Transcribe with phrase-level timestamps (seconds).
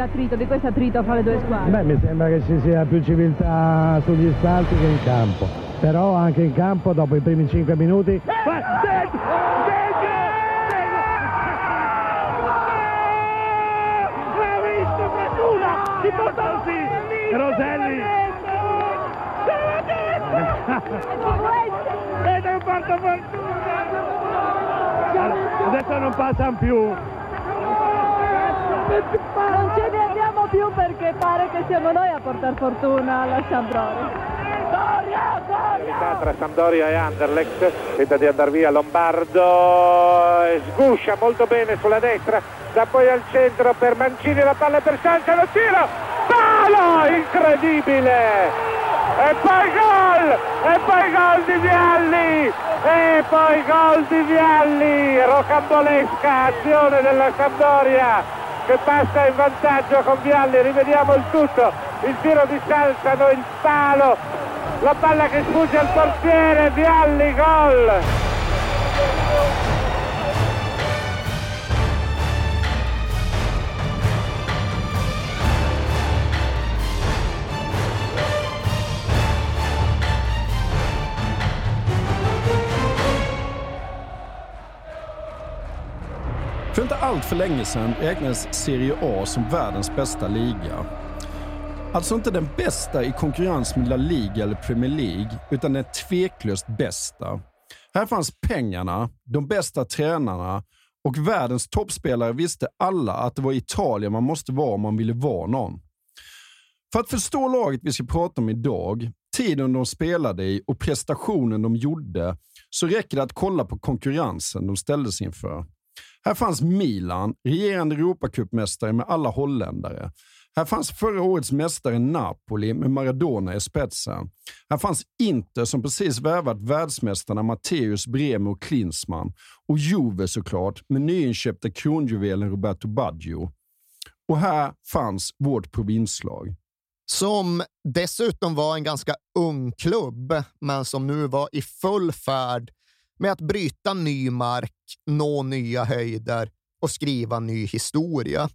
[0.00, 1.70] Dell'attrito, di questo attrito fra le due squadre?
[1.70, 5.46] Beh, mi sembra che ci sia più civiltà sugli spalti che in campo.
[5.80, 8.20] Però anche in campo, dopo i primi 5 minuti...
[17.32, 18.02] Roselli!
[22.24, 23.48] Ed è un porto fortuna!
[25.68, 27.09] Adesso non passano più.
[28.90, 34.38] Non ce ne andiamo più perché pare che siamo noi a portare fortuna alla Sampdoria.
[36.18, 42.42] tra Sampdoria e Anderlecht tenta di andare via Lombardo e sguscia molto bene sulla destra
[42.72, 45.86] da poi al centro per Mancini la palla per Sancia lo tiro!
[46.26, 47.14] Palo!
[47.14, 48.48] Incredibile!
[49.20, 50.38] E poi gol!
[50.72, 52.52] E poi gol di Vialli!
[52.82, 55.22] E poi gol di Vialli!
[55.22, 58.39] Rocambolesca azione della Sampdoria
[58.70, 60.62] che passa in vantaggio con Vialli.
[60.62, 61.72] Rivediamo il tutto.
[62.02, 64.16] Il tiro di Salzano il palo.
[64.82, 66.70] La palla che sfugge al portiere.
[66.70, 68.29] Vialli gol
[86.74, 90.86] För inte allt för länge sedan räknades Serie A som världens bästa liga.
[91.94, 96.66] Alltså inte den bästa i konkurrens med La Liga eller Premier League, utan den tveklöst
[96.78, 97.40] bästa.
[97.94, 100.62] Här fanns pengarna, de bästa tränarna
[101.08, 104.96] och världens toppspelare visste alla att det var i Italien man måste vara om man
[104.96, 105.80] ville vara någon.
[106.92, 111.62] För att förstå laget vi ska prata om idag, tiden de spelade i och prestationen
[111.62, 112.36] de gjorde,
[112.70, 115.64] så räcker det att kolla på konkurrensen de ställdes inför.
[116.24, 120.12] Här fanns Milan, regerande Europacupmästare med alla holländare.
[120.56, 124.30] Här fanns förra årets mästare Napoli med Maradona i spetsen.
[124.70, 129.32] Här fanns Inter som precis värvat världsmästarna Matteus Bremo och Klinsmann.
[129.68, 133.50] Och Juve såklart med nyinköpte kronjuvelen Roberto Baggio.
[134.28, 136.54] Och här fanns vårt provinslag.
[137.10, 137.62] som
[137.94, 142.70] dessutom var en ganska ung klubb, men som nu var i full färd
[143.20, 144.74] med att bryta ny mark,
[145.06, 146.50] nå nya höjder
[146.82, 148.48] och skriva ny historia.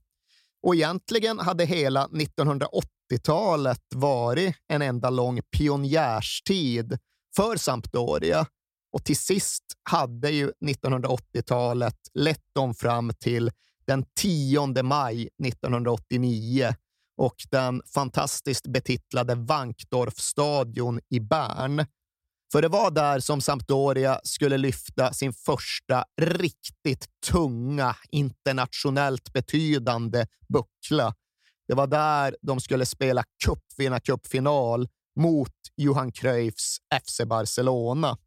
[0.63, 6.97] Och egentligen hade hela 1980-talet varit en enda lång pionjärstid
[7.35, 8.47] för Sampdoria.
[8.91, 13.51] Och till sist hade ju 1980-talet lett dem fram till
[13.87, 16.75] den 10 maj 1989
[17.17, 21.85] och den fantastiskt betitlade Wankdorfstadion i Bern.
[22.55, 31.13] För det var där som Sampdoria skulle lyfta sin första riktigt tunga, internationellt betydande buckla.
[31.67, 34.87] Det var där de skulle spela cupvinnarcupfinal
[35.19, 38.17] mot Johan Cruyffs FC Barcelona.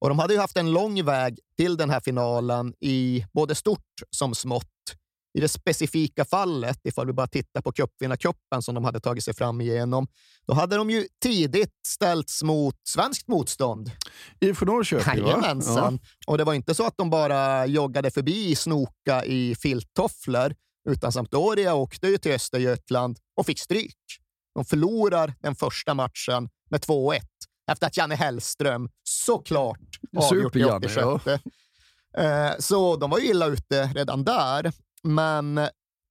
[0.00, 4.02] Och de hade ju haft en lång väg till den här finalen i både stort
[4.10, 4.71] som smått.
[5.34, 9.34] I det specifika fallet, ifall vi bara tittar på cupvinnarcupen som de hade tagit sig
[9.34, 10.06] fram igenom,
[10.46, 13.90] då hade de ju tidigt ställts mot svenskt motstånd.
[14.40, 15.26] IFK Norrköping?
[15.26, 15.98] Jajamensan.
[16.26, 20.54] Och det var inte så att de bara joggade förbi Snoka i filttofflor,
[20.88, 23.96] utan Sampdoria åkte ju till Östergötland och fick stryk.
[24.54, 27.20] De förlorar den första matchen med 2-1
[27.70, 29.78] efter att Janne Hellström såklart
[30.16, 31.42] avgjort i Super-Janne, 86.
[32.18, 34.72] Eh, Så de var ju illa ute redan där,
[35.02, 35.60] men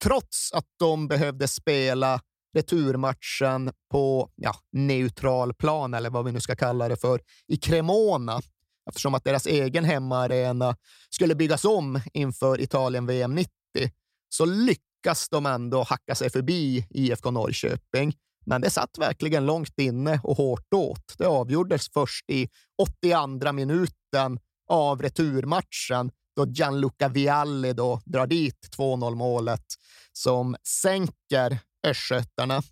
[0.04, 2.20] trots att de behövde spela
[2.56, 8.40] returmatchen på ja, neutral plan, eller vad vi nu ska kalla det för, i Cremona,
[8.88, 10.76] eftersom att deras egen hemmaarena
[11.10, 13.50] skulle byggas om inför Italien-VM 90,
[14.28, 18.14] så lyckas de ändå hacka sig förbi IFK Norrköping.
[18.46, 21.14] Men det satt verkligen långt inne och hårt åt.
[21.18, 22.48] Det avgjordes först i
[22.82, 24.38] 82 minuten
[24.68, 29.64] av returmatchen då Gianluca Vialli då drar dit 2-0 målet
[30.12, 32.62] som sänker östgötarna.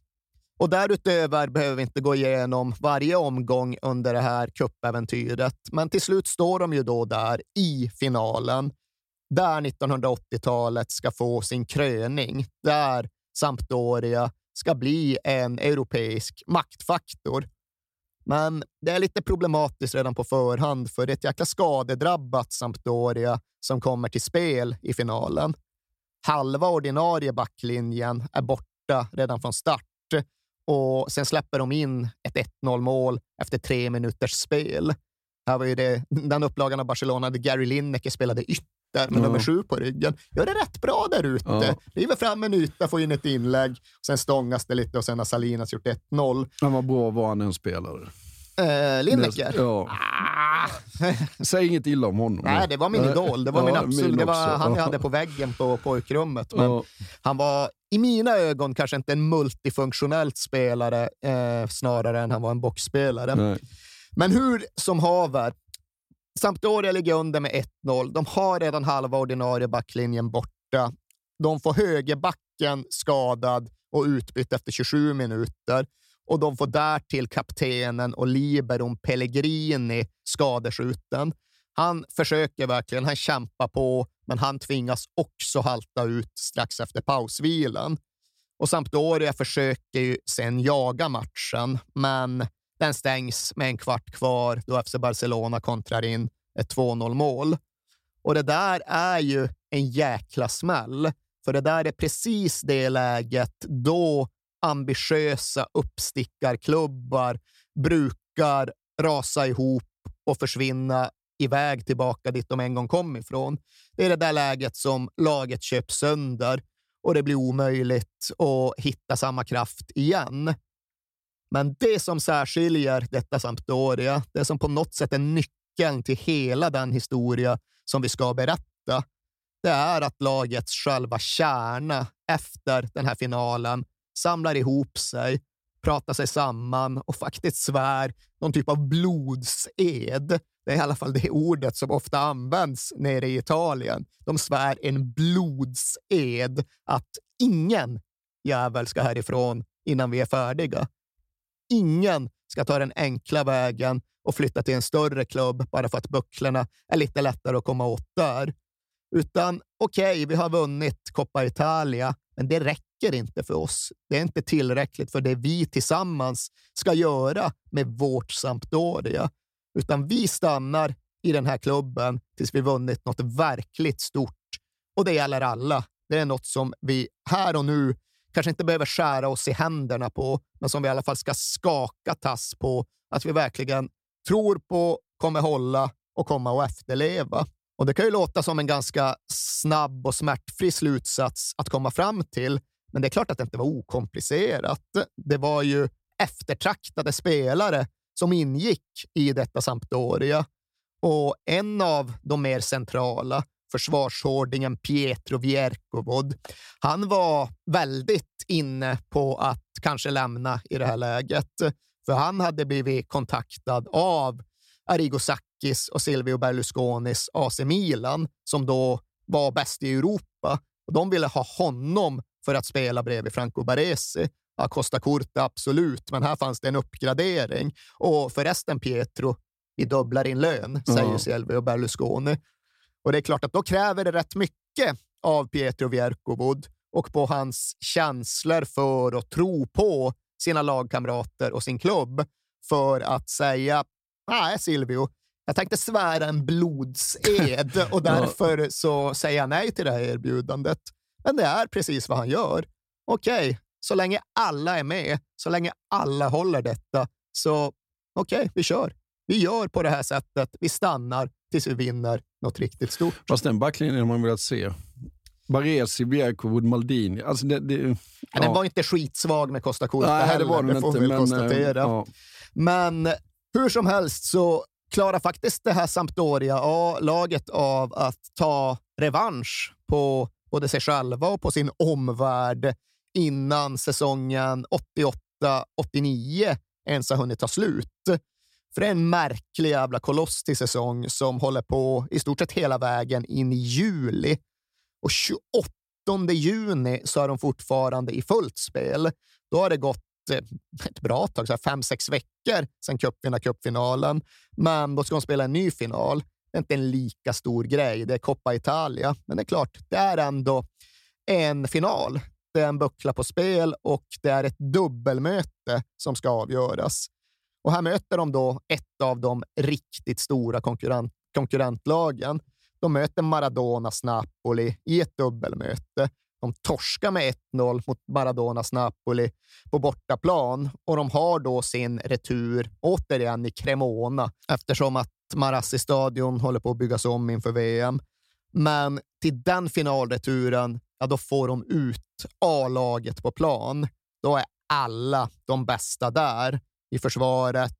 [0.61, 6.01] Och därutöver behöver vi inte gå igenom varje omgång under det här kuppäventyret, men till
[6.01, 8.73] slut står de ju då där i finalen,
[9.35, 13.09] där 1980-talet ska få sin kröning, där
[13.39, 17.49] Sampdoria ska bli en europeisk maktfaktor.
[18.31, 23.41] Men det är lite problematiskt redan på förhand, för det är ett jäkla skadedrabbat Sampdoria
[23.61, 25.55] som kommer till spel i finalen.
[26.27, 29.85] Halva ordinarie backlinjen är borta redan från start
[30.67, 34.95] och sen släpper de in ett 1-0 mål efter tre minuters spel.
[35.47, 39.23] Här var ju det, den upplagan av Barcelona där Gary Lineker spelade ytter med ja.
[39.23, 40.17] nummer sju på ryggen.
[40.31, 41.51] Gör det rätt bra där ute.
[41.51, 41.75] Ja.
[41.95, 43.77] River fram en yta, får in ett inlägg,
[44.07, 46.49] sen stångas det lite och sen har Salinas gjort 1-0.
[46.63, 48.09] Men vad bra var han en spelare?
[48.57, 49.55] Eh, Lineker?
[49.57, 49.89] Ja.
[49.91, 50.69] Ah.
[51.45, 52.45] Säg inget illa om honom.
[52.45, 53.45] Nej, det var min idol.
[53.45, 56.55] Det var, min absolut, det var han jag hade på väggen på pojkrummet.
[56.55, 56.83] Men.
[57.23, 62.51] Han var i mina ögon kanske inte en multifunktionellt spelare, eh, snarare än han var
[62.51, 63.35] en boxspelare.
[63.35, 63.59] Nej.
[64.17, 65.53] Men hur som haver,
[66.39, 68.13] Sampdoria ligger under med 1-0.
[68.13, 70.93] De har redan halva ordinarie backlinjen borta.
[71.43, 75.87] De får högerbacken skadad och utbytt efter 27 minuter
[76.27, 81.33] och de får därtill kaptenen och liberon Pellegrini skadeskjuten.
[81.73, 87.99] Han försöker verkligen, han kämpar på, men han tvingas också halta ut strax efter pausvilan.
[88.59, 92.47] Och Sampdoria försöker ju sen jaga matchen, men
[92.81, 96.29] den stängs med en kvart kvar då FC Barcelona kontrar in
[96.59, 97.57] ett 2-0 mål.
[98.23, 101.13] Och det där är ju en jäkla smäll,
[101.45, 104.29] för det där är precis det läget då
[104.63, 107.39] ambitiösa uppstickarklubbar
[107.79, 108.73] brukar
[109.03, 109.83] rasa ihop
[110.27, 113.59] och försvinna iväg tillbaka dit de en gång kom ifrån.
[113.97, 116.63] Det är det där läget som laget köps sönder
[117.03, 120.55] och det blir omöjligt att hitta samma kraft igen.
[121.51, 126.71] Men det som särskiljer detta Sampdoria, det som på något sätt är nyckeln till hela
[126.71, 129.05] den historia som vi ska berätta,
[129.63, 133.85] det är att lagets själva kärna efter den här finalen
[134.19, 135.41] samlar ihop sig,
[135.83, 140.41] pratar sig samman och faktiskt svär någon typ av blodsed.
[140.67, 144.07] Det är i alla fall det ordet som ofta används nere i Italien.
[144.25, 147.09] De svär en blodsed att
[147.43, 148.01] ingen
[148.45, 150.89] jävel ska härifrån innan vi är färdiga.
[151.71, 156.09] Ingen ska ta den enkla vägen och flytta till en större klubb bara för att
[156.09, 158.55] bucklorna är lite lättare att komma åt där.
[159.17, 163.93] Utan okej, okay, vi har vunnit Coppa Italia, men det räcker inte för oss.
[164.09, 169.31] Det är inte tillräckligt för det vi tillsammans ska göra med vårt Sampdoria,
[169.79, 174.37] utan vi stannar i den här klubben tills vi vunnit något verkligt stort.
[174.97, 175.85] Och det gäller alla.
[176.09, 177.97] Det är något som vi här och nu
[178.33, 181.35] kanske inte behöver skära oss i händerna på, men som vi i alla fall ska
[181.35, 182.85] skaka tass på.
[183.15, 183.89] Att vi verkligen
[184.29, 187.47] tror på, kommer hålla och komma att efterleva.
[187.79, 192.25] Och Det kan ju låta som en ganska snabb och smärtfri slutsats att komma fram
[192.25, 192.61] till,
[192.93, 194.83] men det är klart att det inte var okomplicerat.
[195.17, 195.89] Det var ju
[196.23, 197.87] eftertraktade spelare
[198.19, 198.85] som ingick
[199.15, 200.45] i detta Sampdoria
[201.03, 206.35] och en av de mer centrala, försvarshårdingen Pietro Vierkovod,
[206.81, 211.51] han var väldigt inne på att kanske lämna i det här läget,
[212.07, 214.41] för han hade blivit kontaktad av
[214.89, 220.59] Arrigo Sacchis och Silvio Berlusconis AC Milan, som då var bäst i Europa.
[220.87, 224.29] Och de ville ha honom för att spela bredvid Franco Baresi.
[224.57, 227.75] Ja, Costa Curta, absolut, men här fanns det en uppgradering.
[227.99, 229.37] Och förresten, Pietro,
[229.77, 231.19] vi dubblar in lön, säger mm.
[231.19, 232.37] Silvio Berlusconi.
[233.05, 236.67] Och det är klart att då kräver det rätt mycket av Pietro Vierkovod
[236.97, 242.25] och på hans känslor för och tro på sina lagkamrater och sin klubb
[242.69, 243.85] för att säga
[244.31, 245.09] nej Silvio,
[245.45, 250.79] jag tänkte svära en blodsed och därför så säger jag nej till det här erbjudandet.
[251.25, 252.67] Men det är precis vad han gör.
[253.07, 257.73] Okej, okay, så länge alla är med, så länge alla håller detta, så
[258.15, 258.95] okej, okay, vi kör.
[259.27, 260.57] Vi gör på det här sättet.
[260.61, 263.15] Vi stannar tills vi vinner något riktigt stort.
[263.29, 264.71] Fast den backlinjen har man velat se.
[265.49, 267.23] Baresi, Bjerkwood, Maldini.
[267.23, 267.97] Alltså det, det,
[268.33, 268.41] ja.
[268.41, 271.01] Den var inte skitsvag med Costa Curta Nej, heller, det, var den det får inte,
[271.01, 271.79] vi men, konstatera.
[271.79, 272.07] Ja.
[272.53, 273.09] Men
[273.55, 280.29] hur som helst så klarar faktiskt det här Sampdoria A-laget av att ta revansch på
[280.51, 282.75] både sig själva och på sin omvärld
[283.15, 284.67] innan säsongen
[285.85, 286.57] 88-89
[286.89, 287.89] ens har hunnit ta slut.
[288.75, 292.53] För det är en märklig jävla koloss till säsong som håller på i stort sett
[292.53, 294.39] hela vägen in i juli.
[295.03, 299.11] Och 28 juni så är de fortfarande i fullt spel.
[299.51, 300.39] Då har det gått eh,
[300.85, 304.23] ett bra tag, så fem, sex veckor sedan cupvinnarcupfinalen.
[304.57, 306.23] Men då ska de spela en ny final.
[306.53, 308.05] Det är inte en lika stor grej.
[308.05, 310.65] Det är Coppa Italia, men det är klart, det är ändå
[311.27, 312.21] en final.
[312.55, 317.07] Det är en buckla på spel och det är ett dubbelmöte som ska avgöras.
[317.65, 322.41] Och här möter de då ett av de riktigt stora konkurrent konkurrentlagen.
[322.81, 326.11] De möter Maradonas Napoli i ett dubbelmöte.
[326.41, 329.31] De torskar med 1-0 mot Maradonas Napoli
[329.71, 336.61] på bortaplan och de har då sin retur återigen i Cremona eftersom att Marassi-stadion håller
[336.61, 338.01] på att byggas om inför VM.
[338.53, 343.89] Men till den finalreturen, ja, då får de ut A-laget på plan.
[344.23, 347.77] Då är alla de bästa där i försvaret,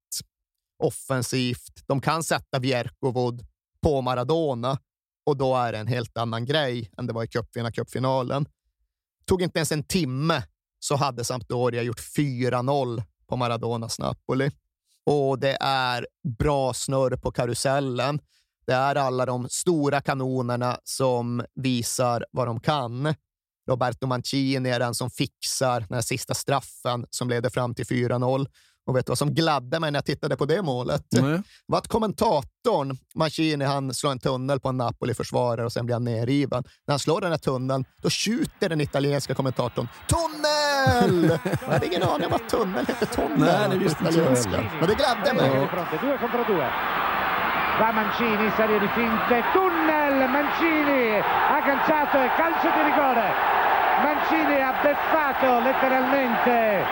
[0.79, 1.83] offensivt.
[1.87, 3.47] De kan sätta Bjerkovod
[3.83, 4.79] på Maradona
[5.27, 8.47] och då är det en helt annan grej än det var i cupvinnarcupfinalen.
[9.27, 10.43] Tog inte ens en timme
[10.79, 14.51] så hade Sampdoria gjort 4-0 på Maradonas Napoli.
[15.07, 16.07] Och det är
[16.39, 18.21] bra snurr på karusellen.
[18.67, 23.15] Det är alla de stora kanonerna som visar vad de kan.
[23.69, 28.47] Roberto Mancini är den som fixar den sista straffen som leder fram till 4-0.
[28.87, 31.05] Och vet du vad som gladde mig när jag tittade på det målet?
[31.11, 31.43] Nej.
[31.67, 36.05] var att kommentatorn, Mancini, han slår en tunnel på en Napoli-försvarare och sen blir han
[36.05, 36.65] nerriven.
[36.87, 42.03] När han slår den här tunneln, då tjuter den italienska kommentatorn “Tunnel!” Jag hade ingen
[42.03, 43.39] aning om att tunnel heter tunnel.
[43.39, 44.71] Nej, det visste inte jag heller.
[44.81, 45.69] Men det gladde mig.
[47.81, 51.19] Va Mancini, serie di finte, tunnel, Mancini
[51.49, 53.60] ha agganciato e calcio di rigore.
[54.03, 56.85] Mancini ha beffato letteralmente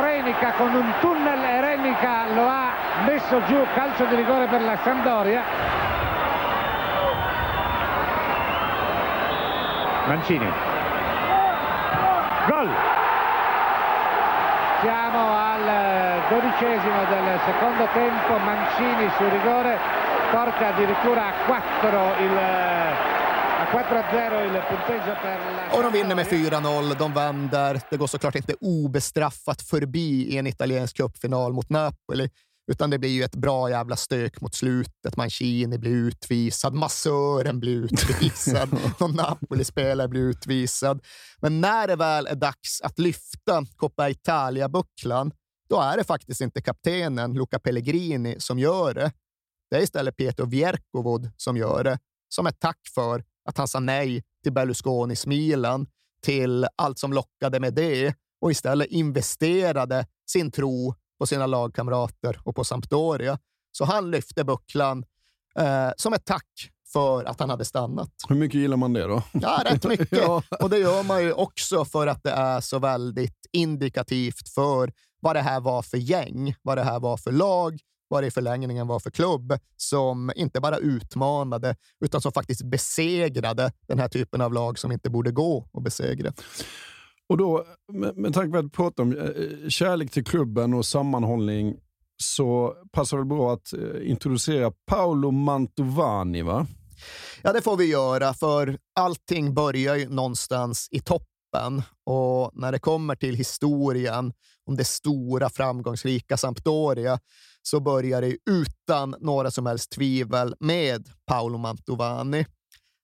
[0.00, 2.72] Renica con un tunnel e Renica lo ha
[3.06, 5.42] messo giù, calcio di rigore per la Sampdoria.
[10.06, 10.52] Mancini.
[12.48, 12.70] Gol!
[14.80, 19.78] Siamo al eh, dodicesimo del secondo tempo, Mancini su rigore
[20.30, 22.38] porta addirittura a 4 il
[25.76, 26.60] Och de vinner med Sampdoria.
[26.60, 26.98] 4-0.
[26.98, 27.80] De vänder.
[27.90, 32.30] Det går såklart inte obestraffat förbi i en italiensk cupfinal mot Napoli,
[32.72, 35.16] utan det blir ju ett bra jävla stök mot slutet.
[35.16, 41.02] Mancini blir utvisad, massören blir utvisad, någon Napoli-spelare blir utvisad.
[41.40, 45.32] Men när det väl är dags att lyfta Coppa Italia-bucklan,
[45.68, 49.12] då är det faktiskt inte kaptenen Luca Pellegrini som gör det.
[49.70, 53.80] Det är istället Pietro Vierkovod som gör det, som ett tack för att han sa
[53.80, 55.86] nej till Berlusconis Milan,
[56.22, 62.56] till allt som lockade med det och istället investerade sin tro på sina lagkamrater och
[62.56, 63.38] på Sampdoria.
[63.72, 65.04] Så han lyfte bucklan
[65.58, 68.10] eh, som ett tack för att han hade stannat.
[68.28, 69.22] Hur mycket gillar man det då?
[69.32, 70.12] Ja, rätt mycket.
[70.22, 70.42] Ja.
[70.60, 75.36] Och det gör man ju också för att det är så väldigt indikativt för vad
[75.36, 78.86] det här var för gäng, vad det här var för lag, vad det i förlängningen
[78.86, 84.52] var för klubb som inte bara utmanade, utan som faktiskt besegrade den här typen av
[84.52, 86.32] lag som inte borde gå att besegra.
[87.28, 90.86] Och då, med, med tanke på att vi pratar om eh, kärlek till klubben och
[90.86, 91.76] sammanhållning,
[92.22, 96.66] så passar det bra att eh, introducera Paolo Mantovani, va?
[97.42, 101.82] Ja, det får vi göra, för allting börjar ju någonstans i toppen.
[102.04, 104.32] Och när det kommer till historien
[104.66, 107.18] om det stora framgångsrika Sampdoria
[107.66, 112.46] så börjar det utan några som helst tvivel med Paolo Mantovani.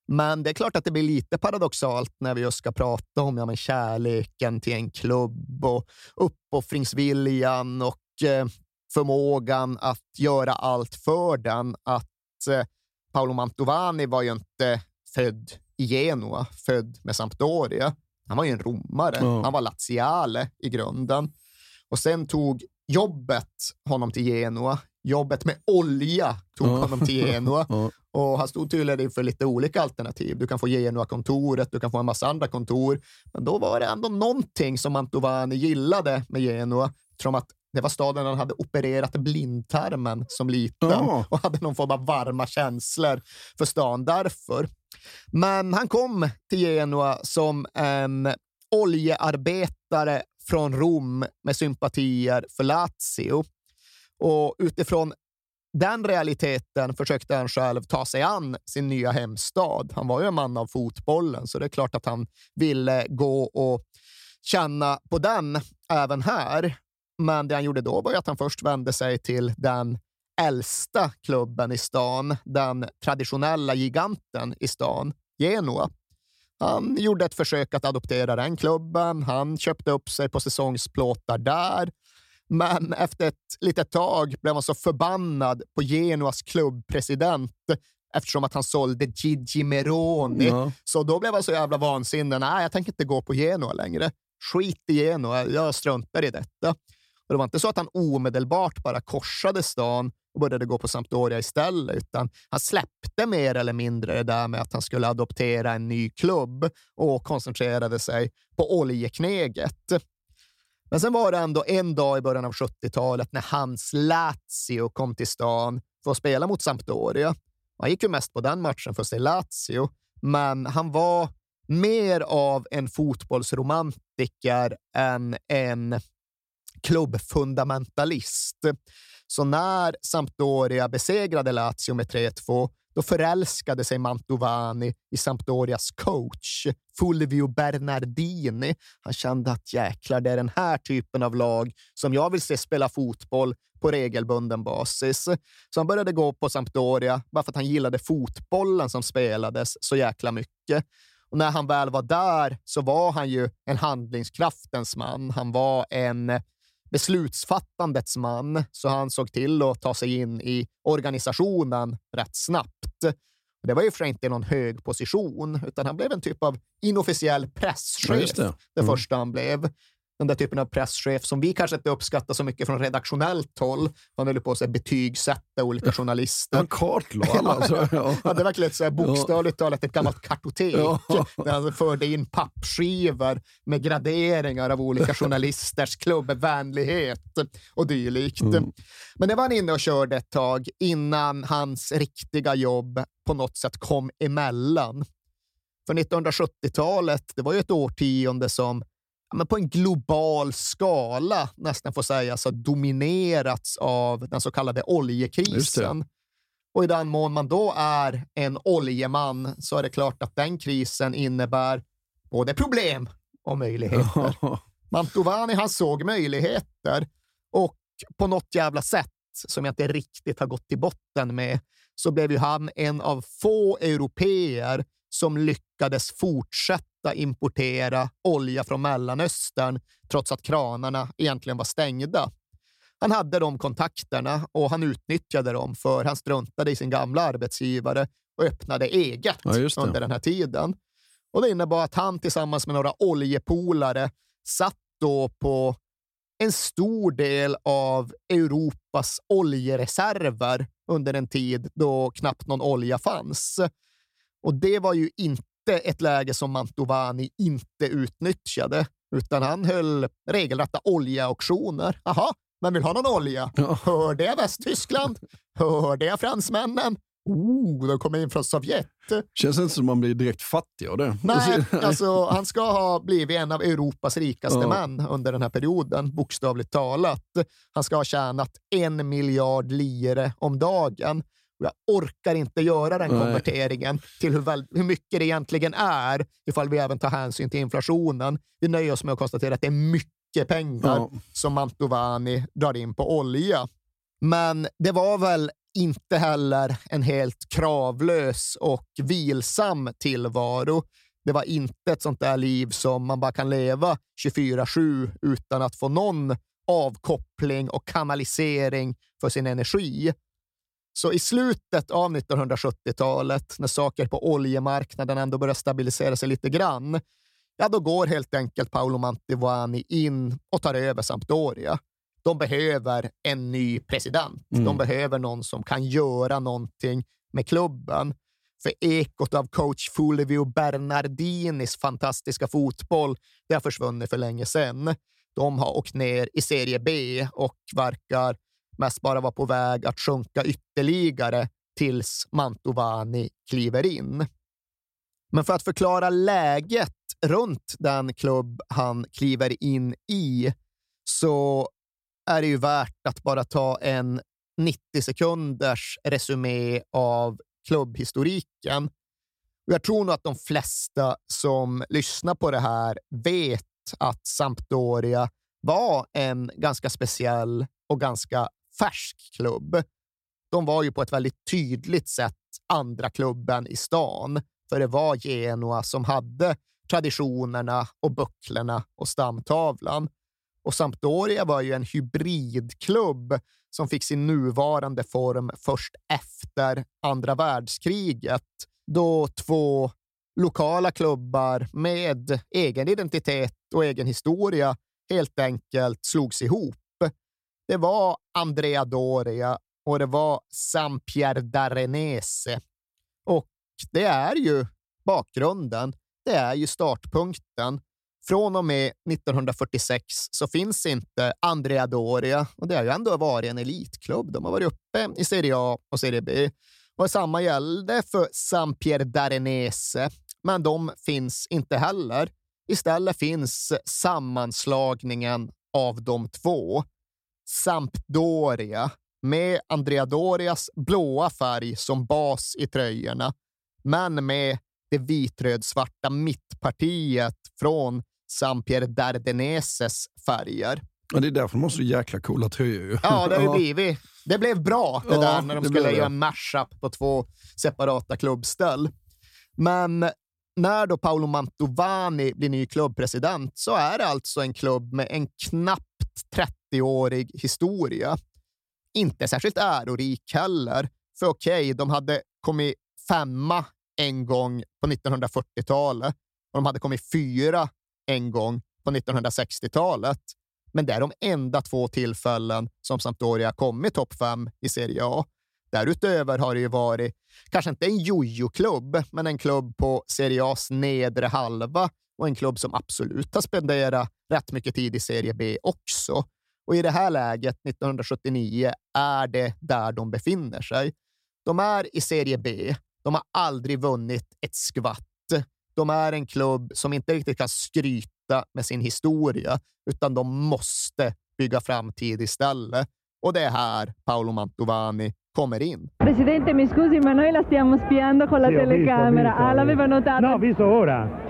[0.09, 3.37] Men det är klart att det blir lite paradoxalt när vi just ska prata om
[3.37, 8.47] ja, men kärleken till en klubb och uppoffringsviljan och eh,
[8.95, 11.76] förmågan att göra allt för den.
[11.83, 12.66] Att eh,
[13.12, 14.81] Paolo Mantovani var ju inte
[15.14, 17.95] född i Genua, född med Sampdoria.
[18.28, 19.16] Han var ju en romare.
[19.21, 19.42] Ja.
[19.42, 21.33] Han var laziale i grunden.
[21.88, 23.49] Och sen tog jobbet
[23.89, 24.79] honom till Genua.
[25.05, 26.77] Jobbet med olja tog Ja.
[26.77, 27.67] honom till Genua.
[27.69, 27.91] Ja.
[28.15, 30.39] Och han stod tydligen inför lite olika alternativ.
[30.39, 33.01] Du kan få Genua-kontoret, du kan få en massa andra kontor.
[33.35, 36.93] Men då var det ändå någonting som Mantovani gillade med Genua.
[37.23, 41.25] Som att det var staden han hade opererat blindtarmen som liten Ja.
[41.31, 43.23] och hade någon form av varma känslor
[43.59, 44.69] för stan därför.
[45.33, 48.29] Men han kom till Genua som en
[48.71, 53.45] oljearbetare från Rom med sympatier för Lazio.
[54.19, 55.13] Och utifrån
[55.79, 59.93] den realiteten försökte han själv ta sig an sin nya hemstad.
[59.95, 63.43] Han var ju en man av fotbollen, så det är klart att han ville gå
[63.43, 63.83] och
[64.43, 66.77] känna på den även här.
[67.19, 69.99] Men det han gjorde då var att han först vände sig till den
[70.41, 75.91] äldsta klubben i stan, den traditionella giganten i stan, Genoa.
[76.62, 79.23] Han gjorde ett försök att adoptera den klubben.
[79.23, 81.90] Han köpte upp sig på säsongsplåtar där.
[82.49, 87.52] Men efter ett litet tag blev han så förbannad på Genoas klubbpresident
[88.14, 90.49] eftersom att han sålde Gigi Meroni.
[90.49, 90.73] Ja.
[90.85, 92.40] Så då blev han så jävla vansinnig.
[92.40, 94.11] Nej, jag tänker inte gå på Genoa längre.
[94.52, 96.75] Skit i Genoa, jag struntar i detta.
[97.33, 100.89] Och det var inte så att han omedelbart bara korsade stan och började gå på
[100.89, 105.73] Sampdoria istället, utan han släppte mer eller mindre det där med att han skulle adoptera
[105.73, 109.93] en ny klubb och koncentrerade sig på oljekneget.
[110.91, 115.15] Men sen var det ändå en dag i början av 70-talet när hans Lazio kom
[115.15, 117.35] till stan för att spela mot Sampdoria.
[117.79, 119.89] Han gick ju mest på den matchen för att se Lazio,
[120.23, 121.29] men han var
[121.69, 126.01] mer av en fotbollsromantiker än en
[126.83, 128.59] klubbfundamentalist.
[129.27, 136.67] Så när Sampdoria besegrade Lazio med 3-2, då förälskade sig Mantovani i Sampdorias coach,
[136.99, 138.75] Fulvio Bernardini.
[139.01, 142.57] Han kände att jäklar, det är den här typen av lag som jag vill se
[142.57, 145.25] spela fotboll på regelbunden basis.
[145.71, 149.97] Så han började gå på Sampdoria bara för att han gillade fotbollen som spelades så
[149.97, 150.85] jäkla mycket.
[151.31, 155.31] Och när han väl var där så var han ju en handlingskraftens man.
[155.31, 156.31] Han var en
[156.93, 163.17] beslutsfattandets man, så han såg till att ta sig in i organisationen rätt snabbt.
[163.67, 167.49] Det var ju för inte någon hög position, utan han blev en typ av inofficiell
[167.51, 168.11] presschef.
[168.11, 168.43] Ja, det.
[168.43, 168.55] Mm.
[168.75, 169.71] det första han blev
[170.23, 173.88] den där typen av presschef som vi kanske inte uppskattar så mycket från redaktionellt håll.
[174.17, 176.57] Han höll på att betygsätta olika journalister.
[176.57, 177.50] Han kartlade alla.
[177.50, 178.05] Alltså, ja.
[178.05, 181.00] Han hade verkligen så här, bokstavligt talat ett gammalt kartotek ja.
[181.37, 187.21] där han förde in pappskivor med graderingar av olika journalisters klubbvänlighet
[187.75, 188.41] och dylikt.
[188.41, 188.73] Mm.
[189.14, 193.56] Men det var han inne och körde ett tag innan hans riktiga jobb på något
[193.56, 195.04] sätt kom emellan.
[195.87, 198.82] För 1970-talet, det var ju ett årtionde som
[199.32, 206.04] men på en global skala nästan får sägas ha dominerats av den så kallade oljekrisen.
[206.75, 210.58] Och i den mån man då är en oljeman så är det klart att den
[210.58, 211.82] krisen innebär
[212.30, 213.08] både problem
[213.45, 214.36] och möjligheter.
[214.90, 217.08] Mantovani han såg möjligheter
[217.52, 217.76] och
[218.16, 219.08] på något jävla sätt
[219.49, 221.60] som jag inte riktigt har gått till botten med
[221.95, 224.84] så blev ju han en av få europeer
[225.15, 232.31] som lyckades fortsätta importera olja från Mellanöstern trots att kranarna egentligen var stängda.
[233.01, 238.09] Han hade de kontakterna och han utnyttjade dem för han struntade i sin gamla arbetsgivare
[238.37, 240.75] och öppnade eget ja, under den här tiden.
[241.33, 244.11] Och Det innebar att han tillsammans med några oljepolare
[244.49, 245.77] satt då på
[246.39, 253.61] en stor del av Europas oljereserver under en tid då knappt någon olja fanns.
[254.43, 260.81] Och det var ju inte ett läge som Mantovani inte utnyttjade, utan han höll regelrätta
[260.85, 262.00] oljeauktioner.
[262.05, 263.50] Aha, men vill ha någon olja?
[263.57, 263.78] Ja.
[263.85, 265.19] Hör det Västtyskland?
[265.59, 266.97] Hör det fransmännen?
[267.25, 268.87] Oh, de kommer in från Sovjet.
[269.35, 271.17] Känns inte som man blir direkt fattig av det.
[271.23, 274.69] Nej, alltså, han ska ha blivit en av Europas rikaste ja.
[274.69, 277.25] män under den här perioden, bokstavligt talat.
[277.73, 281.23] Han ska ha tjänat en miljard lire om dagen
[281.65, 286.69] jag orkar inte göra den konverteringen till hur, väl, hur mycket det egentligen är ifall
[286.69, 288.39] vi även tar hänsyn till inflationen.
[288.61, 291.11] Vi nöjer oss med att konstatera att det är mycket pengar ja.
[291.33, 293.69] som Mantovani drar in på olja.
[294.21, 300.85] Men det var väl inte heller en helt kravlös och vilsam tillvaro.
[301.25, 305.77] Det var inte ett sånt där liv som man bara kan leva 24-7 utan att
[305.77, 310.13] få någon avkoppling och kanalisering för sin energi.
[310.93, 317.00] Så i slutet av 1970-talet, när saker på oljemarknaden ändå börjar stabilisera sig lite grann,
[317.57, 321.78] ja, då går helt enkelt Paolo Mantovani in och tar över Sampdoria.
[322.23, 324.47] De behöver en ny president.
[324.52, 324.65] Mm.
[324.65, 328.15] De behöver någon som kan göra någonting med klubben.
[328.63, 333.17] För ekot av coach Fulvio Bernardinis fantastiska fotboll,
[333.49, 334.95] det har försvunnit för länge sedan.
[335.37, 338.37] De har åkt ner i serie B och verkar
[338.78, 344.26] mest bara var på väg att sjunka ytterligare tills Mantovani kliver in.
[345.32, 346.93] Men för att förklara läget
[347.26, 350.54] runt den klubb han kliver in i
[351.11, 351.69] så
[352.30, 354.21] är det ju värt att bara ta en
[354.56, 358.91] 90 sekunders resumé av klubbhistoriken.
[359.65, 363.63] Jag tror nog att de flesta som lyssnar på det här vet
[363.99, 365.30] att Sampdoria
[365.61, 368.49] var en ganska speciell och ganska
[368.82, 369.82] färsk klubb.
[370.50, 372.34] De var ju på ett väldigt tydligt sätt
[372.73, 376.56] andra klubben i stan, för det var Genoa som hade
[376.90, 380.08] traditionerna och bucklorna och stamtavlan.
[380.64, 383.38] Och Sampdoria var ju en hybridklubb
[383.71, 388.49] som fick sin nuvarande form först efter andra världskriget,
[388.92, 389.90] då två
[390.40, 394.76] lokala klubbar med egen identitet och egen historia
[395.10, 396.81] helt enkelt slogs ihop.
[397.73, 402.61] Det var Andrea Doria och det var Sampier d'Arenese.
[403.26, 403.47] Och
[403.93, 404.67] det är ju
[405.04, 405.95] bakgrunden.
[406.25, 407.80] Det är ju startpunkten.
[408.28, 413.50] Från och med 1946 så finns inte Andrea Doria och det har ju ändå varit
[413.50, 414.32] en elitklubb.
[414.32, 416.50] De har varit uppe i Serie A och Serie B.
[416.97, 420.11] Och samma gällde för Sampier d'Arenese,
[420.43, 422.30] men de finns inte heller.
[422.69, 426.85] Istället finns sammanslagningen av de två.
[427.52, 428.91] Sampdoria
[429.23, 433.34] med Andrea Dorias blåa färg som bas i tröjorna,
[433.84, 434.58] men med
[434.91, 440.82] det vitrödsvarta mittpartiet från Sampier Dardeneses färger.
[441.15, 443.00] Ja, det är därför de har så jäkla coola tröjor.
[443.02, 443.99] Ja, det har ju blivit.
[444.25, 448.17] Det blev bra det ja, där när de skulle göra en mashup på två separata
[448.17, 448.91] klubbställ.
[449.56, 450.10] Men
[450.56, 455.26] när då Paolo Mantovani blir ny klubbpresident så är det alltså en klubb med en
[455.49, 455.86] knappt
[456.73, 458.19] 30-årig historia.
[458.95, 462.75] Inte särskilt ärorik heller, för okej, okay, de hade kommit
[463.08, 463.65] femma
[463.97, 466.15] en gång på 1940-talet
[466.52, 467.69] och de hade kommit fyra
[468.06, 470.21] en gång på 1960-talet.
[470.73, 475.25] Men det är de enda två tillfällen som Sampdoria kommit topp fem i Serie A.
[475.73, 477.15] Därutöver har det ju varit,
[477.50, 482.58] kanske inte en jojo-klubb, men en klubb på Serie A's nedre halva och en klubb
[482.58, 486.25] som absolut har spenderat rätt mycket tid i Serie B också.
[486.67, 490.93] Och i det här läget, 1979, är det där de befinner sig.
[491.45, 492.75] De är i Serie B.
[493.05, 495.07] De har aldrig vunnit ett skvatt.
[495.75, 499.59] De är en klubb som inte riktigt kan skryta med sin historia,
[499.91, 502.89] utan de måste bygga framtid istället.
[503.23, 505.91] Och det är här Paolo Mantovani kommer in.
[505.99, 509.29] Presidente, mi scusi, ma noi la stiamo spiando con la sì, telecamera.
[509.29, 509.43] Visto, visto.
[509.43, 510.27] Ah, l'aveva notato?
[510.27, 511.22] No, visto ora.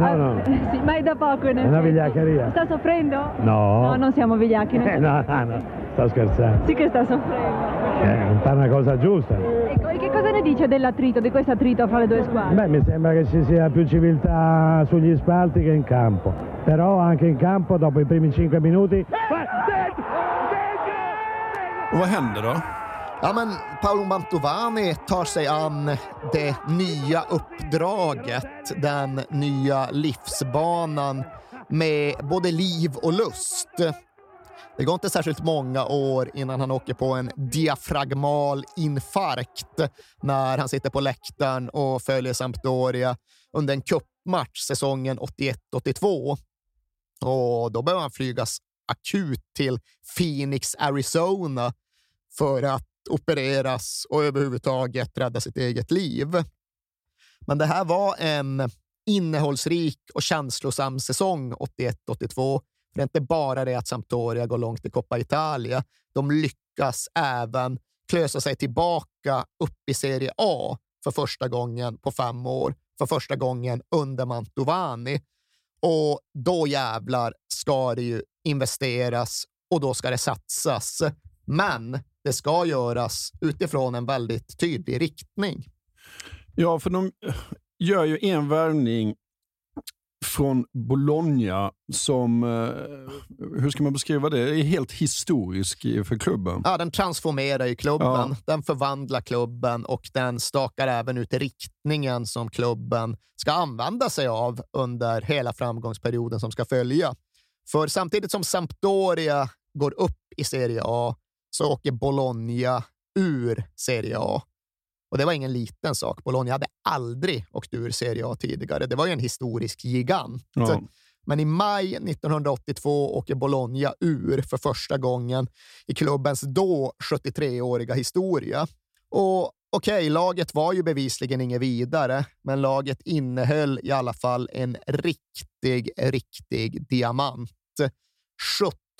[0.00, 0.42] No, no.
[0.70, 2.50] Sì, ma è da poco in È una vigliaccheria.
[2.50, 3.32] Sta soffrendo?
[3.40, 3.80] No.
[3.82, 4.76] No, non siamo vigliacchi.
[4.76, 6.66] Eh, no, no, no, sto scherzando.
[6.66, 7.78] Sì che sta soffrendo.
[8.02, 9.34] Eh, fa una cosa giusta.
[9.34, 12.54] Ecco, e che cosa ne dice dell'attrito, di questo attrito fra le due squadre?
[12.54, 16.32] Beh, mi sembra che ci sia più civiltà sugli spalti che in campo.
[16.64, 19.04] Però anche in campo, dopo i primi cinque minuti...
[21.92, 22.79] Och vad händer då?
[23.22, 25.96] Ja, men Paolo Mantovani tar sig an
[26.32, 31.24] det nya uppdraget, den nya livsbanan
[31.68, 33.68] med både liv och lust.
[34.76, 39.80] Det går inte särskilt många år innan han åker på en diafragmal infarkt
[40.22, 43.16] när han sitter på läktaren och följer Sampdoria
[43.52, 46.36] under en kuppmatch säsongen 81-82.
[47.24, 49.78] Och då behöver han flygas akut till
[50.16, 51.72] Phoenix, Arizona
[52.38, 56.28] för att opereras och överhuvudtaget rädda sitt eget liv.
[57.46, 58.70] Men det här var en
[59.06, 62.60] innehållsrik och känslosam säsong 81-82.
[62.94, 65.84] Det är inte bara det att Sampdoria går långt i Coppa Italia.
[66.12, 72.46] De lyckas även klösa sig tillbaka upp i Serie A för första gången på fem
[72.46, 72.74] år.
[72.98, 75.20] För första gången under Mantovani.
[75.82, 81.02] Och då jävlar ska det ju investeras och då ska det satsas.
[81.44, 85.64] Men det ska göras utifrån en väldigt tydlig riktning.
[86.54, 87.12] Ja, för de
[87.78, 89.14] gör ju en värvning
[90.24, 96.62] från Bologna som, eh, hur ska man beskriva det, är helt historisk för klubben.
[96.64, 98.36] Ja, den transformerar ju klubben, ja.
[98.46, 104.62] den förvandlar klubben och den stakar även ut riktningen som klubben ska använda sig av
[104.72, 107.14] under hela framgångsperioden som ska följa.
[107.72, 111.16] För samtidigt som Sampdoria går upp i Serie A
[111.50, 112.84] så åker Bologna
[113.18, 114.42] ur Serie A.
[115.10, 116.24] Och det var ingen liten sak.
[116.24, 118.86] Bologna hade aldrig åkt ur Serie A tidigare.
[118.86, 120.46] Det var ju en historisk gigant.
[120.54, 120.82] Ja.
[121.26, 125.48] Men i maj 1982 åker Bologna ur för första gången
[125.86, 128.66] i klubbens då 73-åriga historia.
[129.10, 134.48] Och okej, okay, laget var ju bevisligen inget vidare, men laget innehöll i alla fall
[134.52, 137.50] en riktig, riktig diamant.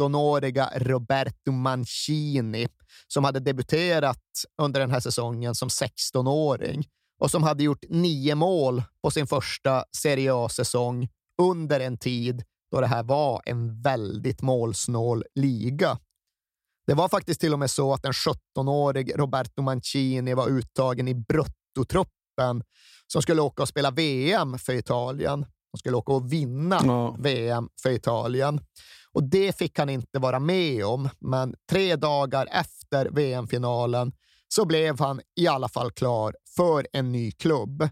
[0.01, 2.69] 17-åriga Roberto Mancini
[3.09, 4.23] som hade debuterat
[4.63, 9.85] under den här säsongen som 16-åring och som hade gjort nio mål på sin första
[9.97, 11.09] Serie A-säsong
[11.43, 15.99] under en tid då det här var en väldigt målsnål liga.
[16.87, 21.15] Det var faktiskt till och med så att en 17-årig Roberto Mancini var uttagen i
[21.15, 22.63] bruttotruppen
[23.07, 25.47] som skulle åka och spela VM för Italien.
[25.73, 27.17] De skulle åka och vinna ja.
[27.19, 28.61] VM för Italien.
[29.15, 34.13] Och det fick han inte vara med om, men tre dagar efter VM-finalen
[34.49, 37.89] så blev han i alla fall klar för en ny klubb.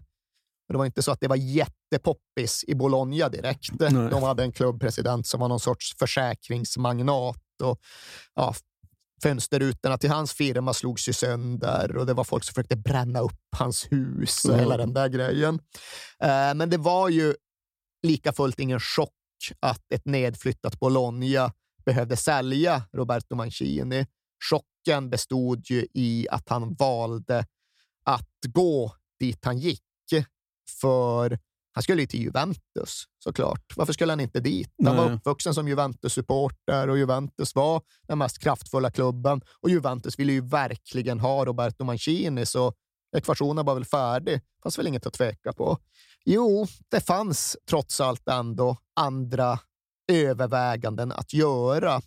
[0.69, 3.71] Det var inte så att det var jättepoppis i Bologna direkt.
[3.79, 3.91] Nej.
[3.91, 7.79] De hade en klubbpresident som var någon sorts försäkringsmagnat och
[8.35, 8.55] ja,
[9.23, 13.55] fönsterrutorna till hans firma slogs ju sönder och det var folk som försökte bränna upp
[13.57, 14.59] hans hus och mm.
[14.59, 15.59] hela den där grejen.
[16.23, 17.35] Eh, men det var ju
[18.03, 19.13] lika fullt ingen chock
[19.59, 21.51] att ett nedflyttat Bologna
[21.85, 24.05] behövde sälja Roberto Mancini.
[24.49, 27.45] Chocken bestod ju i att han valde
[28.05, 29.83] att gå dit han gick,
[30.81, 31.39] för
[31.71, 33.63] han skulle ju till Juventus såklart.
[33.75, 34.73] Varför skulle han inte dit?
[34.85, 40.33] Han var uppvuxen som Juventus-supporter och Juventus var den mest kraftfulla klubben och Juventus ville
[40.33, 42.73] ju verkligen ha Roberto Mancini, så
[43.17, 44.33] ekvationen var väl färdig.
[44.33, 45.77] Det fanns väl inget att tveka på.
[46.25, 49.59] Jo, det fanns trots allt ändå andra
[50.11, 52.01] överväganden att göra.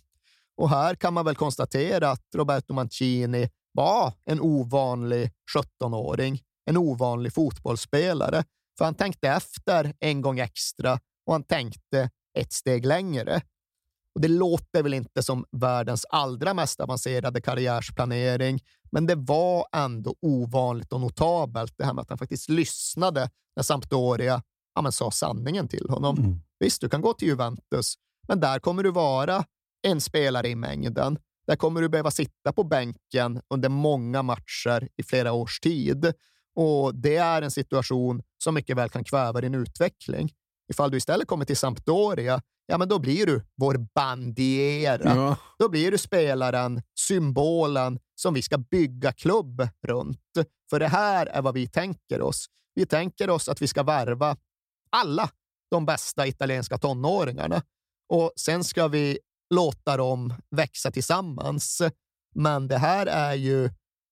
[0.57, 7.33] Och här kan man väl konstatera att Roberto Mancini var en ovanlig 17-åring, en ovanlig
[7.33, 8.43] fotbollsspelare
[8.77, 13.41] för han tänkte efter en gång extra och han tänkte ett steg längre.
[14.15, 18.59] Och Det låter väl inte som världens allra mest avancerade karriärsplanering,
[18.91, 23.63] men det var ändå ovanligt och notabelt det här med att han faktiskt lyssnade när
[23.63, 24.41] Sampdoria
[24.75, 26.17] ja, men sa sanningen till honom.
[26.17, 26.39] Mm.
[26.59, 27.95] Visst, du kan gå till Juventus,
[28.27, 29.45] men där kommer du vara
[29.87, 31.17] en spelare i mängden.
[31.47, 36.13] Där kommer du behöva sitta på bänken under många matcher i flera års tid.
[36.55, 40.31] Och det är en situation som mycket väl kan kväva din utveckling.
[40.69, 45.15] Ifall du istället kommer till Sampdoria, ja, men då blir du vår bandiera.
[45.15, 45.37] Ja.
[45.59, 50.19] Då blir du spelaren, symbolen som vi ska bygga klubb runt.
[50.69, 52.45] För det här är vad vi tänker oss.
[52.75, 54.37] Vi tänker oss att vi ska värva
[54.89, 55.29] alla
[55.71, 57.61] de bästa italienska tonåringarna
[58.09, 59.19] och sen ska vi
[59.53, 61.81] låta dem växa tillsammans.
[62.35, 63.69] Men det här är ju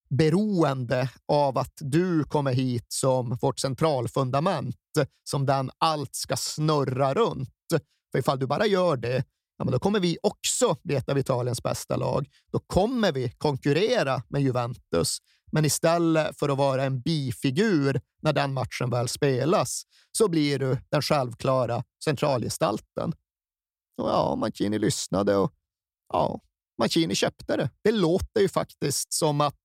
[0.09, 4.75] beroende av att du kommer hit som vårt centralfundament,
[5.23, 7.49] som den allt ska snurra runt.
[8.11, 9.23] För ifall du bara gör det,
[9.57, 12.27] ja, men då kommer vi också bli ett av Italiens bästa lag.
[12.51, 15.17] Då kommer vi konkurrera med Juventus.
[15.51, 20.77] Men istället för att vara en bifigur när den matchen väl spelas, så blir du
[20.89, 23.13] den självklara centralgestalten.
[23.97, 25.51] Och ja, Mancini lyssnade och
[26.13, 26.39] ja,
[26.77, 27.69] Mancini köpte det.
[27.83, 29.59] Det låter ju faktiskt som att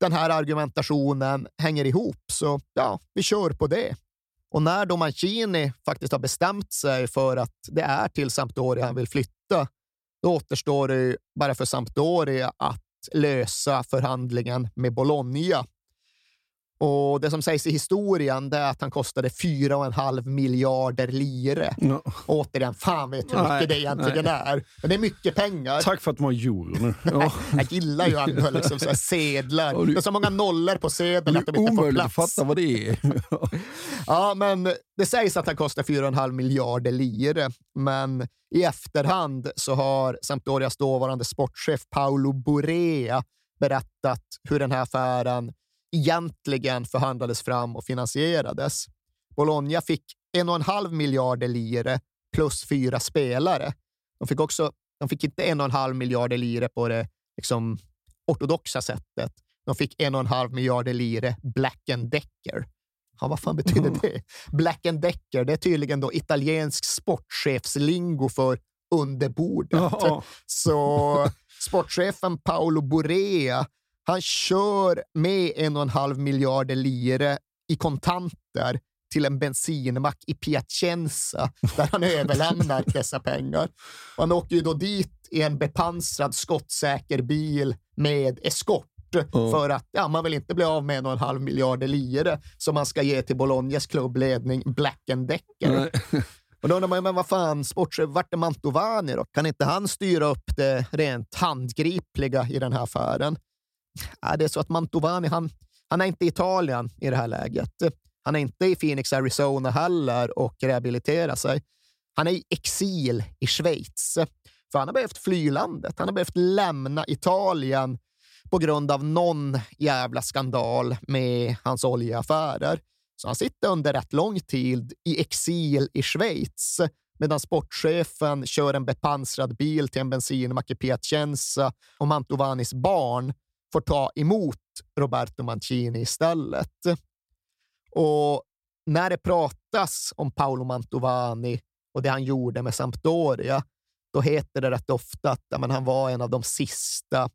[0.00, 3.96] den här argumentationen hänger ihop, så ja, vi kör på det.
[4.54, 8.94] Och när då Mancini faktiskt har bestämt sig för att det är till Sampdoria han
[8.94, 9.68] vill flytta,
[10.22, 15.66] då återstår det bara för Sampdoria att lösa förhandlingen med Bologna
[16.80, 21.74] och Det som sägs i historien är att han kostade 4,5 miljarder lire.
[21.78, 22.02] No.
[22.26, 24.42] Återigen, fan vet hur mycket nej, det egentligen nej.
[24.46, 24.64] är.
[24.82, 25.80] Men det är mycket pengar.
[25.80, 26.94] Tack för att de har euro nu.
[27.56, 29.86] jag gillar ju ändå liksom så sedlar.
[29.86, 32.18] Det är så många nollor på sedeln att de inte får plats.
[32.18, 32.98] att fatta vad det är.
[34.06, 34.64] ja, men
[34.96, 41.24] det sägs att han kostar 4,5 miljarder lire, men i efterhand så har Sampdorias dåvarande
[41.24, 43.22] sportchef Paolo Borea
[43.60, 45.52] berättat hur den här affären
[45.94, 48.86] egentligen förhandlades fram och finansierades.
[49.36, 50.04] Bologna fick
[50.36, 52.00] en och en halv miljarder lire
[52.36, 53.72] plus fyra spelare.
[54.18, 57.78] De fick också, de fick inte en och en halv miljarder lire på det liksom,
[58.26, 59.32] ortodoxa sättet.
[59.66, 62.68] De fick en och en halv miljarder lire Black and Decker.
[63.20, 63.98] Ja, vad fan betyder mm.
[64.02, 64.22] det?
[64.52, 68.58] Black and Decker, det är tydligen då italiensk sportchefslingo för
[68.94, 69.80] under bordet.
[69.80, 70.22] Oh.
[70.46, 71.28] Så
[71.60, 73.66] sportchefen Paolo Borea
[74.04, 77.38] han kör med en och en halv miljarder lire
[77.68, 78.80] i kontanter
[79.12, 83.68] till en bensinmack i Piacenza där han överlämnar dessa pengar.
[84.16, 89.28] Och han åker ju då dit i en bepansrad skottsäker bil med eskort mm.
[89.50, 92.40] för att ja, man vill inte bli av med en och en halv miljarder lire
[92.58, 95.90] som man ska ge till Bolognas klubbledning Black and Decker.
[96.62, 99.24] Och då undrar man, men vad fan, sportchef, vart är Mantovani då?
[99.24, 103.36] Kan inte han styra upp det rent handgripliga i den här affären?
[104.20, 105.50] Ja, det är så att Mantovani, han,
[105.88, 107.72] han är inte i Italien i det här läget.
[108.22, 111.62] Han är inte i Phoenix, Arizona heller och rehabiliterar sig.
[112.14, 114.18] Han är i exil i Schweiz.
[114.72, 115.94] För han har behövt fly landet.
[115.98, 117.98] Han har behövt lämna Italien
[118.50, 122.80] på grund av någon jävla skandal med hans oljeaffärer.
[123.16, 126.80] Så han sitter under rätt lång tid i exil i Schweiz
[127.18, 133.34] medan sportchefen kör en bepansrad bil till en bensinmack i Piacenza och Mantovanis barn
[133.74, 134.56] får ta emot
[135.00, 136.70] Roberto Mancini istället.
[137.90, 138.42] Och
[138.86, 141.60] när det pratas om Paolo Mantovani
[141.94, 143.62] och det han gjorde med Sampdoria,
[144.12, 147.28] då heter det rätt ofta att men, han var en av de sista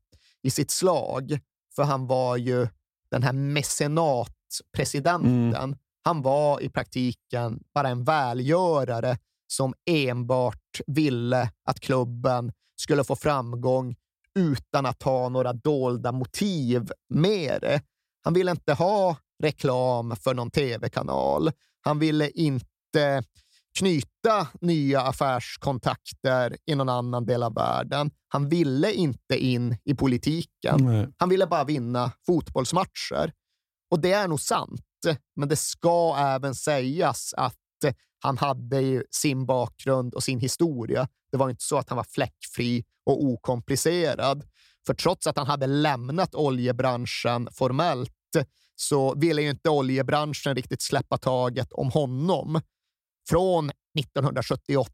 [0.44, 1.40] i sitt slag.
[1.76, 2.68] För han var ju
[3.12, 5.54] den här mecenatpresidenten.
[5.54, 5.78] Mm.
[6.04, 13.96] Han var i praktiken bara en välgörare som enbart ville att klubben skulle få framgång
[14.36, 17.82] utan att ha några dolda motiv med det.
[18.24, 21.52] Han ville inte ha reklam för någon tv-kanal.
[21.82, 23.24] Han ville inte
[23.80, 28.12] knyta nya affärskontakter i någon annan del av världen.
[28.28, 30.86] Han ville inte in i politiken.
[30.86, 31.08] Nej.
[31.18, 33.34] Han ville bara vinna fotbollsmatcher.
[33.92, 34.82] Och det är nog sant,
[35.36, 37.56] men det ska även sägas att
[38.20, 41.08] han hade ju sin bakgrund och sin historia.
[41.32, 44.44] Det var inte så att han var fläckfri och okomplicerad.
[44.86, 48.12] För trots att han hade lämnat oljebranschen formellt
[48.76, 52.62] så ville ju inte oljebranschen riktigt släppa taget om honom.
[53.30, 54.92] Från 1978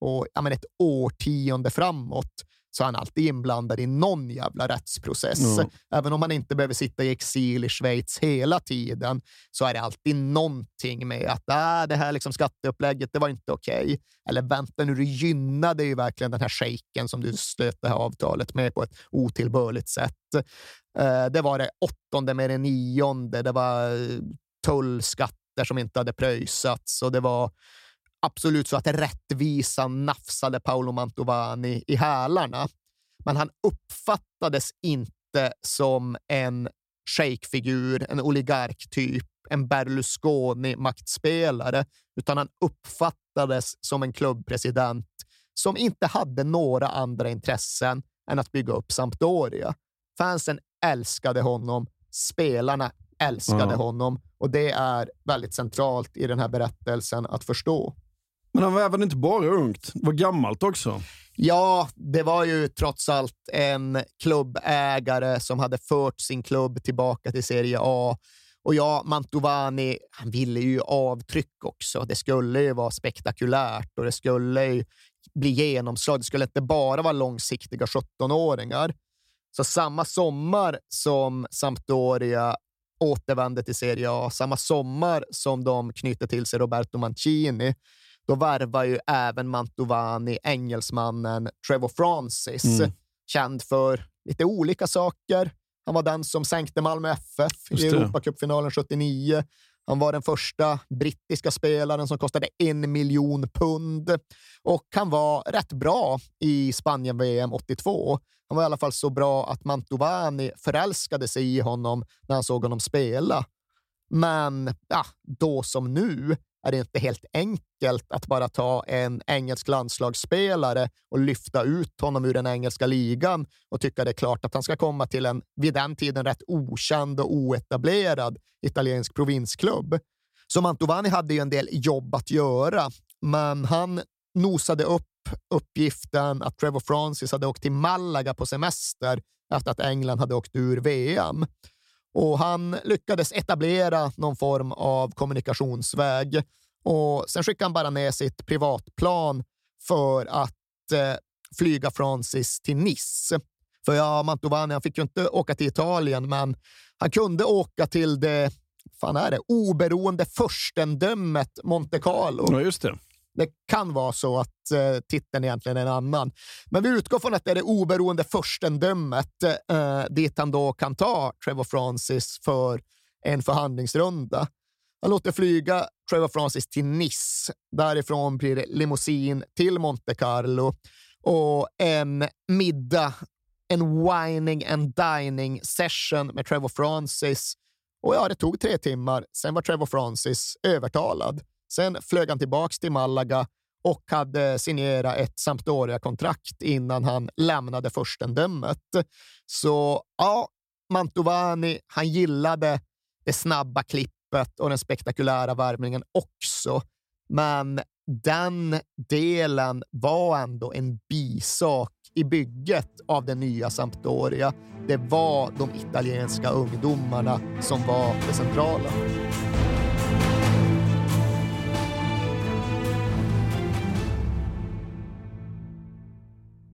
[0.00, 2.44] och ja, men ett årtionde framåt
[2.76, 5.58] så är han alltid inblandad i någon jävla rättsprocess.
[5.58, 5.70] Mm.
[5.94, 9.80] Även om man inte behöver sitta i exil i Schweiz hela tiden så är det
[9.80, 13.84] alltid någonting med att äh, det här liksom skatteupplägget, det var inte okej.
[13.84, 13.98] Okay.
[14.30, 17.96] Eller vänta nu, du gynnade ju verkligen den här shejken som du slöt det här
[17.96, 20.12] avtalet med på ett otillbörligt sätt.
[20.98, 23.42] Uh, det var det åttonde med det nionde.
[23.42, 24.20] Det var uh,
[24.66, 27.50] tullskatter som inte hade pröjsats och det var
[28.24, 32.68] absolut så att rättvisan nafsade Paolo Mantovani i hälarna.
[33.24, 36.68] Men han uppfattades inte som en
[37.10, 41.84] shejkfigur, en oligarktyp, en Berlusconi-maktspelare,
[42.20, 45.06] utan han uppfattades som en klubbpresident
[45.54, 49.74] som inte hade några andra intressen än att bygga upp Sampdoria.
[50.18, 53.78] Fansen älskade honom, spelarna älskade mm.
[53.78, 57.94] honom och det är väldigt centralt i den här berättelsen att förstå.
[58.54, 61.02] Men han var även inte bara ungt, det var gammalt också.
[61.36, 67.44] Ja, det var ju trots allt en klubbägare som hade fört sin klubb tillbaka till
[67.44, 68.16] Serie A.
[68.62, 72.04] Och ja, Mantovani, han ville ju avtryck också.
[72.04, 74.84] Det skulle ju vara spektakulärt och det skulle ju
[75.34, 76.20] bli genomslag.
[76.20, 78.94] Det skulle inte bara vara långsiktiga 17-åringar.
[79.56, 82.56] Så samma sommar som Sampdoria
[83.00, 87.74] återvände till Serie A, samma sommar som de knyter till sig Roberto Mancini,
[88.26, 92.92] då värvar ju även Mantovani engelsmannen Trevor Francis, mm.
[93.26, 95.50] känd för lite olika saker.
[95.86, 99.44] Han var den som sänkte Malmö FF i Europacupfinalen 79.
[99.86, 104.18] Han var den första brittiska spelaren som kostade en miljon pund
[104.62, 108.18] och han var rätt bra i Spanien-VM 82.
[108.48, 112.44] Han var i alla fall så bra att Mantovani förälskade sig i honom när han
[112.44, 113.44] såg honom spela.
[114.10, 115.04] Men ja,
[115.38, 121.18] då som nu är det inte helt enkelt att bara ta en engelsk landslagsspelare och
[121.18, 124.76] lyfta ut honom ur den engelska ligan och tycka det är klart att han ska
[124.76, 129.98] komma till en vid den tiden rätt okänd och oetablerad italiensk provinsklubb.
[130.46, 134.00] Så Mantovani hade ju en del jobb att göra, men han
[134.34, 135.02] nosade upp
[135.54, 139.22] uppgiften att Trevor Francis hade åkt till Malaga på semester
[139.54, 141.46] efter att England hade åkt ur VM.
[142.14, 146.42] Och han lyckades etablera någon form av kommunikationsväg
[146.84, 149.44] och sen skickade han bara ner sitt privatplan
[149.88, 151.14] för att eh,
[151.58, 153.40] flyga Francis till Nice.
[153.86, 156.56] För ja, Mantovani han fick ju inte åka till Italien, men
[156.98, 158.50] han kunde åka till det
[159.00, 162.48] fan är det, oberoende förstendömet Monte Carlo.
[162.50, 162.98] Ja, just det.
[163.34, 166.32] Det kan vara så att eh, titeln egentligen är en annan.
[166.70, 170.94] Men vi utgår från att det är det oberoende förstendömet eh, dit han då kan
[170.94, 172.80] ta Trevor Francis för
[173.24, 174.48] en förhandlingsrunda.
[175.02, 177.52] Han låter flyga Trevor Francis till Nice.
[177.76, 180.74] Därifrån blir det limousin till Monte Carlo
[181.22, 183.14] och en middag,
[183.68, 187.54] en wining and dining session med Trevor Francis.
[188.02, 189.26] Och ja, det tog tre timmar.
[189.36, 191.40] Sen var Trevor Francis övertalad.
[191.76, 193.46] Sen flög han tillbaka till Malaga
[193.84, 198.78] och hade signerat ett Sampdoria-kontrakt innan han lämnade förstendömet.
[199.46, 200.48] Så ja,
[200.92, 202.80] Mantovani, han gillade
[203.24, 206.82] det snabba klippet och den spektakulära värvningen också.
[207.28, 207.80] Men
[208.22, 214.52] den delen var ändå en bisak i bygget av det nya Sampdoria.
[214.88, 218.90] Det var de italienska ungdomarna som var det centrala.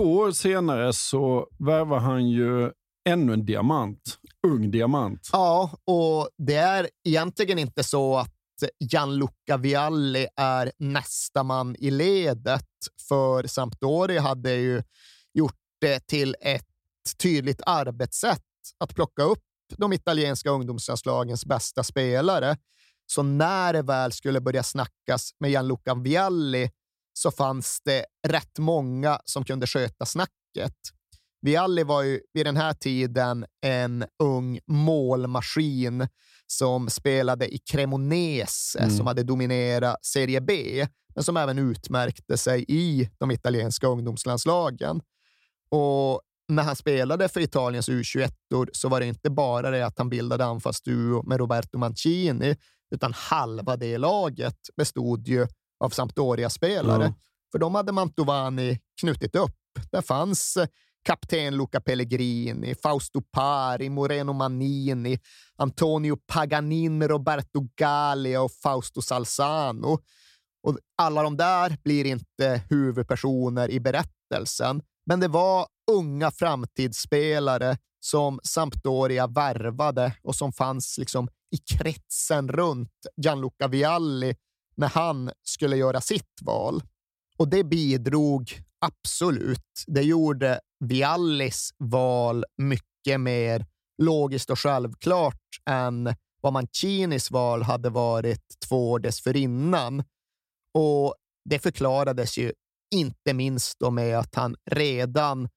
[0.00, 2.70] Två år senare så värvar han ju
[3.08, 4.18] ännu en diamant.
[4.46, 5.28] Ung diamant.
[5.32, 8.34] Ja, och det är egentligen inte så att
[8.78, 12.66] Gianluca Vialli är nästa man i ledet,
[13.08, 14.82] för Sampdoria hade ju
[15.34, 16.66] gjort det till ett
[17.22, 18.42] tydligt arbetssätt
[18.78, 19.44] att plocka upp
[19.76, 22.56] de italienska ungdomslandslagens bästa spelare.
[23.06, 26.70] Så när det väl skulle börja snackas med Gianluca Vialli
[27.12, 30.74] så fanns det rätt många som kunde sköta snacket.
[31.42, 36.08] Vialli var ju vid den här tiden en ung målmaskin
[36.46, 38.90] som spelade i Cremonese Mm.
[38.96, 45.00] som hade dominerat Serie B, men som även utmärkte sig i de italienska ungdomslandslagen.
[45.70, 48.30] Och när han spelade för Italiens U21
[48.72, 52.56] så var det inte bara det att han bildade anfallsduo med Roberto Mancini,
[52.94, 55.46] utan halva det laget bestod ju
[55.80, 57.04] av Sampdoria-spelare.
[57.04, 57.14] Ja.
[57.52, 59.56] För de hade Mantovani knutit upp.
[59.92, 60.66] Där fanns eh,
[61.02, 65.18] kapten Luca Pellegrini, Fausto Pari, Moreno Manini,
[65.56, 69.98] Antonio Paganin, Roberto Gallia och Fausto Salzano.
[70.62, 78.40] Och alla de där blir inte huvudpersoner i berättelsen, men det var unga framtidsspelare som
[78.42, 84.34] Sampdoria värvade och som fanns liksom i kretsen runt Gianluca Vialli
[84.80, 86.82] när han skulle göra sitt val.
[87.38, 89.84] Och det bidrog absolut.
[89.86, 93.66] Det gjorde Viallis val mycket mer
[94.02, 100.04] logiskt och självklart än vad Mancinis val hade varit två år dessförinnan.
[100.74, 101.14] Och
[101.50, 102.52] det förklarades ju
[102.94, 105.48] inte minst då med att han redan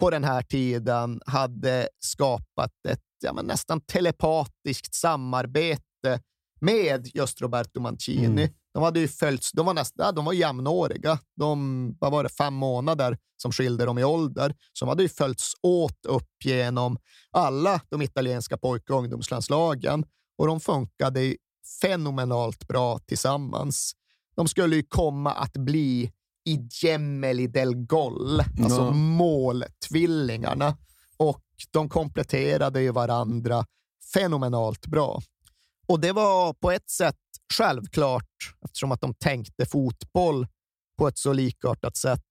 [0.00, 6.20] på den här tiden hade skapat ett ja, men nästan telepatiskt samarbete
[6.60, 8.42] med just Roberto Mancini.
[8.42, 8.54] Mm.
[8.76, 11.18] De hade ju följts, de var, nästan, de var jämnåriga.
[11.36, 14.54] De, vad var det, fem månader som skilde dem i ålder.
[14.72, 16.98] Så de hade ju följts åt upp genom
[17.30, 20.04] alla de italienska pojk och ungdomslandslagen
[20.38, 21.36] och de funkade
[21.80, 23.92] fenomenalt bra tillsammans.
[24.36, 26.12] De skulle ju komma att bli
[26.48, 28.90] i Gemelli del Gol, alltså Ja.
[28.90, 30.76] måltvillingarna.
[31.16, 33.64] Och de kompletterade ju varandra
[34.14, 35.20] fenomenalt bra.
[35.88, 37.16] Och det var på ett sätt
[37.54, 40.46] självklart eftersom att de tänkte fotboll
[40.98, 42.24] på ett så likartat sätt,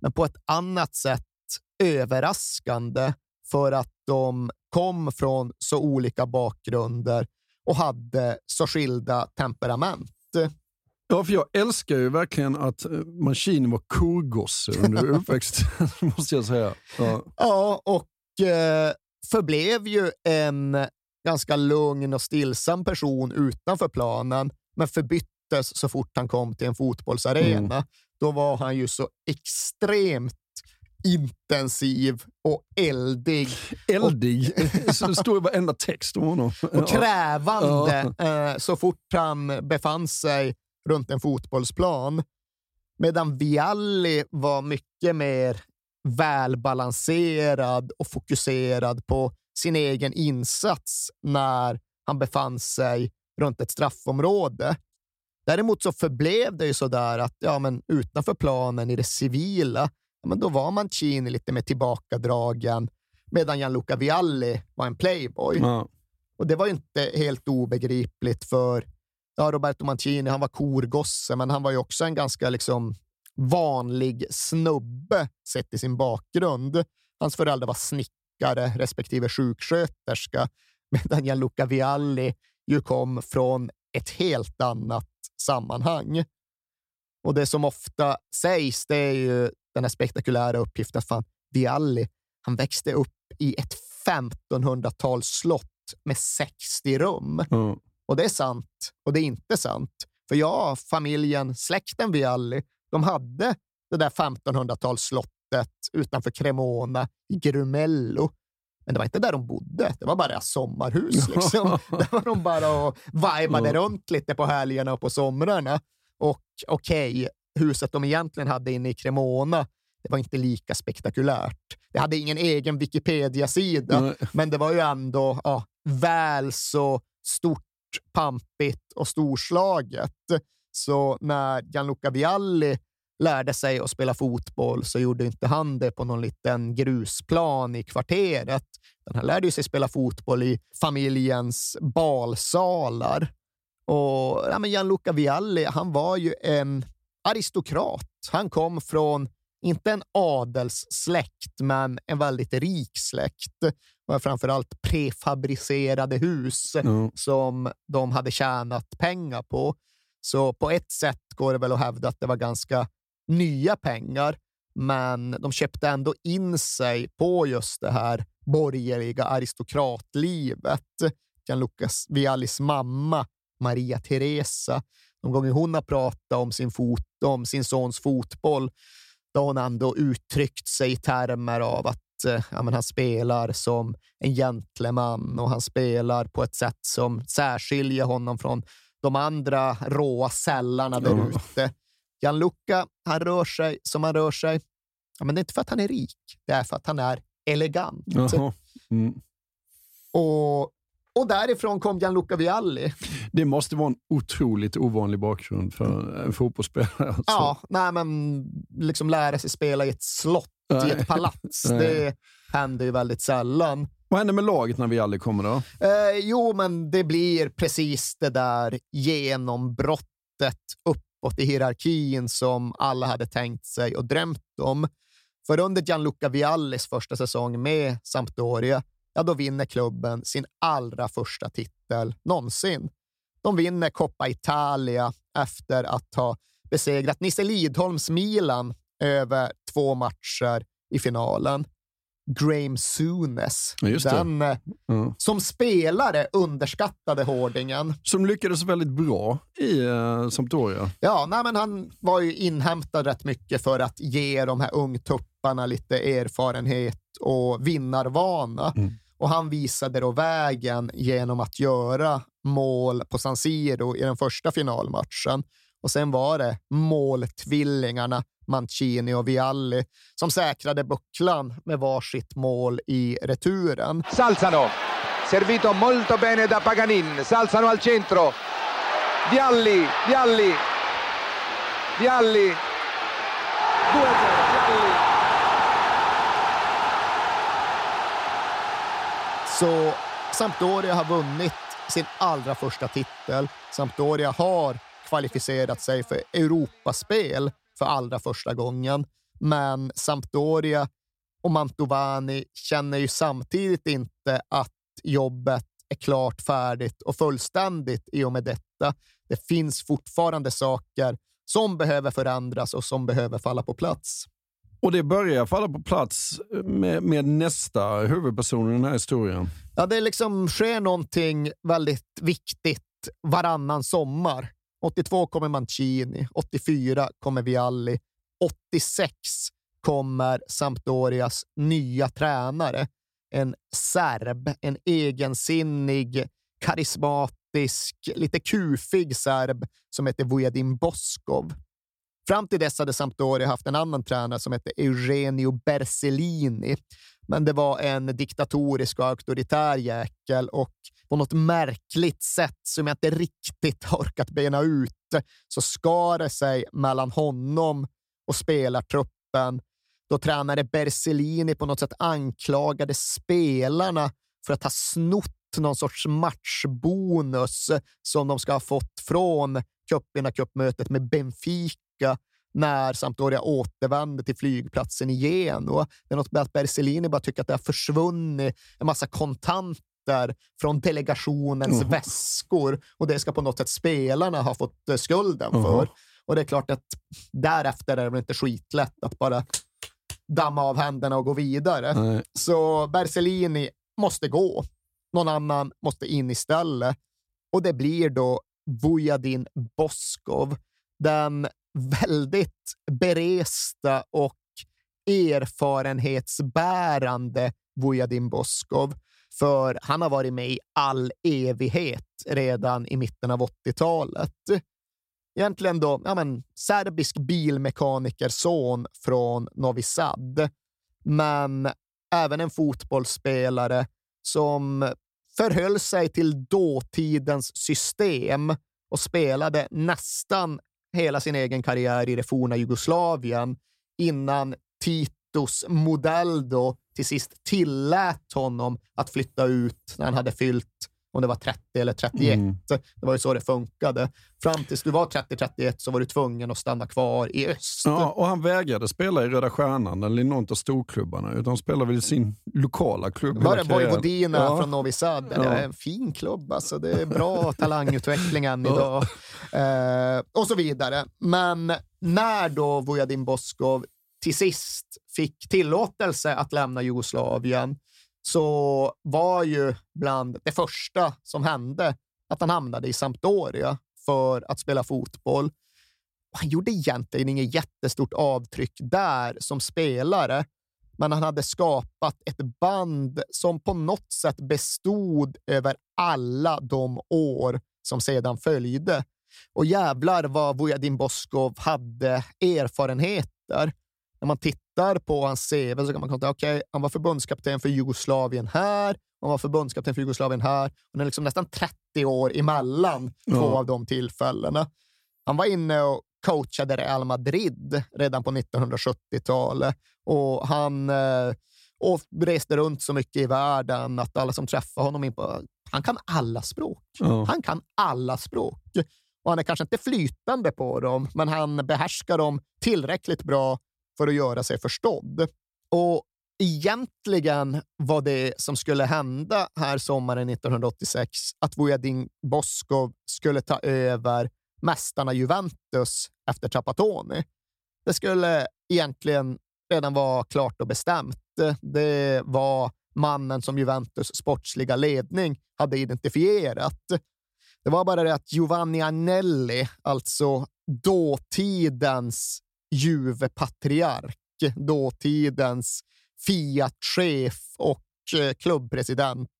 [0.00, 1.22] men på ett annat sätt
[1.82, 3.12] överraskande
[3.50, 7.26] för att de kom från så olika bakgrunder
[7.66, 10.10] och hade så skilda temperament.
[11.06, 16.44] Ja, för jag älskar ju verkligen att eh, Mancini var korgosse under uppväxten, måste jag
[16.44, 16.74] säga.
[16.98, 18.92] Ja, ja och eh,
[19.30, 20.86] förblev ju en
[21.24, 26.74] ganska lugn och stillsam person utanför planen, men förbyttes så fort han kom till en
[26.74, 27.74] fotbollsarena.
[27.74, 27.86] Mm.
[28.20, 30.34] Då var han ju så extremt
[31.04, 33.48] intensiv och eldig.
[33.88, 34.52] Eldig?
[34.86, 36.52] Det står i varenda text om honom.
[36.72, 38.50] Och krävande ja.
[38.50, 40.54] eh, så fort han befann sig
[40.88, 42.22] runt en fotbollsplan.
[42.98, 45.60] Medan Vialli var mycket mer
[46.08, 54.76] välbalanserad och fokuserad på sin egen insats när han befann sig runt ett straffområde.
[55.46, 59.90] Däremot så förblev det ju så där att ja, men utanför planen i det civila,
[60.22, 62.88] ja, men då var Mancini lite mer tillbakadragen,
[63.30, 65.58] medan Gianluca Vialli var en playboy.
[65.58, 65.88] Ja.
[66.36, 68.86] Och det var ju inte helt obegripligt för
[69.36, 72.94] ja, Roberto Mancini, han var korgosse, men han var ju också en ganska liksom,
[73.36, 76.84] vanlig snubbe sett i sin bakgrund.
[77.20, 78.23] Hans föräldrar var snickare
[78.76, 80.48] respektive sjuksköterska,
[80.90, 82.34] medan Gianluca Vialli
[82.66, 85.10] ju kom från ett helt annat
[85.40, 86.24] sammanhang.
[87.24, 92.08] Och det som ofta sägs, det är ju den här spektakulära uppgiften att fan, Vialli,
[92.42, 93.08] han växte upp
[93.38, 93.74] i ett
[94.06, 95.70] 1500-talsslott
[96.04, 97.40] med 60 rum.
[97.50, 97.78] Mm.
[98.06, 99.90] Och det är sant och det är inte sant.
[100.28, 103.54] För ja, familjen, släkten Vialli, de hade
[103.90, 104.10] det där
[105.54, 108.30] 1500-talsslottet utanför Cremona i Grumello.
[108.86, 109.94] Men det var inte där de bodde.
[110.00, 111.28] Det var bara deras sommarhus.
[111.34, 111.78] Liksom.
[111.90, 115.80] där var de bara och vibade runt lite på helgerna och på somrarna.
[116.18, 117.28] Och okej, okay,
[117.60, 119.66] huset de egentligen hade inne i Cremona,
[120.02, 121.58] det var inte lika spektakulärt.
[121.92, 127.64] Det hade ingen egen Wikipedia-sida, men det var ju ändå ja, väl så stort
[128.12, 130.12] pampigt och storslaget.
[130.72, 132.78] Så när Gianluca Vialli
[133.18, 137.82] lärde sig att spela fotboll så gjorde inte han det på någon liten grusplan i
[137.82, 138.66] kvarteret.
[139.14, 143.32] Han lärde sig spela fotboll i familjens balsalar.
[143.86, 146.84] Och ja, men Gianluca Vialli, han var ju en
[147.28, 148.10] aristokrat.
[148.32, 149.28] Han kom från
[149.62, 153.74] inte en adelssläkt, men en väldigt rik släkt.
[154.06, 157.10] Var framförallt prefabricerade hus mm.
[157.14, 159.74] som de hade tjänat pengar på.
[160.20, 162.88] Så på ett sätt går det väl att hävda att det var ganska
[163.28, 164.36] nya pengar,
[164.74, 170.80] men de köpte ändå in sig på just det här borgerliga aristokratlivet.
[171.48, 173.26] Gianluca Viallis mamma,
[173.60, 174.82] Maria Teresa,
[175.22, 178.70] de gånger hon har pratat om sin, fot, om sin sons fotboll
[179.34, 184.34] då hon ändå uttryckt sig i termer av att eh, ja, han spelar som en
[184.34, 188.62] gentleman och han spelar på ett sätt som särskiljer honom från
[189.02, 191.74] de andra råa sällarna där ute.
[192.24, 194.60] Gianluca, han rör sig som han rör sig.
[195.18, 196.16] Ja, men det är inte för att han är rik,
[196.46, 198.06] det är för att han är elegant.
[198.90, 199.14] Mm.
[200.12, 200.70] Och
[201.16, 202.94] och därifrån kom Gianluca Vialli.
[203.32, 207.08] Det måste vara en otroligt ovanlig bakgrund för en fotbollsspelare.
[207.08, 207.22] Alltså.
[207.26, 208.44] Ja, nej, men
[208.78, 210.88] liksom lära sig spela i ett slott, nej.
[210.88, 211.66] i ett palats.
[211.70, 211.78] Nej.
[211.78, 212.16] Det
[212.52, 213.88] händer ju väldigt sällan.
[214.08, 215.62] Vad händer med laget när Vialli kommer då?
[215.86, 220.08] Eh, jo, men det blir precis det där genombrottet
[221.24, 224.88] uppåt i hierarkin som alla hade tänkt sig och drömt om.
[225.46, 228.82] För under Gianluca Viallis första säsong med Sampdoria
[229.14, 232.88] ja, då vinner klubben sin allra första titel någonsin.
[233.42, 236.36] De vinner Coppa Italia efter att ha
[236.70, 241.66] besegrat Nisse Lidholms Milan över två matcher i finalen.
[242.26, 245.14] Graham Sunes, den mm.
[245.18, 247.94] som spelare underskattade hårdingen.
[248.02, 250.90] Som lyckades väldigt bra i uh, Sampdoria.
[251.00, 255.66] Ja, nej, men han var ju inhämtad rätt mycket för att ge de här ungtupparna
[255.66, 258.72] lite erfarenhet och vinnarvana.
[258.76, 258.92] Mm.
[259.18, 264.52] Och han visade då vägen genom att göra mål på San Siro i den första
[264.52, 265.42] finalmatchen.
[265.84, 273.18] Och sen var det måltvillingarna Mancini och Vialli som säkrade bucklan med varsitt mål i
[273.22, 274.02] returen.
[274.12, 274.68] Salzano,
[275.30, 277.24] servito molto bene da Paganin.
[277.24, 278.32] Salzano al centro.
[279.30, 280.54] Vialli, Vialli,
[282.00, 282.48] Vialli.
[282.48, 282.56] 2-0,
[284.52, 284.92] Vialli.
[289.58, 289.92] Så
[290.32, 291.52] Sampdoria har vunnit
[291.88, 293.48] sin allra första titel.
[293.70, 294.78] Sampdoria har
[295.08, 299.06] kvalificerat sig för Europaspel för allra första gången.
[299.40, 300.88] Men Sampdoria
[301.42, 308.32] och Mantovani känner ju samtidigt inte att jobbet är klart, färdigt och fullständigt i och
[308.32, 308.94] med detta.
[309.28, 314.24] Det finns fortfarande saker som behöver förändras och som behöver falla på plats.
[314.80, 319.48] Och det börjar falla på plats med, med nästa huvudperson i den här historien.
[319.76, 322.82] Ja, det liksom sker någonting väldigt viktigt
[323.22, 324.53] varannan sommar.
[324.84, 327.98] 82 kommer Mancini, 84 kommer Vialli,
[328.72, 329.48] 86
[329.80, 332.86] kommer Sampdorias nya tränare.
[333.30, 336.28] En serb, en egensinnig,
[336.60, 341.54] karismatisk, lite kufig serb som heter Vujadin Boskov.
[342.26, 346.76] Fram till dess hade Sampdoria haft en annan tränare som hette Eugenio Bersellini.
[347.28, 350.72] Men det var en diktatorisk och auktoritär jäkel och
[351.08, 354.92] på något märkligt sätt som jag inte riktigt orkat bena ut
[355.48, 357.86] så skar det sig mellan honom
[358.26, 359.60] och spelartruppen
[360.10, 364.10] då tränare Bersellini på något sätt anklagade spelarna
[364.46, 367.70] för att ha snott någon sorts matchbonus
[368.02, 371.83] som de ska ha fått från cupvinnarcupmötet med Benfica
[372.54, 375.86] när Sampdoria återvände till flygplatsen i Genua.
[376.08, 380.34] Det är något med att Bersellini bara tycker att det har försvunnit en massa kontanter
[380.60, 381.88] från delegationens mm.
[381.88, 385.82] väskor och det ska på något sätt spelarna ha fått eh, skulden för.
[385.82, 385.94] Mm.
[386.26, 386.84] Och det är klart att
[387.32, 389.44] därefter är det inte skitlätt att bara
[390.32, 391.90] damma av händerna och gå vidare.
[391.90, 392.22] Mm.
[392.38, 393.70] Så Bersellini
[394.00, 394.64] måste gå.
[395.12, 396.96] Någon annan måste in istället.
[397.52, 398.40] Och det blir då
[398.82, 400.56] Vujadin Boskov,
[400.98, 404.36] den väldigt beresta och
[405.06, 408.94] erfarenhetsbärande Vujadin Boskov.
[409.38, 414.32] För han har varit med i all evighet redan i mitten av 80-talet.
[415.38, 420.48] Egentligen då, ja men, serbisk bilmekanikerson från Novi Sad,
[421.04, 421.68] men
[422.14, 423.86] även en fotbollsspelare
[424.22, 424.92] som
[425.36, 428.56] förhöll sig till dåtidens system
[428.90, 430.60] och spelade nästan
[430.94, 433.56] hela sin egen karriär i det forna Jugoslavien
[433.98, 440.66] innan Titos modell då till sist tillät honom att flytta ut när han hade fyllt
[441.14, 442.34] om det var 30 eller 31.
[442.34, 442.56] Mm.
[442.68, 444.10] Det var ju så det funkade.
[444.42, 447.82] Fram tills du var 30-31 så var du tvungen att stanna kvar i öst.
[447.84, 451.84] Ja, och han vägrade spela i Röda Stjärnan eller i någon av storklubbarna, utan spelade
[451.84, 453.42] väl i sin lokala klubb.
[453.42, 454.56] Var det Vojvodina ja.
[454.56, 455.24] från Novi Sad?
[455.28, 456.78] Det är en fin klubb alltså.
[456.78, 459.02] Det är bra talangutveckling idag.
[459.52, 461.04] Eh, och så vidare.
[461.20, 463.86] Men när då Vujadin Boskov
[464.22, 464.86] till sist
[465.16, 467.76] fick tillåtelse att lämna Jugoslavien
[468.26, 471.96] så var ju bland det första som hände
[472.28, 475.50] att han hamnade i Sampdoria för att spela fotboll.
[476.32, 480.44] Han gjorde egentligen inget jättestort avtryck där som spelare,
[480.98, 487.60] men han hade skapat ett band som på något sätt bestod över alla de år
[487.82, 489.04] som sedan följde.
[489.52, 493.72] Och jävlar vad Vujadin Boskov hade erfarenheter.
[494.24, 497.60] När man tittar på hans CV så kan man konstatera att okay, han var förbundskapten
[497.60, 500.64] för Jugoslavien här, han var förbundskapten för Jugoslavien här.
[500.66, 503.58] Och det är liksom nästan 30 år emellan två ja.
[503.58, 504.70] av de tillfällena.
[505.26, 511.34] Han var inne och coachade Real Madrid redan på 1970-talet och han eh,
[511.80, 515.82] och reste runt så mycket i världen att alla som träffade honom in på, han
[515.82, 516.84] kan alla språk.
[516.98, 517.24] Ja.
[517.24, 518.62] Han kan alla språk.
[519.24, 523.58] Och han är kanske inte flytande på dem, men han behärskar dem tillräckligt bra
[523.96, 525.28] för att göra sig förstådd.
[525.68, 526.02] Och
[526.38, 534.30] egentligen var det som skulle hända här sommaren 1986 att Vujadin Boskov skulle ta över
[534.62, 537.24] mästarna Juventus efter Trapattoni.
[537.86, 539.38] Det skulle egentligen
[539.72, 541.16] redan vara klart och bestämt.
[541.60, 546.80] Det var mannen som Juventus sportsliga ledning hade identifierat.
[547.64, 550.46] Det var bara det att Giovanni Agnelli, alltså
[550.82, 552.40] dåtidens
[552.74, 554.18] Juve-patriark,
[554.56, 555.80] dåtidens
[556.26, 557.84] Fiat-chef och
[558.20, 559.30] eh, klubbpresident,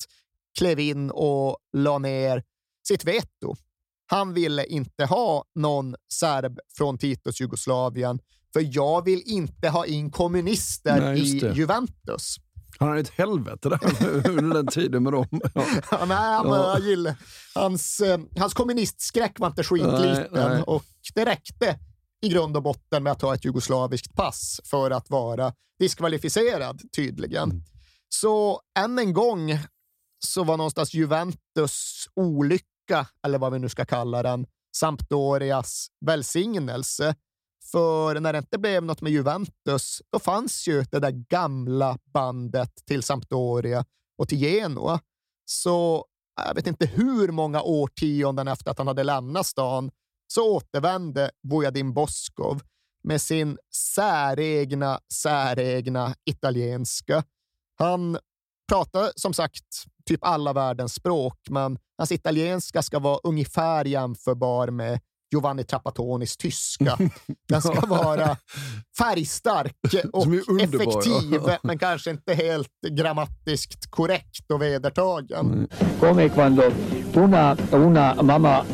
[0.58, 2.42] klev in och la ner
[2.88, 3.56] sitt veto.
[4.06, 8.18] Han ville inte ha någon serb från Titos Jugoslavien,
[8.52, 12.36] för jag vill inte ha in kommunister Nej, i Juventus.
[12.78, 13.80] Han hade ett helvete där
[14.30, 15.26] under den tiden med dem.
[15.30, 15.66] Ja.
[15.90, 16.72] ja, nej, han, ja.
[16.72, 17.14] jag gillar,
[17.54, 20.62] hans, eh, hans kommunistskräck var inte skitliten nej, nej.
[20.62, 21.78] och det räckte
[22.24, 27.50] i grund och botten med att ha ett jugoslaviskt pass för att vara diskvalificerad, tydligen.
[27.50, 27.64] Mm.
[28.08, 29.58] Så än en gång
[30.26, 34.46] så var någonstans Juventus olycka, eller vad vi nu ska kalla den,
[34.76, 37.14] Sampdorias välsignelse.
[37.72, 42.72] För när det inte blev något med Juventus, då fanns ju det där gamla bandet
[42.86, 43.84] till Sampdoria
[44.18, 45.00] och till Genoa.
[45.44, 46.04] Så
[46.46, 49.90] jag vet inte hur många årtionden efter att han hade lämnat stan
[50.34, 52.62] så återvände Vujadin Boskov
[53.04, 53.58] med sin
[53.94, 57.24] säregna, säregna italienska.
[57.78, 58.18] Han
[58.68, 59.64] pratar som sagt
[60.06, 65.00] typ alla världens språk, men hans italienska ska vara ungefär jämförbar med
[65.32, 66.98] Giovanni Trappatonis tyska.
[67.48, 68.36] Den ska vara
[68.98, 69.76] färgstark
[70.12, 70.26] och
[70.60, 75.68] effektiv, men kanske inte helt grammatiskt korrekt och vedertagen.
[76.00, 76.72] Come quando
[77.14, 78.64] una, una mamma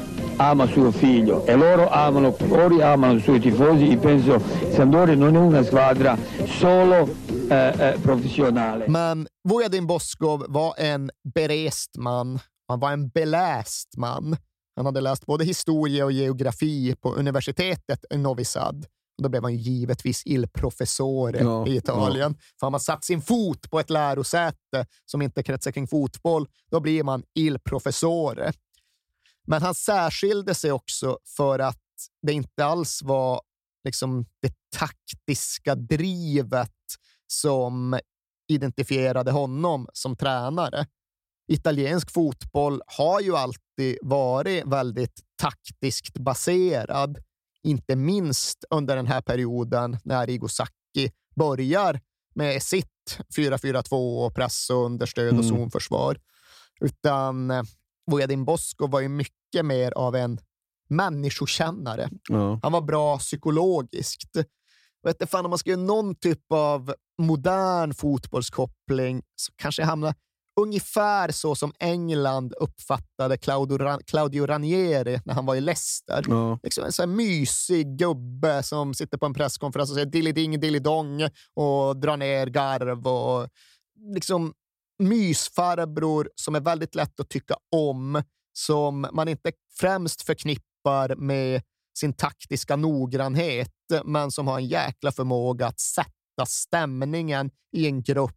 [0.41, 4.41] ama suo figlio e loro amano, loro amano i suoi tifosi, penso
[4.73, 6.17] Sampdoria non è una squadra
[6.47, 7.09] solo
[7.51, 8.89] eh, eh, professionale.
[8.89, 12.39] Men Vujadin Boskov var en berest man.
[12.69, 14.37] Han var en beläst man.
[14.77, 18.87] Han hade läst både historia och geografi på universitetet i Novi Sad.
[19.23, 22.35] då blev han givetvis il professore ja, i Italien.
[22.39, 22.45] Ja.
[22.61, 26.81] För har man satt sin fot på ett lärosäte som inte kretsar kring fotboll, då
[26.81, 28.53] blir man il professore.
[29.47, 31.79] Men han särskilde sig också för att
[32.23, 33.41] det inte alls var
[33.85, 36.71] liksom det taktiska drivet
[37.27, 37.99] som
[38.49, 40.87] identifierade honom som tränare.
[41.49, 47.19] Italiensk fotboll har ju alltid varit väldigt taktiskt baserad,
[47.63, 52.01] inte minst under den här perioden när Rigo Sacchi börjar
[52.35, 55.49] med sitt 4-4-2 och press och understöd och mm.
[55.49, 56.21] zonförsvar.
[56.81, 57.53] Utan
[58.11, 60.41] Vujadin Bosko var ju mycket mer av en
[60.89, 62.11] människokännare.
[62.29, 62.61] Ja.
[62.63, 64.37] Han var bra psykologiskt.
[65.03, 69.87] Vet inte fan, om man ska göra någon typ av modern fotbollskoppling så kanske jag
[69.87, 70.15] hamnar
[70.61, 76.25] ungefär så som England uppfattade Claudio, Claudio Ranieri när han var i Leicester.
[76.29, 76.59] Ja.
[76.63, 81.23] Liksom en sån mysig gubbe som sitter på en presskonferens och säger dilliding dillidong
[81.55, 83.49] och drar ner garv och
[84.15, 84.55] liksom
[85.01, 88.23] mysfarbror som är väldigt lätt att tycka om,
[88.53, 91.63] som man inte främst förknippar med
[91.99, 93.73] sin taktiska noggrannhet,
[94.05, 98.37] men som har en jäkla förmåga att sätta stämningen i en grupp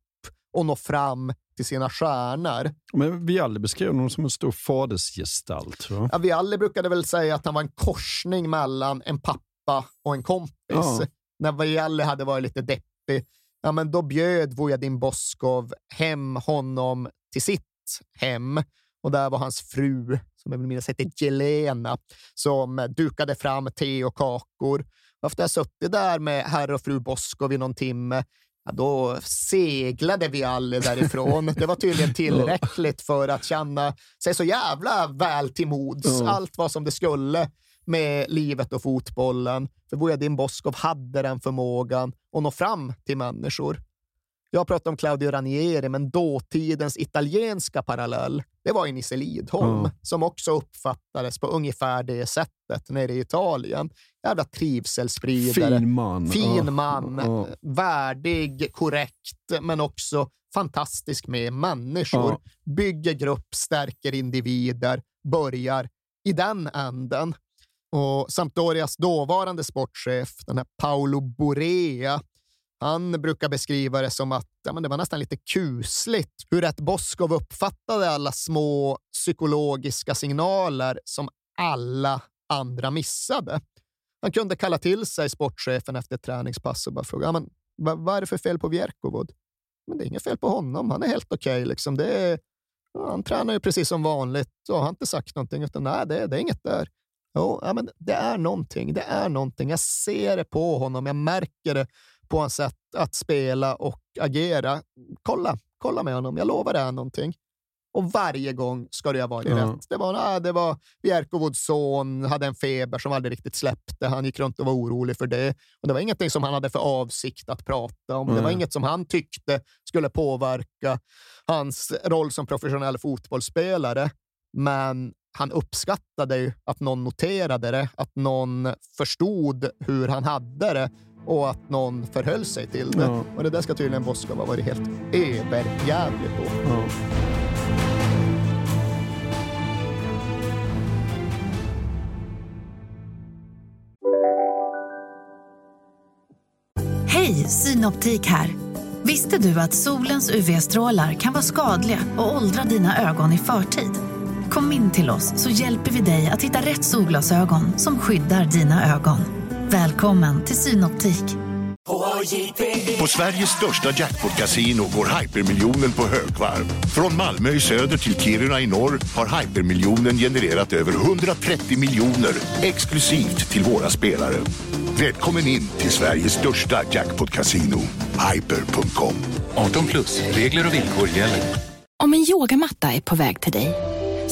[0.53, 2.71] och nå fram till sina stjärnor.
[2.93, 5.87] Men Vialli beskrev honom som en stor fadersgestalt.
[5.89, 10.23] Ja, Vialli brukade väl säga att han var en korsning mellan en pappa och en
[10.23, 10.53] kompis.
[10.67, 11.01] Ja.
[11.39, 13.27] När Vialli hade varit lite deppig
[13.63, 18.63] ja, men då bjöd Vujadin Boskov hem honom till sitt hem
[19.03, 21.97] och där var hans fru, som jag vill minnas hette Jelena,
[22.33, 24.85] som dukade fram te och kakor.
[25.21, 28.23] Och efter att ha suttit där med herr och fru Boskov i någon timme,
[28.65, 31.45] ja, då seglade vi alla därifrån.
[31.45, 36.21] Det var tydligen tillräckligt för att känna sig så jävla väl till mods.
[36.21, 37.49] Allt var som det skulle
[37.85, 39.69] med livet och fotbollen.
[39.89, 43.81] För Vujadin Boskov hade den förmågan att nå fram till människor.
[44.55, 49.91] Jag pratar om Claudio Ranieri, men dåtidens italienska parallell, det var ju Nisse Lidholm, mm.
[50.01, 53.89] som också uppfattades på ungefär det sättet nere i Italien.
[54.23, 55.79] Jävla trivselspridare.
[55.79, 56.27] Fin man.
[56.27, 57.19] Fin man.
[57.19, 57.45] Mm.
[57.61, 62.29] Värdig, korrekt, men också fantastisk med människor.
[62.29, 62.41] Mm.
[62.75, 65.89] Bygger grupp, stärker individer, börjar
[66.23, 67.35] i den änden.
[67.95, 72.21] Och Sampdorias dåvarande sportchef, den här Paolo Borea,
[72.79, 76.79] han brukar beskriva det som att ja, men det var nästan lite kusligt hur ett
[76.79, 83.61] Boskov uppfattade alla små psykologiska signaler som alla andra missade.
[84.21, 87.99] Han kunde kalla till sig sportchefen efter ett träningspass och bara fråga ja, men, vad,
[87.99, 89.31] vad är det för fel på Vjerkovod?
[89.87, 90.91] Men det är inget fel på honom.
[90.91, 91.53] Han är helt okej.
[91.53, 91.95] Okay, liksom.
[92.93, 95.63] ja, han tränar ju precis som vanligt och har inte sagt någonting.
[95.63, 96.89] Utan, nej, det, det är inget där.
[97.35, 98.93] Jo, ja, men det är någonting.
[98.93, 99.69] Det är någonting.
[99.69, 101.05] Jag ser det på honom.
[101.05, 101.87] Jag märker det
[102.27, 104.81] på hans sätt att spela och agera.
[105.23, 106.37] Kolla, kolla med honom.
[106.37, 107.33] Jag lovar det är någonting.
[107.93, 109.69] Och varje gång ska det ha varit mm.
[109.71, 109.85] rätt.
[109.89, 114.07] Det var, nej, det var Bjerkovods son, hade en feber som aldrig riktigt släppte.
[114.07, 115.49] Han gick runt och var orolig för det.
[115.81, 118.27] Och Det var ingenting som han hade för avsikt att prata om.
[118.27, 118.35] Mm.
[118.35, 120.99] Det var inget som han tyckte skulle påverka
[121.47, 124.09] hans roll som professionell fotbollsspelare.
[124.57, 128.67] Men han uppskattade ju att någon noterade det, att någon
[128.97, 130.89] förstod hur han hade det
[131.25, 133.03] och att någon förhöll sig till det.
[133.03, 133.23] Ja.
[133.37, 136.43] Och det där ska tydligen Boskov ha varit helt överjävlig på.
[136.69, 136.83] Ja.
[147.07, 148.55] Hej, Synoptik här.
[149.03, 154.12] Visste du att solens UV-strålar kan vara skadliga och åldra dina ögon i förtid?
[154.53, 158.95] Kom in till oss så hjälper vi dig att hitta rätt solglasögon som skyddar dina
[158.95, 159.17] ögon.
[159.69, 161.23] Välkommen till Synoptik.
[162.99, 166.65] På Sveriges största jackpot-kasino går hypermiljonen på högvarv.
[166.95, 173.49] Från Malmö i söder till Kiruna i norr har hypermiljonen genererat över 130 miljoner exklusivt
[173.49, 174.37] till våra spelare.
[174.99, 177.81] Välkommen in till Sveriges största jackpot-kasino,
[178.33, 179.15] hyper.com.
[179.55, 181.43] 18 plus, regler och villkor gäller.
[182.03, 183.92] Om en yogamatta är på väg till dig,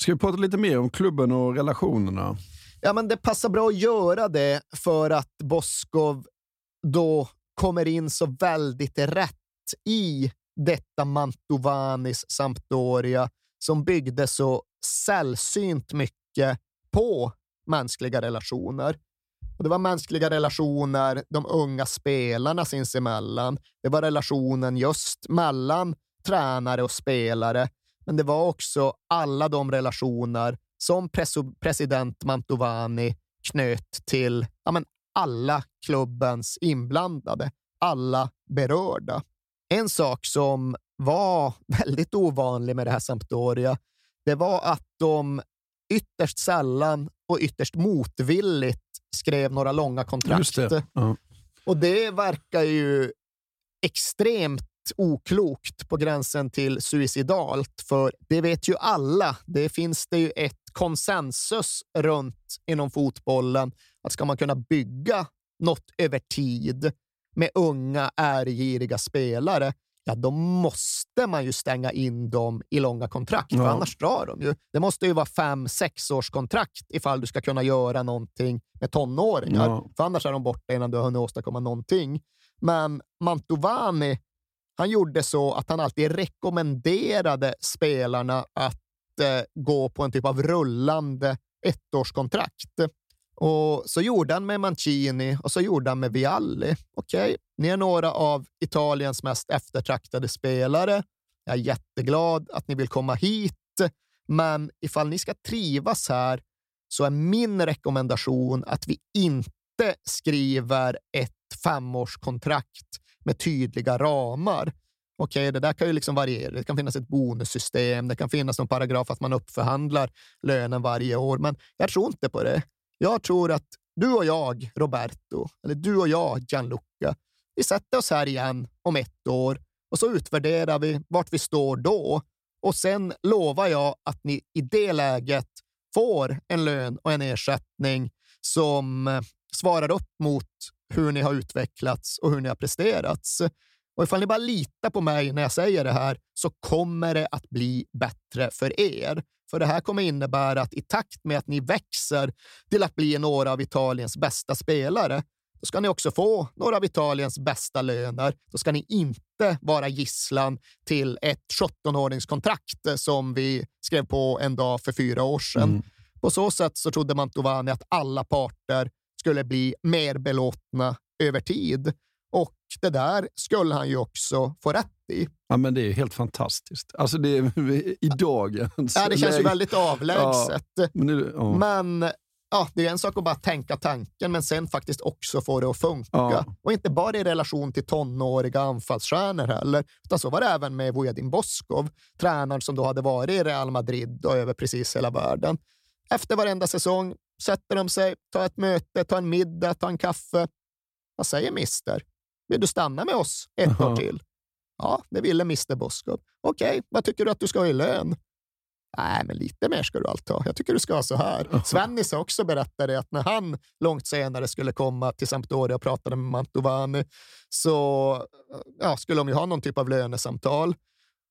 [0.00, 2.36] Ska vi prata lite mer om klubben och relationerna?
[2.80, 6.26] Ja, men det passar bra att göra det för att Boskov
[6.86, 9.34] då kommer in så väldigt rätt
[9.88, 14.62] i detta Mantovanis Sampdoria som byggde så
[15.06, 16.58] sällsynt mycket
[16.92, 17.32] på
[17.66, 18.98] mänskliga relationer.
[19.58, 23.58] Och det var mänskliga relationer de unga spelarna sinsemellan.
[23.82, 25.94] Det var relationen just mellan
[26.26, 27.68] tränare och spelare.
[28.06, 31.08] Men det var också alla de relationer som
[31.60, 33.16] president Mantovani
[33.50, 34.84] knöt till ja, men
[35.14, 37.50] alla klubbens inblandade,
[37.80, 39.22] alla berörda.
[39.68, 43.78] En sak som var väldigt ovanlig med det här Sampdoria,
[44.24, 45.42] det var att de
[45.94, 48.82] ytterst sällan och ytterst motvilligt
[49.16, 50.56] skrev några långa kontrakt.
[50.56, 50.84] Det.
[50.92, 51.16] Ja.
[51.66, 53.12] Och det verkar ju
[53.86, 54.62] extremt
[54.96, 59.36] oklokt på gränsen till suicidalt, för det vet ju alla.
[59.46, 63.72] Det finns det ju ett konsensus runt inom fotbollen
[64.02, 65.26] att ska man kunna bygga
[65.58, 66.92] något över tid
[67.36, 69.72] med unga, ärgiriga spelare,
[70.04, 73.58] ja, då måste man ju stänga in dem i långa kontrakt, ja.
[73.58, 74.54] för annars drar de ju.
[74.72, 78.90] Det måste ju vara fem, sex års kontrakt ifall du ska kunna göra någonting med
[78.90, 79.90] tonåringar, ja.
[79.96, 82.20] för annars är de borta innan du har hunnit åstadkomma någonting.
[82.60, 84.18] Men Mantovani,
[84.76, 90.42] han gjorde så att han alltid rekommenderade spelarna att eh, gå på en typ av
[90.42, 92.80] rullande ettårskontrakt.
[93.40, 96.76] Och så gjorde han med Mancini och så gjorde han med Vialli.
[96.94, 101.02] Okej, okay, ni är några av Italiens mest eftertraktade spelare.
[101.44, 103.54] Jag är jätteglad att ni vill komma hit,
[104.28, 106.42] men ifall ni ska trivas här
[106.88, 114.72] så är min rekommendation att vi inte skriver ett femårskontrakt med tydliga ramar.
[115.18, 116.50] Okej, okay, det där kan ju liksom variera.
[116.50, 118.08] Det kan finnas ett bonussystem.
[118.08, 120.10] Det kan finnas någon paragraf att man uppförhandlar
[120.42, 122.62] lönen varje år, men jag tror inte på det.
[122.98, 123.66] Jag tror att
[123.96, 127.14] du och jag, Roberto, eller du och jag, Gianluca,
[127.54, 129.60] vi sätter oss här igen om ett år
[129.90, 132.22] och så utvärderar vi vart vi står då.
[132.62, 135.48] Och sen lovar jag att ni i det läget
[135.94, 138.10] får en lön och en ersättning
[138.40, 139.20] som eh,
[139.52, 140.48] svarar upp mot
[140.94, 143.40] hur ni har utvecklats och hur ni har presterats.
[143.96, 147.28] Och ifall ni bara litar på mig när jag säger det här så kommer det
[147.30, 149.22] att bli bättre för er.
[149.50, 152.32] För det här kommer innebära att i takt med att ni växer
[152.70, 155.22] till att bli några av Italiens bästa spelare,
[155.60, 158.34] då ska ni också få några av Italiens bästa löner.
[158.52, 164.80] Då ska ni inte vara gisslan till ett 17-åringskontrakt som vi skrev på en dag
[164.80, 165.62] för fyra år sedan.
[165.62, 165.82] Mm.
[166.20, 168.90] På så sätt så trodde Mantovani att alla parter
[169.26, 171.92] skulle bli mer belåtna över tid.
[172.32, 175.28] Och det där skulle han ju också få rätt i.
[175.48, 176.92] Ja, men det är helt fantastiskt.
[176.98, 177.44] Alltså det är
[178.04, 180.64] i dagens Ja, det känns ju väldigt avlägset.
[180.74, 181.58] Ja, men, nu, ja.
[181.58, 182.10] men
[182.50, 185.70] ja, det är en sak att bara tänka tanken, men sen faktiskt också få det
[185.70, 186.08] att funka.
[186.12, 186.44] Ja.
[186.62, 190.94] Och inte bara i relation till tonåriga anfallsstjärnor heller, utan så var det även med
[190.94, 195.58] Vojedin Boskov, tränaren som då hade varit i Real Madrid och över precis hela världen.
[196.10, 200.48] Efter varenda säsong sätter de sig, tar ett möte, tar en middag, tar en kaffe.
[201.16, 202.02] Vad säger mister?
[202.48, 203.92] Vill du stanna med oss ett -huh.
[203.92, 204.22] år till?
[204.78, 206.20] Ja, det ville Mr Boskov.
[206.40, 208.16] Okej, okay, vad tycker du att du ska ha i lön?
[208.96, 210.42] Nej, men lite mer ska du allt ha.
[210.46, 211.62] Jag tycker du ska ha så här.
[211.64, 216.30] Svennis också berättade att när han långt senare skulle komma till Sampdoria och pratade med
[216.30, 217.04] Mantovani
[217.48, 218.26] så
[218.80, 220.74] ja, skulle de ju ha någon typ av lönesamtal.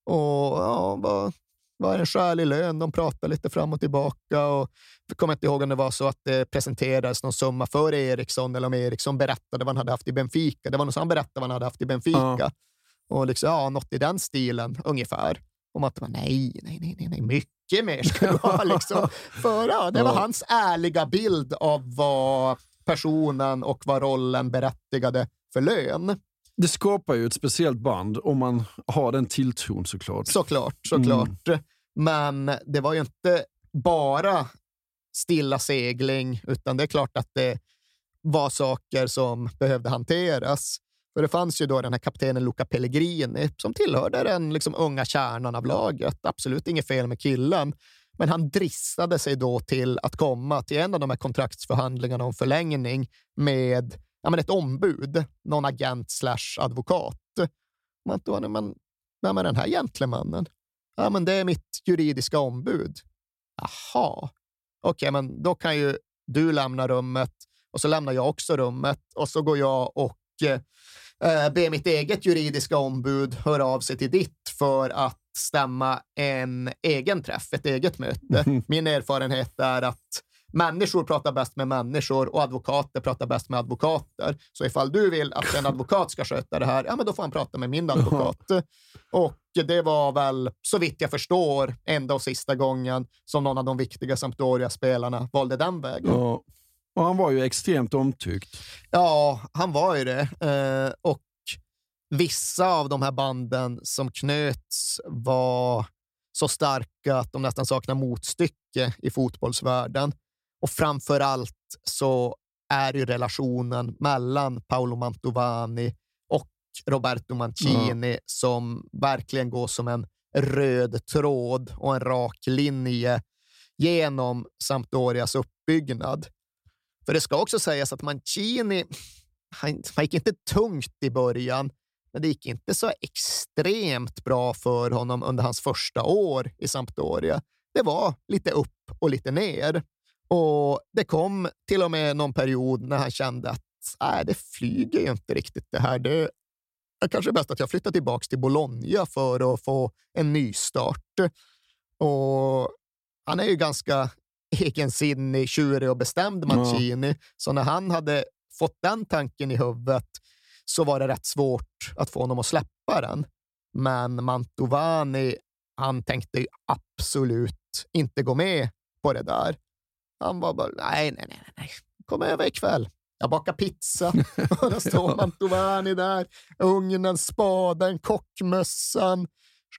[0.06, 1.34] Och ja, vad,
[1.78, 2.80] var en skälig lön.
[2.80, 4.48] De pratade lite fram och tillbaka.
[4.48, 4.70] Och
[5.08, 8.56] jag kommer inte ihåg om det var så att det presenterades någon summa för Eriksson
[8.56, 10.70] eller om Eriksson berättade vad han hade haft i Benfica.
[10.70, 12.36] Det var nog så han berättade vad han hade haft i Benfica.
[12.40, 12.52] Ja.
[13.10, 15.40] Och liksom, ja, något i den stilen ungefär.
[15.74, 18.64] Om att man, nej, nej, nej, nej, mycket mer ska du ha.
[18.64, 19.10] Liksom.
[19.42, 20.20] För, ja, det var ja.
[20.20, 26.20] hans ärliga bild av vad personen och vad rollen berättigade för lön.
[26.58, 30.28] Det skapar ju ett speciellt band om man har den tilltron såklart.
[30.28, 31.48] Såklart, såklart.
[31.48, 31.60] Mm.
[31.96, 33.46] Men det var ju inte
[33.84, 34.48] bara
[35.16, 37.60] stilla segling, utan det är klart att det
[38.22, 40.78] var saker som behövde hanteras.
[41.14, 45.06] För det fanns ju då den här kaptenen Luca Pellegrini som tillhörde den liksom unga
[45.06, 46.20] kärnan av laget.
[46.24, 47.74] Absolut inget fel med killen,
[48.18, 52.34] men han dristade sig då till att komma till en av de här kontraktsförhandlingarna om
[52.34, 53.96] förlängning med
[54.26, 57.18] ja, men ett ombud, någon agent slash advokat.
[58.06, 58.76] Man då, men,
[59.22, 60.46] vem är den här gentlemannen?
[60.96, 62.98] Ja, men det är mitt juridiska ombud.
[63.62, 64.30] Jaha,
[64.82, 65.98] okej, okay, men då kan ju
[66.28, 67.32] du lämna rummet
[67.74, 70.18] och så lämnar jag också rummet och så går jag och
[71.24, 76.70] eh, ber mitt eget juridiska ombud höra av sig till ditt för att stämma en
[76.82, 78.62] egen träff, ett eget möte.
[78.68, 80.22] Min erfarenhet är att
[80.56, 84.38] Människor pratar bäst med människor och advokater pratar bäst med advokater.
[84.54, 87.24] Så ifall du vill att en advokat ska sköta det här, ja, men då får
[87.24, 88.52] han prata med min advokat.
[89.12, 89.38] Och
[89.68, 93.78] det var väl, så vitt jag förstår, enda och sista gången som någon av de
[93.78, 96.12] viktiga Sampdoria-spelarna valde den vägen.
[96.14, 96.44] Ja.
[96.96, 98.58] Och han var ju extremt omtyckt.
[98.92, 100.22] Ja, han var ju det.
[100.22, 101.22] Eh, och
[102.10, 105.86] vissa av de här banden som knöts var
[106.32, 110.14] så starka att de nästan saknar motstycke i fotbollsvärlden.
[110.66, 112.36] Och framför allt så
[112.74, 115.96] är ju relationen mellan Paolo Mantovani
[116.30, 116.48] och
[116.86, 118.20] Roberto Mancini mm.
[118.26, 120.08] som verkligen går som en
[120.38, 123.22] röd tråd och en rak linje
[123.78, 126.28] genom Sampdorias uppbyggnad.
[127.06, 128.86] För det ska också sägas att Mancini,
[129.56, 131.72] han, han gick inte tungt i början,
[132.14, 137.42] men det gick inte så extremt bra för honom under hans första år i Sampdoria.
[137.74, 139.84] Det var lite upp och lite ner.
[140.28, 143.62] Och det kom till och med någon period när han kände att
[144.04, 146.00] äh, det flyger ju inte riktigt det här.
[146.00, 146.30] Det
[147.06, 151.20] är kanske bäst att jag flyttar tillbaka till Bologna för att få en nystart.
[152.00, 152.70] Och
[153.26, 154.10] han är ju ganska
[154.60, 157.08] egensinnig, tjurig och bestämd, Mancini.
[157.08, 157.16] Ja.
[157.38, 158.26] Så när han hade
[158.60, 160.08] fått den tanken i huvudet
[160.66, 163.26] så var det rätt svårt att få honom att släppa den.
[163.74, 165.36] Men Mantovani,
[165.76, 168.70] han tänkte absolut inte gå med
[169.04, 169.56] på det där.
[170.20, 171.70] Han var bara, nej, nej, nej, nej.
[172.06, 172.90] kom över ikväll.
[173.18, 174.08] Jag bakar pizza
[174.62, 176.28] och då står Mantovani där,
[176.60, 179.28] ugnen, spaden, kockmössan,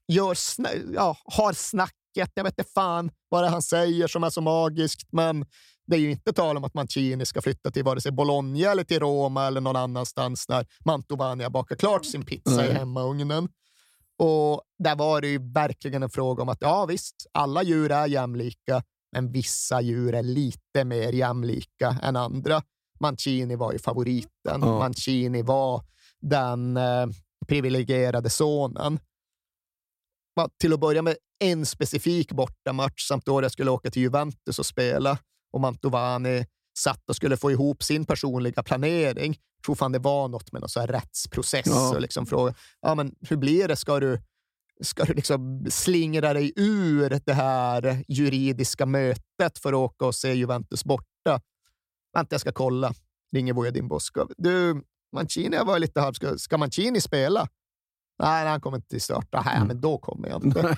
[0.08, 2.30] gör sna ja, har snacket.
[2.34, 5.46] Jag vet inte fan vad det är han säger som är så magiskt, men
[5.86, 8.84] det är ju inte tal om att Mancini ska flytta till vare sig Bologna eller
[8.84, 12.70] till Roma eller någon annanstans när Mantovani har bakat klart sin pizza mm.
[12.70, 13.48] i hemmaugnen.
[14.18, 18.06] Och där var det ju verkligen en fråga om att ja visst, alla djur är
[18.06, 18.82] jämlika,
[19.12, 22.62] men vissa djur är lite mer jämlika än andra.
[23.00, 24.60] Mancini var ju favoriten.
[24.60, 24.78] Ja.
[24.78, 25.84] Mancini var
[26.20, 27.06] den eh,
[27.46, 28.98] privilegierade sonen.
[30.60, 34.66] Till att börja med en specifik bortamatch samt då jag skulle åka till Juventus och
[34.66, 35.18] spela
[35.52, 36.46] och Mantovani
[36.78, 39.36] satt och skulle få ihop sin personliga planering.
[39.56, 41.94] Jag tror fan det var något med någon så här rättsprocess ja.
[41.94, 43.76] och liksom fråga ja, men hur blir det?
[43.76, 44.20] Ska du
[44.80, 50.32] ska du liksom slingra dig ur det här juridiska mötet för att åka och se
[50.32, 51.40] Juventus borta?
[52.14, 52.92] Vänta, jag ska kolla.
[53.32, 54.32] Ringer Vojadin Boskov.
[54.36, 56.12] Du, Mancini var lite halv...
[56.12, 57.48] Ska, ska Mancini spela?
[58.18, 59.28] Nej, han kommer inte till start.
[59.32, 59.68] Nej, mm.
[59.68, 60.60] men då kommer jag inte.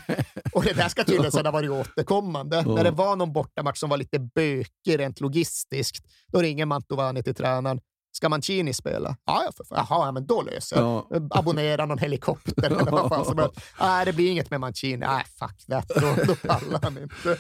[0.53, 2.63] och det där ska tydligen ha varit återkommande.
[2.63, 7.35] När det var någon bortamatch som var lite bökig rent logistiskt, då ringer Mantovani till
[7.35, 7.81] tränaren.
[8.19, 9.17] Ska Mancini spela?
[9.25, 9.77] Ja, ja, för.
[9.77, 11.07] Jaha, ja, men då löser jag.
[11.11, 11.21] Ja.
[11.31, 13.61] Abonnera någon helikopter eller vad fan som helst.
[13.81, 14.97] Nej, det blir inget med Mancini.
[14.97, 15.89] Nej, fuck that.
[15.89, 17.39] Då, då pallar han inte.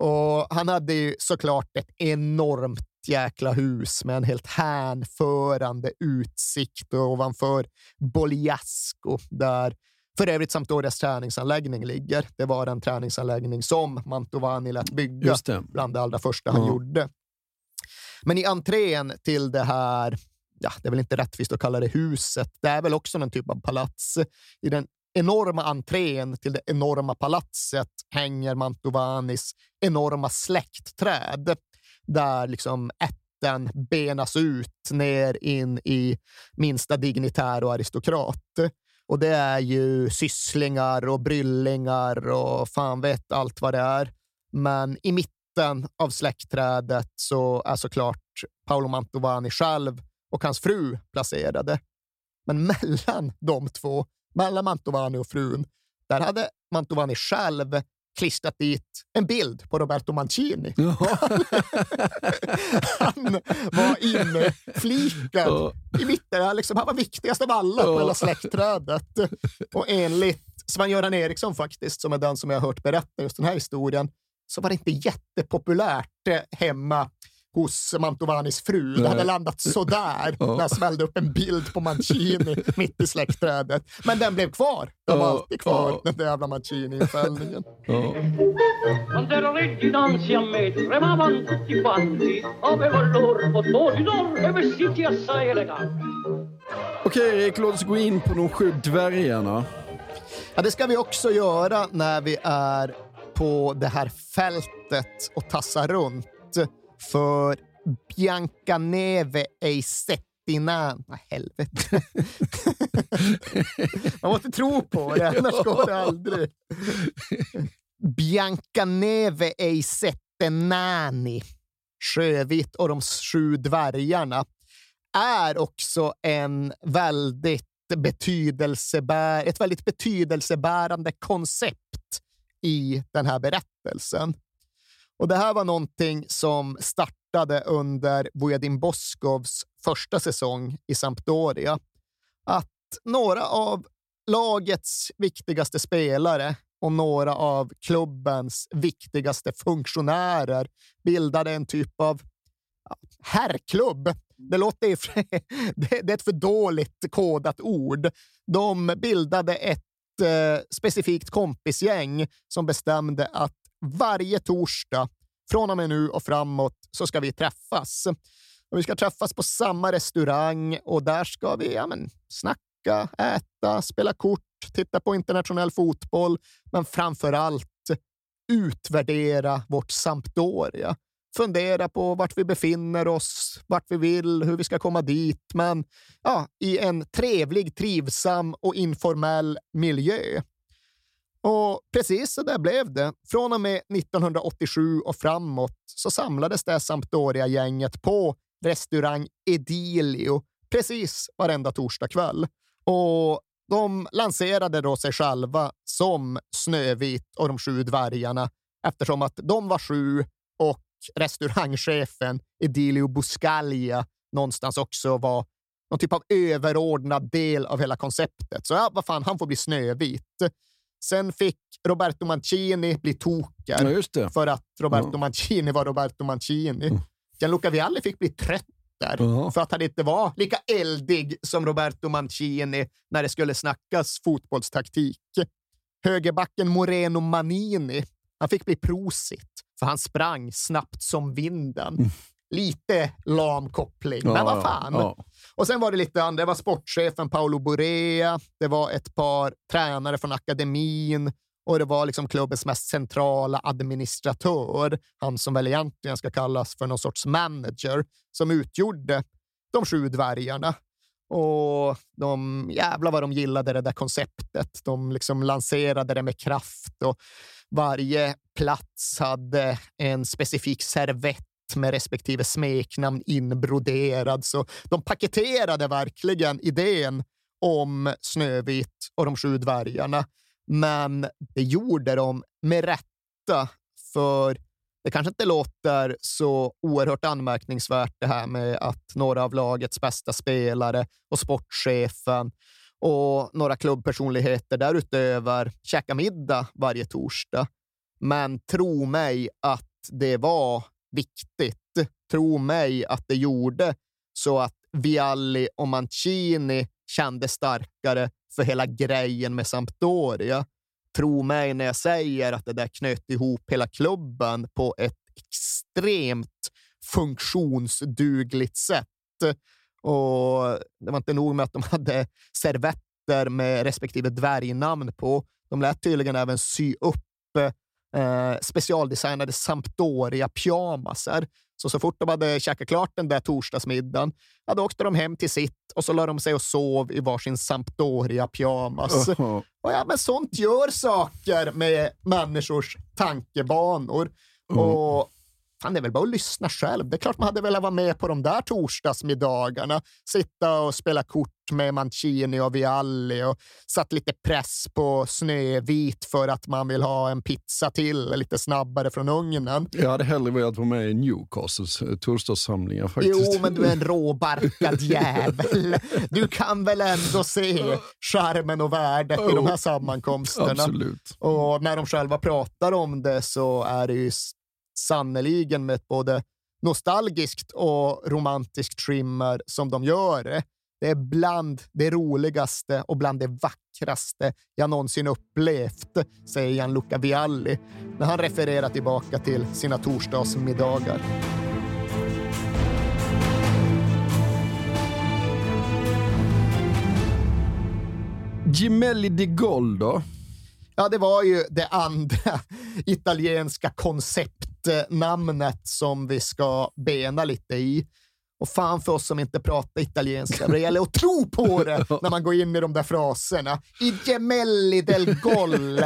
[0.00, 7.66] Och han hade ju såklart ett enormt jäkla hus med en helt hänförande utsikt ovanför
[7.98, 9.74] Bogliasco, där
[10.18, 12.26] för övrigt Sampdorias träningsanläggning ligger.
[12.36, 15.36] Det var den träningsanläggning som Mantovani lät bygga
[15.68, 16.58] bland det allra första ja.
[16.58, 17.08] han gjorde.
[18.24, 20.18] Men i entrén till det här,
[20.60, 23.30] ja, det är väl inte rättvist att kalla det huset, det är väl också någon
[23.30, 24.18] typ av palats.
[24.62, 31.56] I den enorma entrén till det enorma palatset hänger Mantovanis enorma släktträd
[32.06, 36.18] där liksom ätten benas ut ner in i
[36.52, 38.38] minsta dignitär och aristokrat.
[39.06, 44.12] Och det är ju sysslingar och bryllingar och fan vet allt vad det är.
[44.52, 45.12] Men i
[45.56, 48.18] mitten av släktträdet så är såklart
[48.66, 51.80] Paolo Mantovani själv och hans fru placerade.
[52.46, 55.66] Men mellan de två, mellan Mantovani och frun,
[56.08, 57.82] där hade Mantovani själv
[58.18, 60.74] klistrat dit en bild på Roberto Mancini.
[62.98, 63.40] han
[63.72, 66.56] var inflikad i mitten.
[66.56, 69.18] Liksom, han var viktigast av alla på hela släktträdet.
[69.74, 73.46] Och enligt Sven-Göran Eriksson faktiskt, som är den som jag har hört berätta just den
[73.46, 74.08] här historien,
[74.52, 76.08] så var det inte jättepopulärt
[76.58, 77.10] hemma
[77.54, 78.94] hos Mantovanis fru.
[78.94, 83.82] Det hade landat sådär när han smällde upp en bild på Mancini mitt i släktträdet.
[84.04, 84.90] Men den blev kvar.
[85.06, 87.62] Den var alltid kvar, den där jävla Mancini-infällningen.
[89.12, 95.48] Quando ero re dinanzi a me tremavano tutti quanti, avevo loro bottoni d'oro vestiti assai
[95.48, 96.04] eleganti.
[97.04, 99.64] Okej Erik, låt oss gå in på de sju dvärgarna.
[100.54, 102.94] Ja, det ska vi också göra när vi är
[103.34, 106.26] på det här fältet och tassar runt.
[107.10, 107.56] För
[108.16, 110.98] Biancaneve ei settina...
[111.08, 112.02] Nej, helvete.
[114.22, 116.50] Man måste tro på det, annars går det aldrig.
[118.16, 121.42] Biancaneve ei settenani,
[122.14, 124.44] Sjövitt och de sju dvärgarna,
[125.16, 127.66] är också en väldigt
[127.96, 131.81] betydelsebär, ett väldigt betydelsebärande koncept
[132.62, 134.34] i den här berättelsen.
[135.18, 141.78] Och Det här var någonting som startade under Vujadin Boskovs första säsong i Sampdoria.
[142.46, 142.68] Att
[143.04, 143.86] några av
[144.30, 150.68] lagets viktigaste spelare och några av klubbens viktigaste funktionärer
[151.04, 152.22] bildade en typ av
[153.22, 154.08] herrklubb.
[154.36, 154.88] Det, låter
[155.76, 158.10] det är ett för dåligt kodat ord.
[158.46, 159.84] De bildade ett
[160.22, 163.56] eh, specifikt kompisgäng som bestämde att
[163.98, 165.08] varje torsdag
[165.50, 168.06] från och med nu och framåt så ska vi träffas.
[168.70, 173.82] Och vi ska träffas på samma restaurang och där ska vi ja, men, snacka, äta,
[173.82, 174.40] spela kort,
[174.72, 176.38] titta på internationell fotboll,
[176.72, 177.68] men framför allt
[178.52, 180.96] utvärdera vårt Sampdoria.
[181.36, 185.84] Fundera på vart vi befinner oss, vart vi vill, hur vi ska komma dit, men
[186.22, 190.42] ja, i en trevlig, trivsam och informell miljö.
[191.40, 193.12] Och precis så där blev det.
[193.28, 201.72] Från och med 1987 och framåt så samlades det Sampdoria-gänget på restaurang Edilio precis varenda
[201.72, 202.46] torsdagkväll.
[202.84, 208.50] Och de lanserade då sig själva som Snövit och de sju dvärgarna
[208.86, 210.24] eftersom att de var sju
[211.14, 215.44] restaurangchefen Edilio Buscaglia någonstans också var
[215.90, 218.66] någon typ av överordnad del av hela konceptet.
[218.66, 220.22] Så ja, vad fan, han får bli Snövit.
[221.04, 225.18] Sen fick Roberto Mancini bli toker ja, för att Roberto ja.
[225.18, 226.86] Mancini var Roberto Mancini.
[226.86, 227.00] Mm.
[227.40, 228.66] Gianluca Vialli fick bli trött
[229.00, 234.20] där för att han inte var lika eldig som Roberto Mancini när det skulle snackas
[234.24, 235.18] fotbollstaktik.
[236.04, 238.04] Högerbacken Moreno Manini,
[238.42, 241.94] han fick bli prosit för han sprang snabbt som vinden.
[241.94, 242.10] Mm.
[242.50, 244.92] Lite lam koppling, ja, men vad fan.
[244.92, 245.24] Ja.
[245.54, 246.42] Och sen var det lite andra.
[246.42, 248.40] Det var sportchefen Paolo Borea.
[248.60, 251.32] Det var ett par tränare från akademin
[251.66, 256.86] och det var liksom klubbens mest centrala administratör, han som väl egentligen ska kallas för
[256.86, 259.24] någon sorts manager, som utgjorde
[259.72, 260.74] de sju dvärgarna.
[261.28, 264.80] Och de, jävla vad de gillade det där konceptet.
[264.84, 267.16] De liksom lanserade det med kraft och
[267.72, 271.46] varje plats hade en specifik servett
[271.76, 274.44] med respektive smeknamn inbroderad.
[274.44, 277.24] Så de paketerade verkligen idén
[277.60, 280.24] om Snövit och de sju dvärgarna.
[280.66, 283.68] Men det gjorde de med rätta,
[284.12, 284.56] för
[285.04, 290.32] det kanske inte låter så oerhört anmärkningsvärt det här med att några av lagets bästa
[290.32, 292.50] spelare och sportchefen
[293.02, 297.66] och några klubbpersonligheter därutöver käka middag varje torsdag.
[298.20, 301.78] Men tro mig att det var viktigt.
[302.30, 303.94] Tro mig att det gjorde
[304.32, 310.66] så att Vialli och Mancini kände starkare för hela grejen med Sampdoria.
[311.16, 316.68] Tro mig när jag säger att det där knöt ihop hela klubben på ett extremt
[317.04, 319.06] funktionsdugligt sätt.
[320.02, 322.26] Och Det var inte nog med att de hade
[322.58, 325.44] servetter med respektive dvärgnamn på.
[325.70, 327.16] De lät tydligen även sy upp
[328.16, 331.46] eh, specialdesignade Sampdoria-pyjamasar
[331.76, 334.32] Så så fort de hade käkat klart den där torsdagsmiddagen,
[334.66, 337.20] ja, då åkte de hem till sitt och så la de sig och sov i
[337.20, 339.34] varsin Sampdoria-pyjamas.
[339.38, 339.62] Jaha.
[339.82, 344.30] Och ja, men sånt gör saker med människors tankebanor.
[344.72, 344.84] Mm.
[344.84, 345.31] Och
[345.82, 347.08] fan, det är väl bara att lyssna själv.
[347.08, 350.02] Det är klart man hade velat vara med på de där torsdagsmiddagarna.
[350.28, 353.56] Sitta och spela kort med Mancini och Vialli och
[353.86, 359.10] satt lite press på Snövit för att man vill ha en pizza till lite snabbare
[359.10, 359.88] från ugnen.
[359.92, 363.54] Jag hade hellre velat vara med i Newcastles eh, torsdagssamlingar faktiskt.
[363.54, 365.96] Jo, men du är en råbarkad jävel.
[366.30, 367.98] Du kan väl ändå se
[368.32, 370.70] charmen och värdet i de här sammankomsterna.
[370.70, 371.36] Absolut.
[371.38, 374.30] Och när de själva pratar om det så är det ju
[374.98, 376.42] sannoliken med ett både
[376.82, 380.62] nostalgiskt och romantiskt trimmer som de gör det.
[381.00, 386.16] Det är bland det roligaste och bland det vackraste jag någonsin upplevt,
[386.48, 387.78] säger Gianluca Vialli
[388.18, 391.20] när han refererar tillbaka till sina torsdagsmiddagar.
[398.74, 400.22] Gemelli di Gol då?
[400.96, 402.60] Ja, det var ju det andra
[403.06, 403.90] italienska
[404.82, 408.06] konceptnamnet som vi ska bena lite i.
[408.60, 412.30] Och fan för oss som inte pratar italienska, det gäller att tro på det när
[412.30, 413.82] man går in i de där fraserna.
[414.00, 416.00] I gemelli del gol,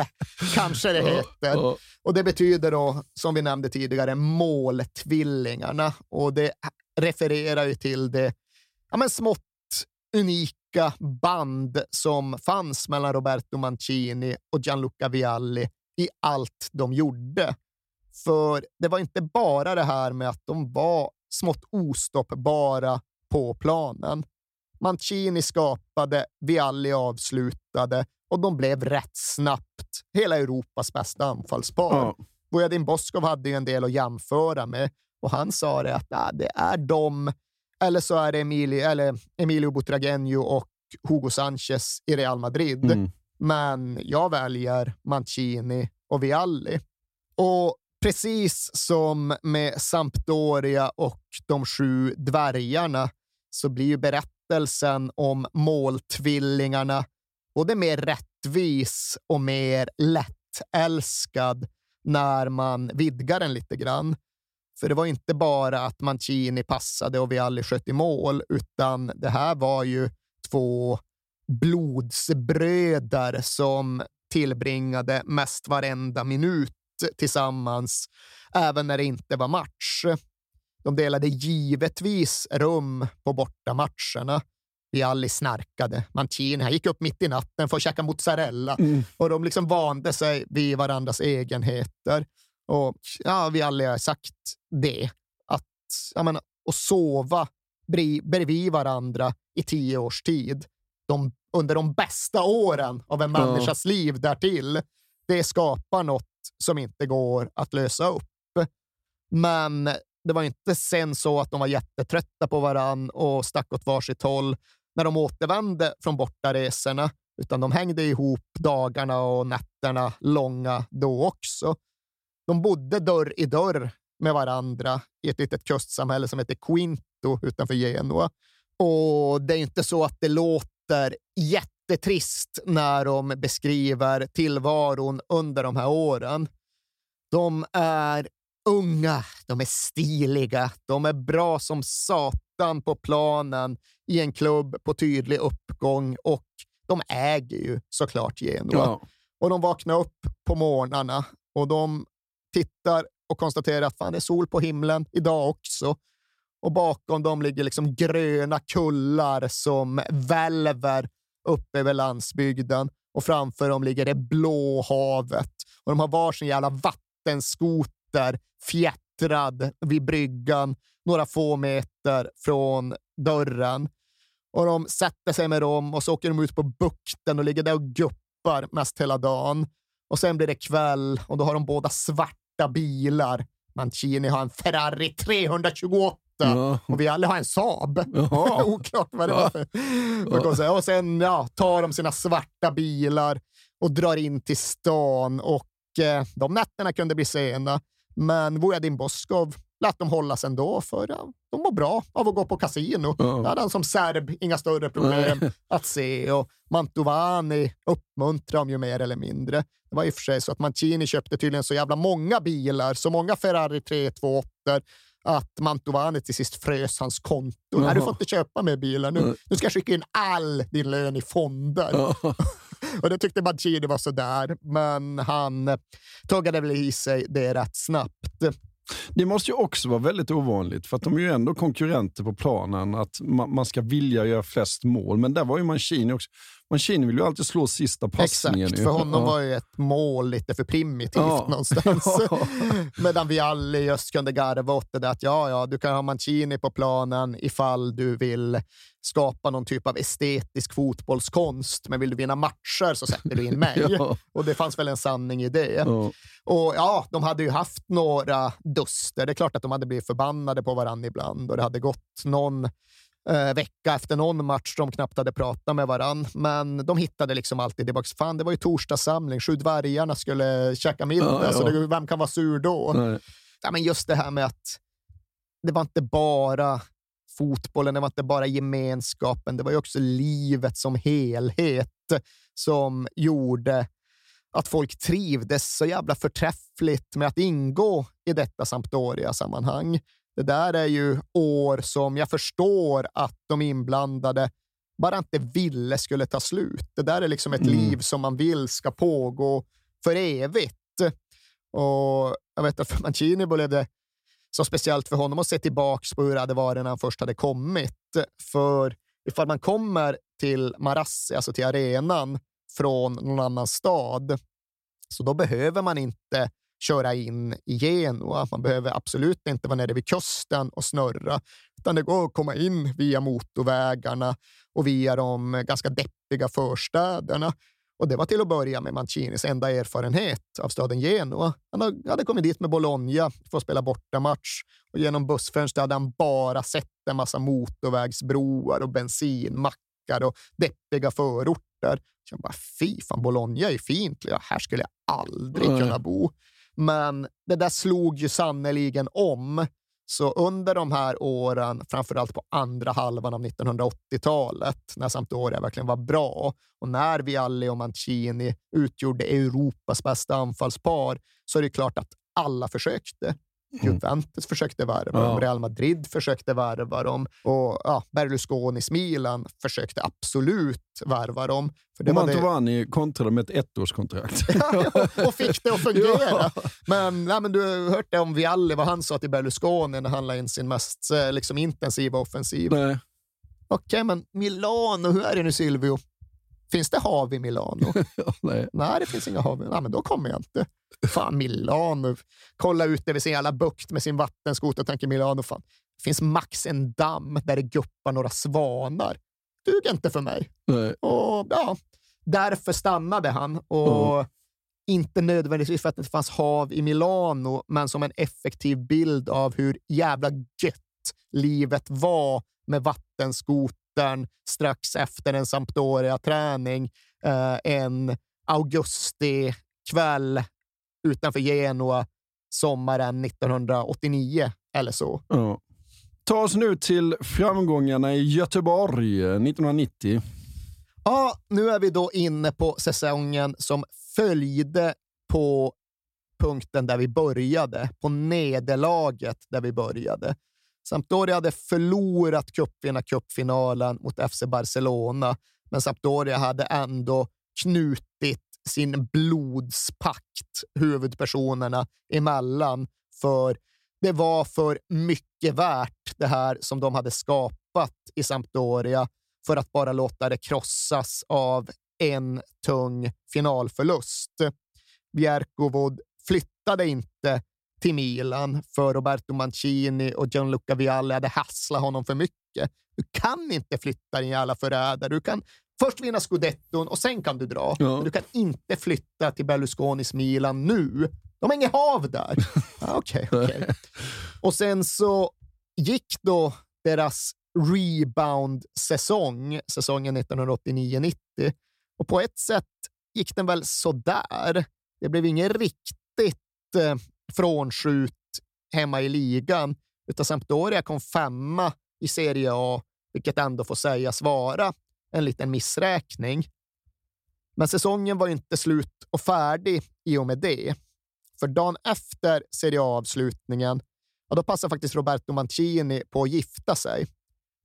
[0.55, 1.77] kanske det heter.
[2.05, 5.95] Och det betyder då, som vi nämnde tidigare, måltvillingarna.
[6.11, 6.53] Och det
[7.01, 8.33] refererar ju till det
[8.91, 9.41] ja, men smått
[10.17, 10.93] unika
[11.23, 15.69] band som fanns mellan Roberto Mancini och Gianluca Vialli
[16.01, 17.55] i allt de gjorde.
[18.25, 24.25] För det var inte bara det här med att de var smått ostoppbara på planen.
[24.81, 32.15] Mancini skapade, Vialli avslutade och de blev rätt snabbt hela Europas bästa anfallspar.
[32.51, 32.79] Ja.
[32.79, 34.91] Boskov hade ju en del att jämföra med
[35.23, 37.33] och han sa det att ah, det är de
[37.85, 40.69] eller så är det Emilio, eller Emilio Butragueño och
[41.09, 42.85] Hugo Sanchez i Real Madrid.
[42.85, 43.11] Mm.
[43.39, 46.81] Men jag väljer Mancini och Vialli.
[47.37, 53.11] Och precis som med Sampdoria och de sju dvärgarna
[53.51, 57.05] så blir ju berättelsen om måltvillingarna
[57.55, 61.67] både mer rättvis och mer lättälskad
[62.05, 64.17] när man vidgar den lite grann.
[64.81, 69.13] För det var inte bara att Mancini passade och vi aldrig sköt i mål, utan
[69.15, 70.11] det här var ju
[70.51, 70.99] två
[71.53, 74.03] blodsbröder som
[74.33, 76.73] tillbringade mest varenda minut
[77.17, 78.07] tillsammans,
[78.55, 80.05] även när det inte var match.
[80.85, 84.41] De delade givetvis rum på bortamatcherna.
[84.93, 86.05] Vialli snarkade.
[86.15, 88.77] Mancini han gick upp mitt i natten för att käka mozzarella
[89.17, 92.27] och de liksom vande sig vid varandras egenheter.
[92.69, 94.35] Och ja, vi alla har sagt
[94.83, 95.11] det,
[95.47, 95.65] att
[96.15, 97.49] jag menar, att sova
[98.23, 100.65] bredvid varandra i tio års tid,
[101.09, 103.47] de, under de bästa åren av en Ja.
[103.47, 104.81] människas liv därtill,
[105.29, 106.25] det skapar något
[106.65, 108.23] som inte går att lösa upp.
[109.31, 109.85] Men
[110.25, 114.23] det var inte sen så att de var jättetrötta på varann och stack åt varsitt
[114.23, 114.57] håll
[114.97, 117.11] när de återvände från bortaresorna,
[117.43, 121.77] utan de hängde ihop dagarna och nätterna långa då också.
[122.47, 127.75] De bodde dörr i dörr med varandra i ett litet kustsamhälle som heter Quinto utanför
[127.75, 128.31] Genua.
[128.79, 131.17] Och det är inte så att det låter
[131.89, 136.49] jättetrist när de beskriver tillvaron under de här åren.
[137.31, 138.29] De är
[138.69, 143.77] unga, de är stiliga, de är bra som satan på planen
[144.07, 146.47] i en klubb på tydlig uppgång och
[146.87, 148.73] de äger ju såklart Genua.
[148.73, 149.01] Ja.
[149.41, 152.07] Och de vaknar upp på morgnarna och de
[152.55, 155.97] tittar och konstaterar att fan, det är sol på himlen idag också.
[156.63, 161.09] Och bakom dem ligger liksom gröna kullar som välver
[161.47, 165.53] uppe över landsbygden och framför dem ligger det blå havet.
[165.85, 173.89] Och de har varsin jävla vattenskoter fjättrad vid bryggan några få meter från dörren.
[174.53, 177.63] Och de sätter sig med dem och så åker de ut på bukten och ligger
[177.63, 179.67] där och guppar mest hela dagen.
[180.09, 183.47] Och sen blir det kväll och då har de båda svarta bilar.
[183.75, 186.79] Mancini har en Ferrari 328 Ja.
[186.87, 188.05] och vi alla har en Saab.
[188.15, 188.65] Jaha.
[188.65, 189.67] Oklart vad det var för.
[190.57, 190.73] säga.
[190.73, 193.41] Och sen ja, tar de sina svarta bilar
[193.81, 195.69] och drar in till stan och
[196.01, 197.81] eh, de nätterna kunde bli sena.
[198.17, 202.45] Men Vojadin Boskov lät dem hållas ändå för ja, de var bra av att gå
[202.45, 203.15] på kasino.
[203.43, 208.79] Det hade han som serb inga större problem att se och Mantovani uppmuntrade dem ju
[208.79, 209.65] mer eller mindre.
[209.91, 212.95] Det var i och för sig så att Mancini köpte tydligen så jävla många bilar,
[212.95, 214.49] så många Ferrari 328
[215.27, 217.57] att Mantovani till sist frös hans konto.
[217.73, 219.11] Nej, du får inte köpa mer bilar.
[219.11, 221.95] Nu, nu ska jag skicka in all din lön i fonder.
[223.03, 225.77] och det tyckte Mancini var sådär, men han eh,
[226.29, 228.43] tuggade väl i sig det rätt snabbt.
[229.09, 232.35] Det måste ju också vara väldigt ovanligt, för att de är ju ändå konkurrenter på
[232.35, 235.19] planen, att man, man ska vilja göra flest mål.
[235.19, 236.31] Men där var ju Mancini också.
[236.71, 238.67] Mancini vill ju alltid slå sista passningen.
[238.69, 239.27] Exakt, för honom Ja.
[239.27, 241.47] var ju ett mål lite för primitivt Ja.
[241.51, 242.05] någonstans.
[242.99, 246.03] Medan vi alla just kunde garva åt det där att ja, ja, du kan ha
[246.03, 248.61] Mancini på planen ifall du vill
[249.01, 253.59] skapa någon typ av estetisk fotbollskonst, men vill du vinna matcher så sätter du in
[253.59, 253.87] mig.
[253.89, 254.17] Ja.
[254.35, 255.73] Och det fanns väl en sanning i det.
[255.73, 256.11] Ja.
[256.45, 259.27] Och ja, de hade ju haft några duster.
[259.27, 262.25] Det är klart att de hade blivit förbannade på varandra ibland och det hade gått
[262.25, 262.69] någon
[263.29, 266.31] eh, vecka efter någon match de knappt hade pratat med varandra.
[266.35, 268.09] Men de hittade liksom alltid tillbaka.
[268.19, 269.41] Fan, det var ju torsdagssamling.
[269.41, 271.53] Sju dvärgarna skulle käka middag, Ja, ja.
[271.53, 272.93] så det, vem kan vara sur då?
[272.97, 273.19] Nej.
[273.63, 274.79] Ja, men just det här med att
[275.63, 276.81] det var inte bara
[277.39, 281.91] fotbollen, det var inte bara gemenskapen, det var ju också livet som helhet
[282.55, 283.87] som gjorde
[284.53, 290.01] att folk trivdes så jävla förträffligt med att ingå i detta Sampdoria-sammanhang.
[290.37, 294.51] Det där är ju år som jag förstår att de inblandade
[295.03, 296.91] bara inte ville skulle ta slut.
[296.97, 297.73] Det där är liksom ett Mm.
[297.75, 299.65] liv som man vill ska pågå
[300.05, 300.77] för evigt.
[301.73, 303.87] Och jag vet att för Mancini blev det
[304.51, 307.21] så speciellt för honom att se tillbaka på hur det hade varit när han först
[307.21, 307.95] hade kommit.
[308.53, 308.97] För
[309.29, 312.39] ifall man kommer till Marassi, alltså till arenan,
[312.77, 314.41] från någon annan stad,
[315.09, 318.47] så då behöver man inte köra in i Genua.
[318.51, 321.41] Man behöver absolut inte vara nere vid kusten och snurra,
[321.79, 324.37] utan det går att komma in via motorvägarna
[324.75, 327.53] och via de ganska deppiga förstäderna.
[327.99, 331.55] Och det var till att börja med Mancinis enda erfarenhet av staden Genua.
[331.73, 334.63] Han hade kommit dit med Bologna för att spela bortamatch
[334.93, 342.01] och genom bussfönstret hade han bara sett en massa motorvägsbroar och bensinmackar och deppiga förorter.
[342.29, 344.25] Så jag bara, fy fan, Bologna är fint.
[344.25, 346.31] Ja, här skulle jag aldrig kunna bo.
[346.77, 349.67] Men det där slog ju sannoliken om.
[350.07, 355.97] Så under de här åren, framförallt på andra halvan av 1980-talet, när Sampdoria verkligen var
[355.97, 362.09] bra och när Vialli och Mancini utgjorde Europas bästa anfallspar, så är det klart att
[362.35, 363.35] alla försökte.
[363.83, 365.39] Juventus försökte värva dem, Ja.
[365.41, 371.73] Real Madrid försökte värva dem och ja, Berlusconis Milan försökte absolut värva dem.
[371.97, 374.43] För det Och var det, Mantovani kontrade med ett ettårskontrakt.
[375.27, 376.51] och fick det att fungera.
[376.87, 380.11] Men, nej, men du har hört det om Vialli, vad han sa till Berlusconi när
[380.11, 382.73] han la in sin mest eh, liksom, intensiva offensiv.
[383.69, 385.99] Okej, men Milano, hur är det nu Silvio?
[386.71, 387.93] Finns det hav i Milano?
[388.43, 388.69] Nej.
[388.73, 389.59] Nej, det finns inga hav.
[389.71, 390.67] Nej, men då kommer jag inte.
[391.07, 392.17] Fan, Milano.
[392.57, 395.63] Kolla ut över sin jävla bukt med sin vattenskoter och tänker Milano, fan.
[395.99, 399.17] Det finns max en damm där det guppar några svanar.
[399.67, 400.51] Duger inte för mig.
[400.67, 400.95] Nej.
[401.01, 401.77] Och ja,
[402.25, 403.59] därför stannade han.
[403.69, 404.27] Och Mm.
[404.99, 409.29] inte nödvändigtvis för att det inte fanns hav i Milano, men som en effektiv bild
[409.29, 410.31] av hur jävla
[410.63, 410.83] gött
[411.33, 412.83] livet var med
[413.97, 416.91] vattenskotern strax efter en Sampdoria-träning
[417.25, 418.17] eh, en
[418.47, 420.43] augusti-kväll
[421.09, 422.07] utanför Genua
[422.49, 425.23] sommaren 1989 eller så.
[425.29, 425.61] Ja.
[426.25, 430.23] Ta oss nu till framgångarna i Göteborg eh, 1990.
[431.05, 433.85] Ja, nu är vi då inne på säsongen som
[434.17, 434.95] följde
[435.33, 435.73] på
[436.43, 440.35] punkten där vi började, på nederlaget där vi började.
[440.89, 445.37] Sampdoria hade förlorat cupvinnarcupfinalen mot FC Barcelona,
[445.71, 447.29] men Sampdoria hade ändå
[447.63, 452.87] knutit sin blodspakt huvudpersonerna emellan,
[453.21, 453.57] för
[454.01, 459.09] det var för mycket värt det här som de hade skapat i Sampdoria
[459.47, 464.33] för att bara låta det krossas av en tung finalförlust.
[465.17, 467.43] Bjerkovod flyttade inte
[467.81, 472.71] till Milan för Roberto Mancini och Gianluca Vialli hade hasslat honom för mycket.
[472.97, 475.09] Du kan inte flytta din jävla förrädare.
[475.09, 475.43] Du kan
[475.81, 477.77] först vinna scudetton och sen kan du dra.
[477.79, 477.97] Ja.
[477.97, 481.13] Men du kan inte flytta till Berlusconis Milan nu.
[481.41, 482.37] De har inget hav där.
[482.89, 483.67] Okej, okej.
[484.43, 485.31] Och sen så
[485.77, 486.53] gick då
[486.85, 491.15] deras rebound-säsong, säsongen 1989-90.
[491.99, 492.65] Och på ett sätt
[493.15, 494.65] gick den väl sådär.
[495.01, 496.95] Det blev ingen riktigt eh,
[497.33, 498.13] frånskjut
[498.73, 499.77] hemma i ligan,
[500.11, 502.83] utan Sampdoria kom femma i Serie A,
[503.13, 504.73] vilket ändå får sägas vara
[505.13, 506.47] en liten missräkning.
[507.57, 510.75] Men säsongen var inte slut och färdig i och med det.
[511.41, 513.81] För dagen efter Serie A-avslutningen
[514.29, 517.07] ja, då passade faktiskt Roberto Mancini på att gifta sig.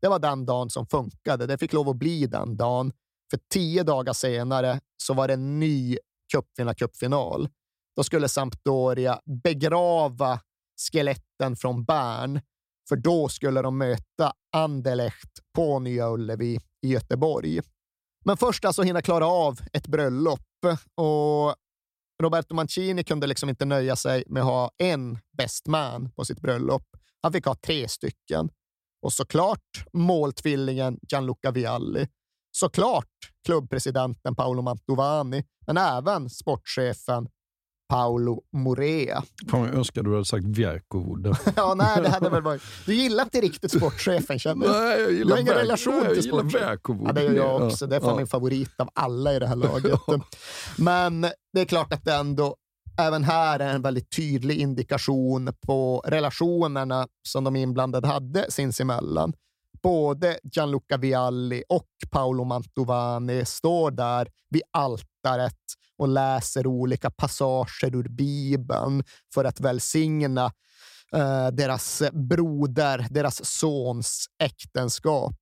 [0.01, 1.47] Det var den dagen som funkade.
[1.47, 2.93] Det fick lov att bli den dagen.
[3.29, 5.97] För tio dagar senare så var det en ny
[6.33, 7.49] cupvinnarcupfinal.
[7.95, 10.39] Då skulle Sampdoria begrava
[10.91, 12.41] skeletten från Bern,
[12.89, 17.61] för då skulle de möta Anderlecht på Nya Ullevi i Göteborg.
[18.25, 20.39] Men först alltså hinna klara av ett bröllop
[20.95, 21.55] och
[22.23, 26.41] Roberto Mancini kunde liksom inte nöja sig med att ha en best man på sitt
[26.41, 26.83] bröllop.
[27.21, 28.49] Han fick ha tre stycken.
[29.01, 32.07] Och såklart måltvillingen Gianluca Vialli.
[32.51, 33.07] Såklart
[33.45, 37.27] klubbpresidenten Paolo Mantovani, men även sportchefen
[37.91, 39.23] Paolo Morea.
[39.51, 41.35] Fan, jag önskar du hade sagt Vierkovod.
[41.55, 42.61] ja, nej, det hade väl varit...
[42.85, 44.75] Du gillar inte riktigt sportchefen, känner jag.
[44.75, 47.01] Nej, jag gillar Du har ingen relation nej, till sportchefen.
[47.05, 47.65] Ja, det gör jag Ja.
[47.67, 47.87] också.
[47.87, 48.15] Det är Ja.
[48.15, 49.99] min favorit av alla i det här laget.
[50.77, 51.21] Men
[51.53, 52.55] det är klart att det ändå
[52.99, 59.33] även här är en väldigt tydlig indikation på relationerna som de inblandade hade sinsemellan.
[59.83, 65.55] Både Gianluca Vialli och Paolo Mantovani står där vid altaret
[66.01, 69.03] och läser olika passager ur Bibeln
[69.33, 70.45] för att välsigna
[71.13, 75.35] eh, deras broder, deras sons äktenskap.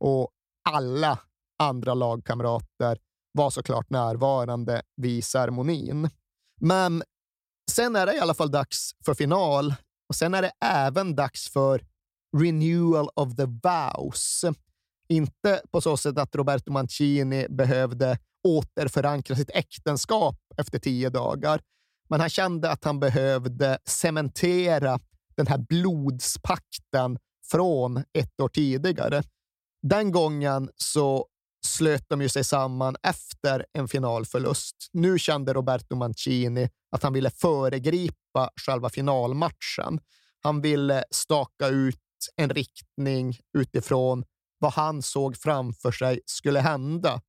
[0.00, 0.30] Och
[0.70, 1.18] alla
[1.58, 2.98] andra lagkamrater
[3.32, 6.10] var såklart närvarande vid ceremonin.
[6.60, 7.02] Men
[7.70, 9.74] sen är det i alla fall dags för final
[10.08, 11.84] och sen är det även dags för
[12.36, 14.44] renewal of the vows.
[15.08, 21.60] Inte på så sätt att Roberto Mancini behövde återförankra sitt äktenskap efter tio dagar,
[22.08, 24.98] men han kände att han behövde cementera
[25.36, 27.18] den här blodspakten
[27.50, 29.22] från ett år tidigare.
[29.82, 31.26] Den gången så
[31.66, 34.76] slöt de ju sig samman efter en finalförlust.
[34.92, 40.00] Nu kände Roberto Mancini att han ville föregripa själva finalmatchen.
[40.42, 41.98] Han ville staka ut
[42.36, 44.24] en riktning utifrån
[44.58, 47.20] vad han såg framför sig skulle hända.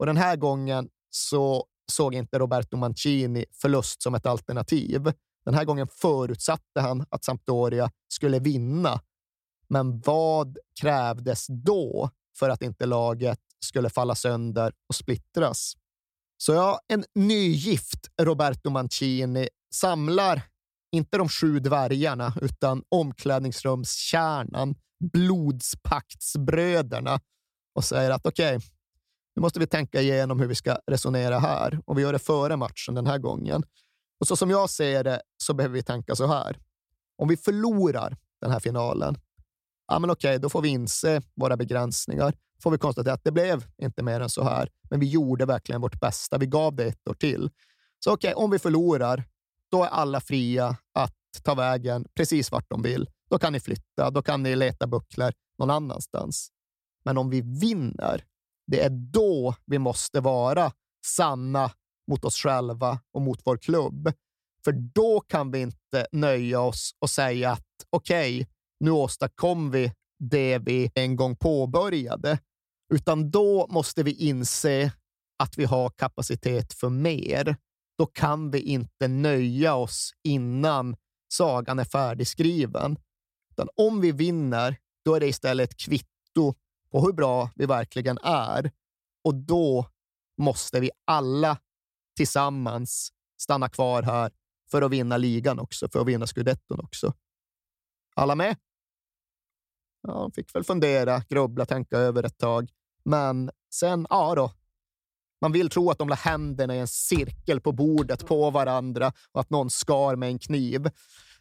[0.00, 5.12] Och den här gången så såg inte Roberto Mancini förlust som ett alternativ.
[5.44, 9.00] Den här gången förutsatte han att Sampdoria skulle vinna.
[9.68, 15.76] Men vad krävdes då för att inte laget skulle falla sönder och splittras?
[16.36, 20.42] Så ja, en nygift Roberto Mancini samlar
[20.92, 24.74] inte de sju dvärgarna, utan omklädningsrumskärnan,
[25.12, 27.20] blodspaktsbröderna
[27.74, 28.60] och säger att okej,
[29.40, 32.56] nu måste vi tänka igenom hur vi ska resonera här och vi gör det före
[32.56, 33.62] matchen den här gången.
[34.20, 36.58] Och så som jag ser det så behöver vi tänka så här.
[37.16, 39.16] Om vi förlorar den här finalen,
[39.88, 42.34] ja men okej, då får vi inse våra begränsningar.
[42.62, 45.80] Får vi konstatera att det blev inte mer än så här, men vi gjorde verkligen
[45.80, 46.38] vårt bästa.
[46.38, 47.50] Vi gav det ett år till.
[48.04, 49.24] Så okej, om vi förlorar,
[49.70, 53.10] då är alla fria att ta vägen precis vart de vill.
[53.30, 56.50] Då kan ni flytta, då kan ni leta bucklor någon annanstans.
[57.04, 58.24] Men om vi vinner,
[58.70, 60.72] det är då vi måste vara
[61.06, 61.70] sanna
[62.10, 64.12] mot oss själva och mot vår klubb.
[64.64, 68.48] För då kan vi inte nöja oss och säga att okej,
[68.80, 72.38] nu åstadkom vi det vi en gång påbörjade,
[72.94, 74.92] utan då måste vi inse
[75.38, 77.56] att vi har kapacitet för mer.
[77.98, 80.96] Då kan vi inte nöja oss innan
[81.32, 82.98] sagan är färdigskriven.
[83.50, 86.54] Utan om vi vinner, då är det istället ett kvitto
[86.92, 88.70] på hur bra vi verkligen är.
[89.24, 89.86] Och då
[90.38, 91.58] måste vi alla
[92.16, 94.32] tillsammans stanna kvar här
[94.70, 97.14] för att vinna ligan också, för att vinna scudetton också.
[98.14, 98.56] Alla med?
[100.02, 102.70] Ja, de fick väl fundera, grubbla, tänka över ett tag.
[103.04, 104.52] Men sen, ja då.
[105.40, 109.40] Man vill tro att de la händerna i en cirkel på bordet på varandra och
[109.40, 110.90] att någon skar med en kniv.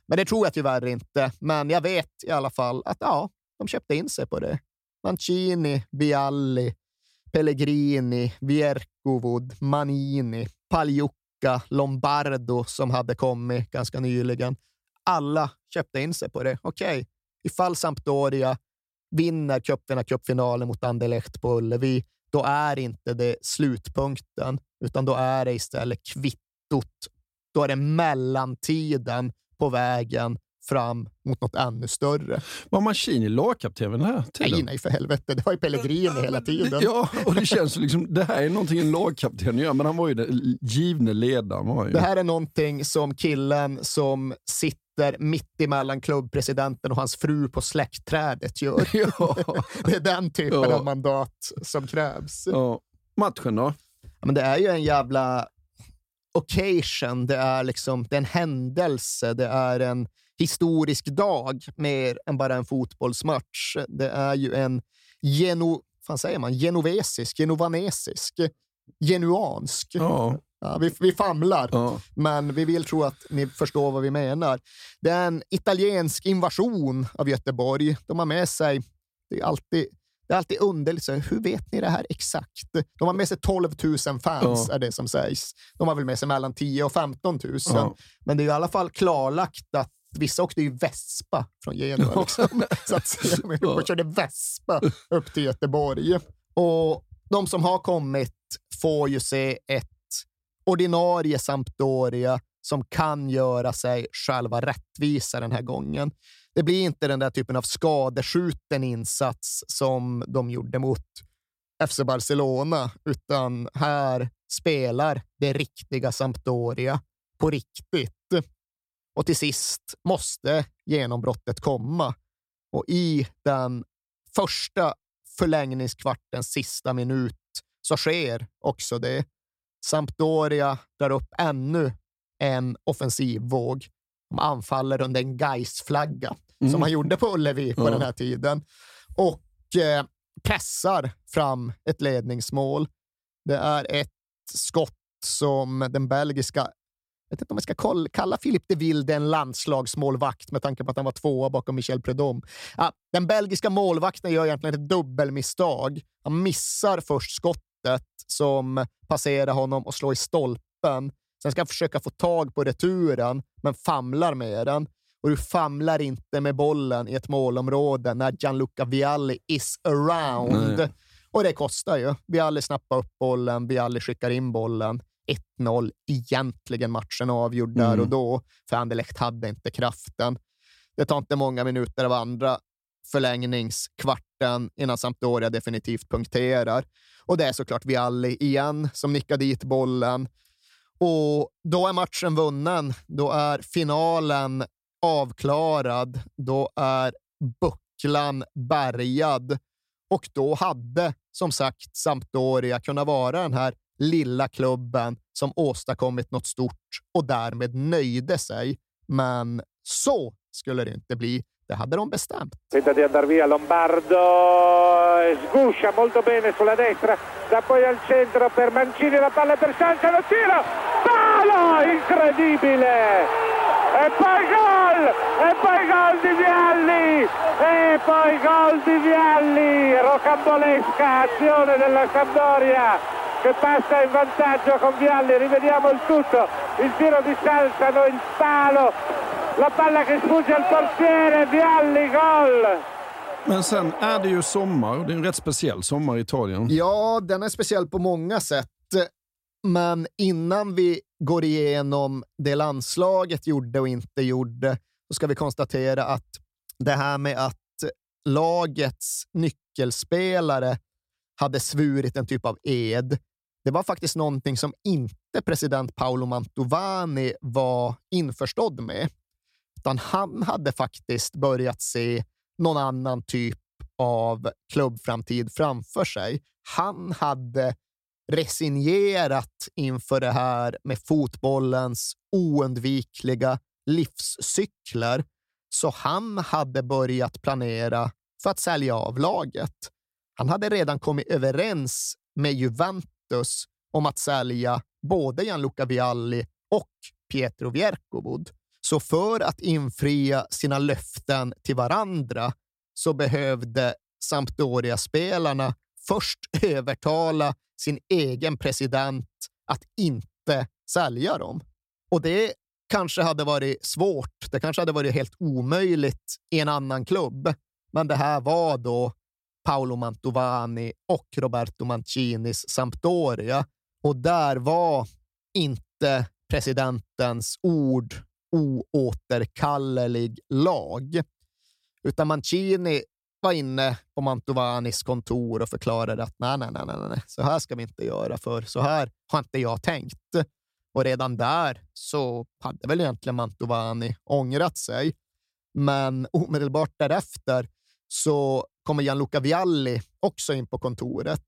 [0.05, 1.31] Men det tror jag tyvärr inte.
[1.39, 4.59] Men jag vet i alla fall att ja, de köpte in sig på det.
[5.03, 6.76] Mancini, Vialli,
[7.31, 14.55] Pellegrini, Vierkovud, Manini, Pagliuca, Lombardo som hade kommit ganska nyligen.
[15.03, 16.57] Alla köpte in sig på det.
[16.61, 17.07] Okej,
[17.43, 18.57] ifall Sampdoria
[19.11, 25.53] vinner cupvinnarcupfinalen mot Anderlecht på Ullevi, då är inte det slutpunkten, utan då är det
[25.53, 27.07] istället kvittot.
[27.53, 30.38] Då är det mellantiden på vägen
[30.69, 32.41] fram mot något ännu större.
[32.69, 34.51] Var Mancini lagkapten den här tiden?
[34.51, 35.33] Nej, nej för helvete.
[35.33, 36.79] Det var ju Pellegrini hela tiden.
[36.83, 40.07] Ja, och det känns liksom, det här är någonting en lagkapten gör, men han var
[40.07, 41.67] ju den givne ledaren.
[41.67, 41.91] Var ju.
[41.93, 47.61] Det här är någonting som killen som sitter mitt emellan klubbpresidenten och hans fru på
[47.61, 48.79] släktträdet gör.
[49.85, 50.73] det är den typen Ja.
[50.75, 52.47] av mandat som krävs.
[52.51, 52.79] Ja.
[53.17, 53.73] Matchen då?
[54.03, 55.47] Ja, men det är ju en jävla
[56.33, 57.25] occasion.
[57.27, 59.33] Det är, liksom, det är en händelse.
[59.33, 60.07] Det är en
[60.40, 63.78] historisk dag mer än bara en fotbollsmatch.
[63.88, 64.82] Det är ju en
[65.22, 68.34] geno, fan säger man, genovesisk, genovanesisk,
[69.06, 69.88] genuansk.
[69.94, 70.40] Ja.
[70.61, 72.02] Ja, vi, vi famlar, ja.
[72.16, 74.60] men vi vill tro att ni förstår vad vi menar.
[75.02, 77.98] Det är en italiensk invasion av Göteborg.
[78.07, 78.82] De har med sig,
[79.30, 79.88] det är alltid,
[80.28, 82.72] det är alltid underligt, så hur vet ni det här exakt?
[82.99, 84.76] De har med sig 12 000 fans, ja.
[84.76, 85.52] är det som sägs.
[85.78, 87.95] De har väl med sig mellan 10 och 15 000, ja.
[88.26, 92.19] men det är i alla fall klarlagt att Vissa åkte ju Vespa från Genua.
[92.19, 92.64] Liksom.
[92.88, 93.18] så att
[93.61, 96.15] de körde Vespa upp till Göteborg.
[96.53, 98.36] Och de som har kommit
[98.81, 99.88] får ju se ett
[100.65, 106.11] ordinarie Sampdoria som kan göra sig själva rättvisa den här gången.
[106.56, 111.06] Det blir inte den där typen av skadeskjuten insats som de gjorde mot
[111.88, 117.02] FC Barcelona, utan här spelar det riktiga Sampdoria
[117.40, 118.18] på riktigt.
[119.19, 122.15] Och till sist måste genombrottet komma.
[122.71, 123.83] Och i den
[124.35, 124.93] första
[125.37, 127.35] förlängningskvartens sista minut
[127.81, 129.25] så sker också det.
[129.85, 131.91] Sampdoria drar upp ännu
[132.43, 133.87] en offensivvåg.
[134.29, 136.71] De anfaller under en Gais-flagga mm.
[136.71, 137.89] som man gjorde på Ullevi på ja.
[137.89, 138.65] den här tiden
[139.15, 140.05] och eh,
[140.43, 142.87] pressar fram ett ledningsmål.
[143.45, 144.13] Det är ett
[144.53, 146.67] skott som den belgiska
[147.30, 150.97] vet inte om jag ska kalla Philippe de Wilde en landslagsmålvakt med tanke på att
[150.97, 152.41] han var tvåa bakom Michel Predom.
[152.77, 156.01] Ja, den belgiska målvakten gör egentligen ett dubbelmisstag.
[156.23, 161.11] Han missar först skottet som passerar honom och slår i stolpen.
[161.43, 164.88] Sen ska han försöka få tag på returen, men famlar med den.
[165.23, 170.77] Och du famlar inte med bollen i ett målområde när Gianluca Vialli is around.
[170.77, 170.89] Nej.
[171.31, 172.15] Och det kostar ju.
[172.27, 175.01] Vialli snappar upp bollen, Vialli skickar in bollen.
[175.60, 177.99] 1-0, egentligen matchen avgjord där mm.
[177.99, 180.39] och då, för Anderlecht hade inte kraften.
[180.97, 182.60] Det tar inte många minuter av andra
[183.11, 186.85] förlängningskvarten innan Sampdoria definitivt punkterar.
[187.26, 190.27] Och det är såklart Vialli igen som nickar dit bollen.
[190.99, 192.93] Och då är matchen vunnen.
[193.07, 194.64] Då är finalen
[195.01, 196.19] avklarad.
[196.38, 197.14] Då är
[197.61, 199.57] bucklan bärgad.
[200.10, 206.47] Och då hade som sagt Sampdoria kunnat vara den här lilla klubben som åstadkommit något
[206.47, 206.73] stort
[207.13, 208.77] och därmed nöjde sig.
[209.07, 211.43] Men så skulle det inte bli.
[211.67, 212.53] Det hade de bestämt.
[212.71, 214.26] Tenta di andare via Lombardo,
[215.49, 217.17] sguscia molto bene sulla destra,
[217.49, 220.63] da poi al centro per Mancini, la palla per Sanza, lo tiro,
[221.05, 222.97] palo, incredibile!
[224.03, 225.01] E poi gol!
[225.47, 227.27] E poi gol di Vialli!
[227.71, 229.97] E poi gol di Vialli!
[229.99, 236.48] Rocambolesca azione della Sampdoria che passa in vantaggio con Vialli, rivediamo il tutto,
[236.84, 238.91] il tiro di Salsano, il palo,
[239.57, 242.80] la palla che sfugge al portiere, Vialli, gol!
[243.45, 246.68] Men sen är det ju sommar, det är en rätt speciell sommar i Italien.
[246.70, 248.68] Ja, den är speciell på många sätt.
[249.64, 256.03] Men innan vi går igenom det landslaget gjorde och inte gjorde, så ska vi konstatera
[256.03, 256.28] att
[256.80, 257.56] det här med att
[258.30, 260.78] lagets nyckelspelare
[261.40, 263.18] hade svurit en typ av ed,
[263.69, 269.09] det var faktiskt någonting som inte president Paolo Mantovani var införstådd med.
[269.79, 272.23] Utan han hade faktiskt börjat se
[272.57, 273.59] någon annan typ
[273.97, 276.41] av klubbframtid framför sig.
[276.77, 277.75] Han hade
[278.31, 285.25] resignerat inför det här med fotbollens oundvikliga livscykler,
[285.75, 288.11] så han hade börjat planera
[288.43, 289.75] för att sälja av laget.
[290.35, 293.18] Han hade redan kommit överens med Juventus
[293.91, 296.89] om att sälja både Gianluca Vialli och
[297.31, 298.49] Pietro Vierkovod.
[298.81, 302.53] Så för att infria sina löften till varandra
[302.93, 305.76] så behövde Sampdoria-spelarna
[306.07, 309.30] först övertala sin egen president
[309.65, 311.61] att inte sälja dem.
[312.11, 312.53] Och det
[312.89, 314.51] kanske hade varit svårt.
[314.51, 317.53] Det kanske hade varit helt omöjligt i en annan klubb.
[317.91, 319.14] Men det här var då
[319.69, 323.65] Paolo Mantovani och Roberto Mancinis Sampdoria.
[324.03, 325.07] Och där var
[325.53, 328.15] inte presidentens ord
[328.51, 331.21] oåterkallelig lag.
[332.03, 333.03] Utan Mancini
[333.39, 337.59] var inne på Mantovanis kontor och förklarade att nej, nej, nej, nej, nej, så här
[337.59, 340.35] ska vi inte göra, för så här har inte jag tänkt.
[340.93, 345.13] Och redan där så hade väl egentligen Mantovani ångrat sig.
[345.73, 347.69] Men omedelbart därefter
[348.07, 351.44] så kommer Gianluca Vialli också in på kontoret.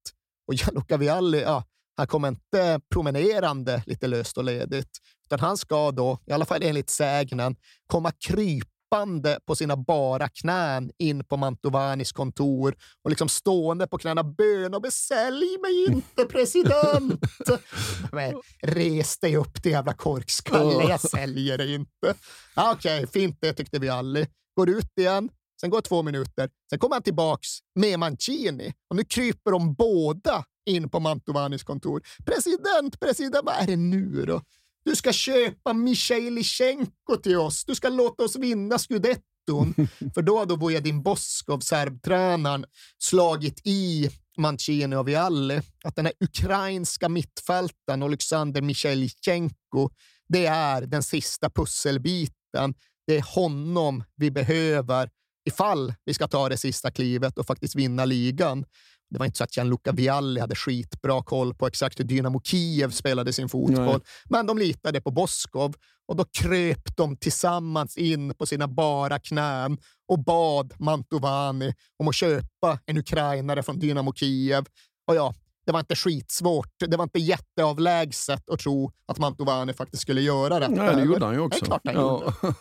[0.47, 1.63] Och Gianluca Vialli, ja,
[1.97, 6.63] han kommer inte promenerande lite löst och ledigt, utan han ska då, i alla fall
[6.63, 7.55] enligt sägnen,
[7.87, 13.97] komma kryp krypande på sina bara knän in på Mantovanis kontor och liksom stående på
[13.97, 17.21] knäna bön och sälj mig inte president.
[18.11, 22.15] Men, res dig upp din jävla korkskalle, jag säljer dig inte.
[22.55, 24.25] Okej, okay, fint det tyckte vi alla.
[24.55, 25.29] Går ut igen,
[25.61, 30.45] sen går två minuter, sen kommer han tillbaks med Mancini och nu kryper de båda
[30.65, 32.01] in på Mantovanis kontor.
[32.25, 34.41] President, president, vad är det nu då?
[34.83, 37.65] Du ska köpa Michailichenko till oss.
[37.65, 39.73] Du ska låta oss vinna scudetton.
[40.13, 42.65] För då hade Vojadin Boskov, serbtränaren,
[42.97, 49.89] slagit i Mancini och Vialli att den här ukrainska mittfältaren Alexander Michailichenko,
[50.27, 52.73] det är den sista pusselbiten.
[53.07, 55.09] Det är honom vi behöver
[55.45, 58.65] ifall vi ska ta det sista klivet och faktiskt vinna ligan.
[59.09, 62.91] Det var inte så att Gianluca Vialli hade skitbra koll på exakt hur Dynamo Kiev
[62.91, 64.01] spelade sin fotboll, Nej.
[64.29, 65.75] men de litade på Boskov
[66.07, 69.77] och då kröp de tillsammans in på sina bara knän
[70.07, 74.65] och bad Mantovani om att köpa en ukrainare från Dynamo Kiev.
[75.07, 75.33] Och ja,
[75.65, 76.73] det var inte skitsvårt.
[76.87, 80.67] Det var inte jätteavlägset att tro att Mantovani faktiskt skulle göra det.
[80.67, 81.59] Nej, det gjorde han ju också.
[81.59, 82.01] Det är klart han ja.
[82.41, 82.55] gjorde.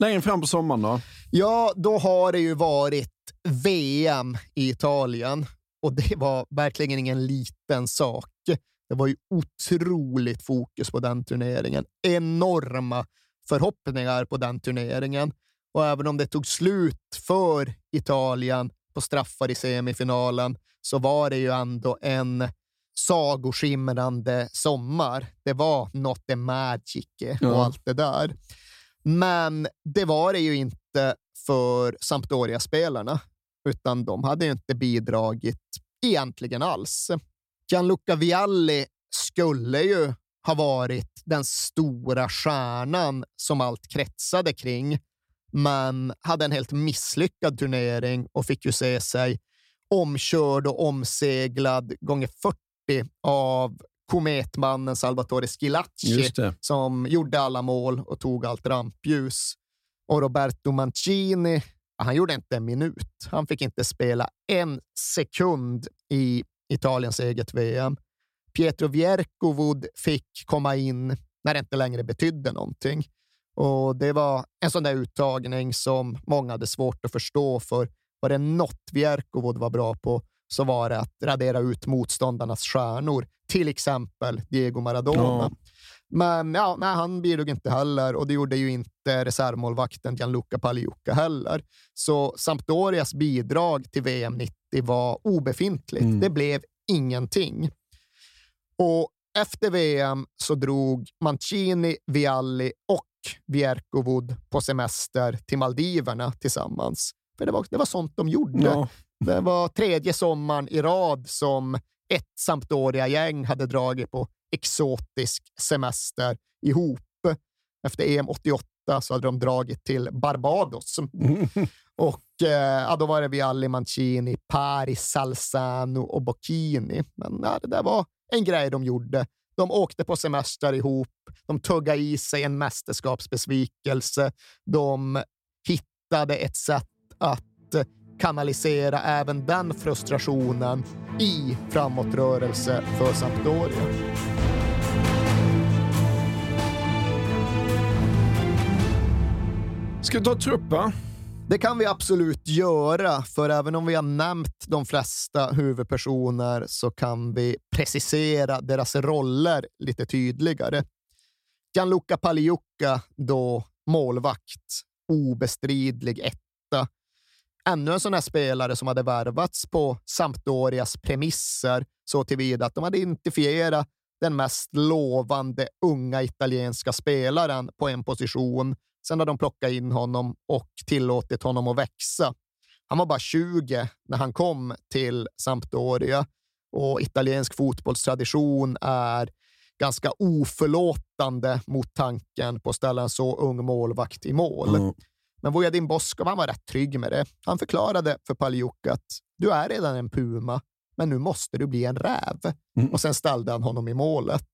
[0.00, 1.00] Längre fram på sommaren då?
[1.30, 3.12] Ja, då har det ju varit
[3.64, 5.46] VM i Italien
[5.82, 8.30] och det var verkligen ingen liten sak.
[8.88, 11.84] Det var ju otroligt fokus på den turneringen.
[12.02, 13.06] Enorma
[13.48, 15.32] förhoppningar på den turneringen.
[15.74, 21.36] Och även om det tog slut för Italien på straffar i semifinalen så var det
[21.36, 22.48] ju ändå en
[22.98, 25.26] sagoskimrande sommar.
[25.44, 27.64] Det var not the magic och ja.
[27.64, 28.36] allt det där.
[29.02, 31.14] Men det var det ju inte
[31.46, 33.20] för Sampdoria-spelarna
[33.68, 35.58] utan de hade ju inte bidragit
[36.06, 37.10] egentligen alls.
[37.70, 40.14] Gianluca Vialli skulle ju
[40.46, 44.98] ha varit den stora stjärnan som allt kretsade kring,
[45.52, 49.38] men hade en helt misslyckad turnering och fick ju se sig
[49.90, 53.78] omkörd och omseglad gånger 40 av
[54.10, 59.52] kometmannen Salvatore Schilacci som gjorde alla mål och tog allt rampljus.
[60.08, 61.62] Och Roberto Mancini
[62.02, 63.26] han gjorde inte en minut.
[63.30, 67.96] Han fick inte spela en sekund i Italiens eget VM.
[68.56, 73.04] Pietro Vierkovod fick komma in när det inte längre betydde någonting.
[73.56, 77.88] Och Det var en sån där uttagning som många hade svårt att förstå, för
[78.20, 83.26] var det något Vierkovod var bra på så var det att radera ut motståndarnas stjärnor,
[83.48, 85.22] till exempel Diego Maradona.
[85.22, 85.50] Ja.
[86.10, 91.14] Men ja, nej, han bidrog inte heller och det gjorde ju inte reservmålvakten Gianluca Pagliuca
[91.14, 91.64] heller.
[91.94, 96.04] Så Sampdorias bidrag till VM 90 var obefintligt.
[96.04, 96.20] Mm.
[96.20, 96.62] Det blev
[96.92, 97.70] ingenting.
[98.78, 99.08] Och
[99.38, 103.06] efter VM så drog Mancini, Vialli och
[103.46, 107.10] Vierkovod på semester till Maldiverna tillsammans.
[107.38, 108.64] För det var, det var sånt de gjorde.
[108.64, 108.88] Ja.
[109.24, 111.74] Det var tredje sommaren i rad som
[112.14, 116.36] ett Sampdoria-gäng hade dragit på exotisk semester
[116.66, 117.00] ihop.
[117.86, 118.64] Efter EM 88
[119.00, 120.98] så hade de dragit till Barbados.
[120.98, 121.48] Mm.
[121.96, 127.02] Och eh, då var det Vialli, Mancini, Paris, Salzano och Bocchini.
[127.14, 129.26] Men ja, det där var en grej de gjorde.
[129.56, 131.08] De åkte på semester ihop.
[131.46, 134.32] De tuggade i sig en mästerskapsbesvikelse.
[134.66, 135.22] De
[135.68, 136.88] hittade ett sätt
[137.18, 137.49] att
[138.20, 140.84] kanalisera även den frustrationen
[141.20, 143.84] i framåtrörelse för Sampdoria.
[150.02, 150.62] Ska vi ta trupp,
[151.48, 156.90] Det kan vi absolut göra, för även om vi har nämnt de flesta huvudpersoner så
[156.90, 160.84] kan vi precisera deras roller lite tydligare.
[161.76, 164.80] Gianluca Pagliuca, då målvakt,
[165.12, 166.18] obestridlig
[167.68, 172.84] ännu en sån här spelare som hade värvats på Sampdorias premisser så tillvida att de
[172.84, 173.88] hade identifierat
[174.20, 178.76] den mest lovande unga italienska spelaren på en position.
[179.06, 182.34] Sen hade de plockat in honom och tillåtit honom att växa.
[182.88, 186.26] Han var bara 20 när han kom till Sampdoria
[186.72, 189.30] och italiensk fotbollstradition är
[189.80, 194.74] ganska oförlåtande mot tanken på att ställa en så ung målvakt i mål.
[194.74, 194.94] Mm.
[195.42, 197.24] Men Vojadin Boskov han var rätt trygg med det.
[197.46, 199.04] Han förklarade för Paljuk att
[199.38, 200.60] du är redan en puma,
[200.96, 202.38] men nu måste du bli en räv.
[202.76, 202.92] Mm.
[202.92, 204.48] Och sen ställde han honom i målet.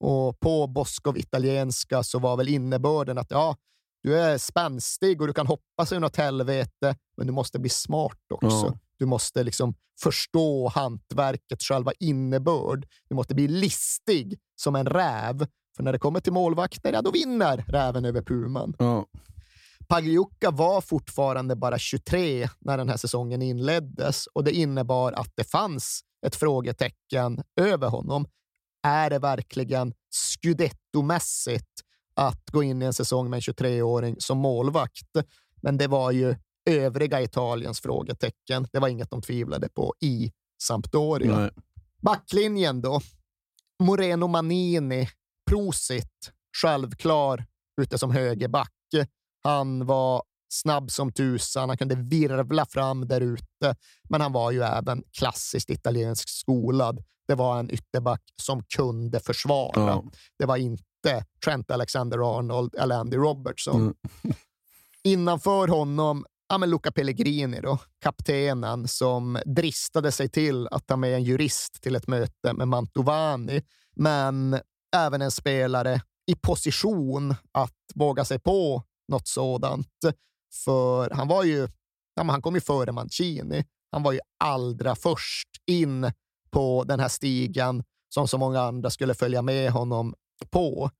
[0.00, 3.56] Och på Boskov italienska så var väl innebörden att ja,
[4.02, 8.18] du är spänstig och du kan hoppa sig något helvete, men du måste bli smart
[8.30, 8.66] också.
[8.66, 8.78] Ja.
[8.98, 12.86] Du måste liksom förstå hantverkets själva innebörd.
[13.08, 15.46] Du måste bli listig som en räv,
[15.76, 18.74] för när det kommer till målvakter, ja, då vinner räven över puman.
[18.78, 19.06] Ja.
[19.90, 25.44] Pagliuca var fortfarande bara 23 när den här säsongen inleddes och det innebar att det
[25.44, 28.26] fanns ett frågetecken över honom.
[28.82, 31.70] Är det verkligen scudettomässigt
[32.14, 35.16] att gå in i en säsong med en 23-åring som målvakt?
[35.62, 36.34] Men det var ju
[36.70, 38.66] övriga Italiens frågetecken.
[38.72, 41.38] Det var inget de tvivlade på i Sampdoria.
[41.38, 41.50] Nej.
[42.02, 43.00] Backlinjen då.
[43.82, 45.08] Moreno Manini,
[45.50, 46.30] Prosit,
[46.62, 47.46] självklar
[47.80, 48.72] ute som högerback.
[49.42, 50.22] Han var
[50.52, 53.76] snabb som tusan, han kunde virvla fram där ute,
[54.08, 57.04] men han var ju även klassiskt italiensk skolad.
[57.28, 59.72] Det var en ytterback som kunde försvara.
[59.74, 60.04] Ja.
[60.38, 63.80] Det var inte Trent Alexander-Arnold eller Andy Robertson.
[63.80, 63.94] Mm.
[65.04, 71.14] Innanför honom ja, men Luca Pellegrini, då, kaptenen, som dristade sig till att ta med
[71.14, 73.62] en jurist till ett möte med Mantovani,
[73.96, 74.60] men
[74.96, 79.88] även en spelare i position att våga sig på något sådant.
[80.64, 81.68] För han var ju,
[82.14, 83.64] ja, men han kom ju före Mancini.
[83.92, 86.12] Han var ju allra först in
[86.50, 87.84] på den här stigen
[88.14, 90.14] som så många andra skulle följa med honom
[90.50, 90.90] på.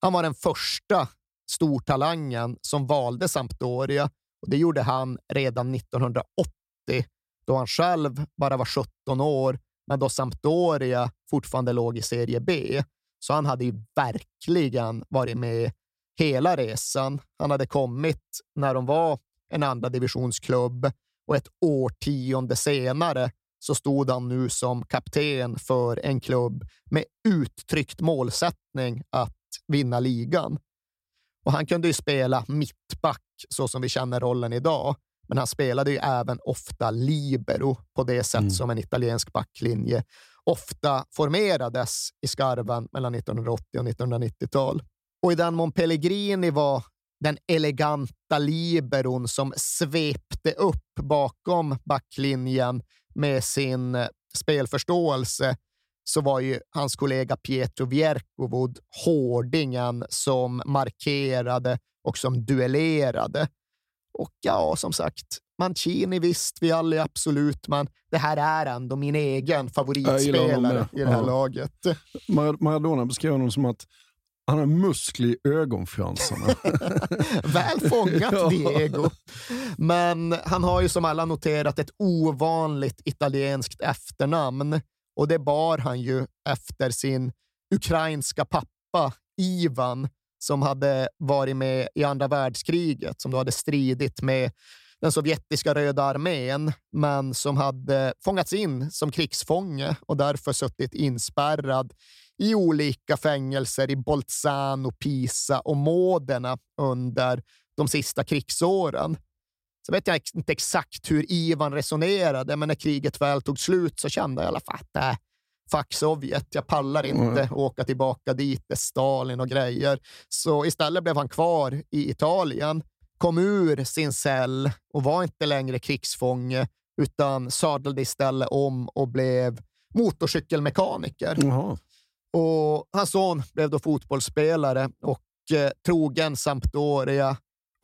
[0.00, 1.08] Han var den första
[1.50, 4.10] stortalangen som valde Sampdoria
[4.42, 7.04] och det gjorde han redan 1980
[7.48, 12.82] då han själv bara var 17 år, men då Sampdoria fortfarande låg i serie B.
[13.18, 15.72] Så han hade ju verkligen varit med
[16.18, 17.20] hela resan.
[17.38, 19.18] Han hade kommit när de var
[19.48, 20.92] en andra divisionsklubb
[21.26, 28.00] och ett årtionde senare så stod han nu som kapten för en klubb med uttryckt
[28.00, 29.34] målsättning att
[29.66, 30.58] vinna ligan.
[31.44, 34.96] Och han kunde ju spela mittback så som vi känner rollen idag,
[35.28, 38.50] men han spelade ju även ofta libero på det sätt Mm.
[38.50, 40.04] som en italiensk backlinje
[40.44, 44.82] ofta formerades i skarven mellan 1980 och 1990-tal.
[45.22, 46.84] Och i den mån Pellegrini var
[47.20, 52.82] den eleganta liberon som svepte upp bakom backlinjen
[53.14, 55.56] med sin eh, spelförståelse
[56.04, 63.48] så var ju hans kollega Pietro Vierkovod hårdingen som markerade och som duellerade.
[64.12, 65.26] Och ja, som sagt,
[65.58, 71.12] Mancini visst, Vialli absolut, men det här är ändå min egen favoritspelare i det här
[71.20, 71.26] Ja.
[71.26, 71.72] laget.
[72.28, 73.86] Mar- Maradona beskrev honom som att
[74.48, 76.46] han har muskler i ögonfransarna.
[77.44, 78.50] Väl fångat.
[78.50, 79.10] Diego.
[79.78, 84.80] Men han har ju som alla noterat ett ovanligt italienskt efternamn
[85.16, 87.32] och det bar han ju efter sin
[87.74, 90.08] ukrainska pappa Ivan
[90.38, 94.50] som hade varit med i andra världskriget, som då hade stridit med
[95.00, 101.92] den sovjetiska röda armén, men som hade fångats in som krigsfånge och därför suttit inspärrad
[102.38, 107.42] i olika fängelser i Bolzano, Pisa och Modena under
[107.76, 109.16] de sista krigsåren.
[109.86, 114.08] Så vet jag inte exakt hur Ivan resonerade, men när kriget väl tog slut så
[114.08, 115.18] kände jag i alla fall att äh,
[115.70, 117.52] fuck Sovjet, jag pallar inte Mm.
[117.54, 119.98] åka tillbaka dit, det Stalin och grejer.
[120.28, 122.82] Så istället blev han kvar i Italien,
[123.18, 126.68] kom ur sin cell och var inte längre krigsfånge,
[127.02, 129.60] utan sadlade istället om och blev
[129.94, 131.36] motorcykelmekaniker.
[131.42, 131.78] Jaha.
[132.32, 137.36] Och hans son blev då fotbollsspelare och eh, trogen Sampdoria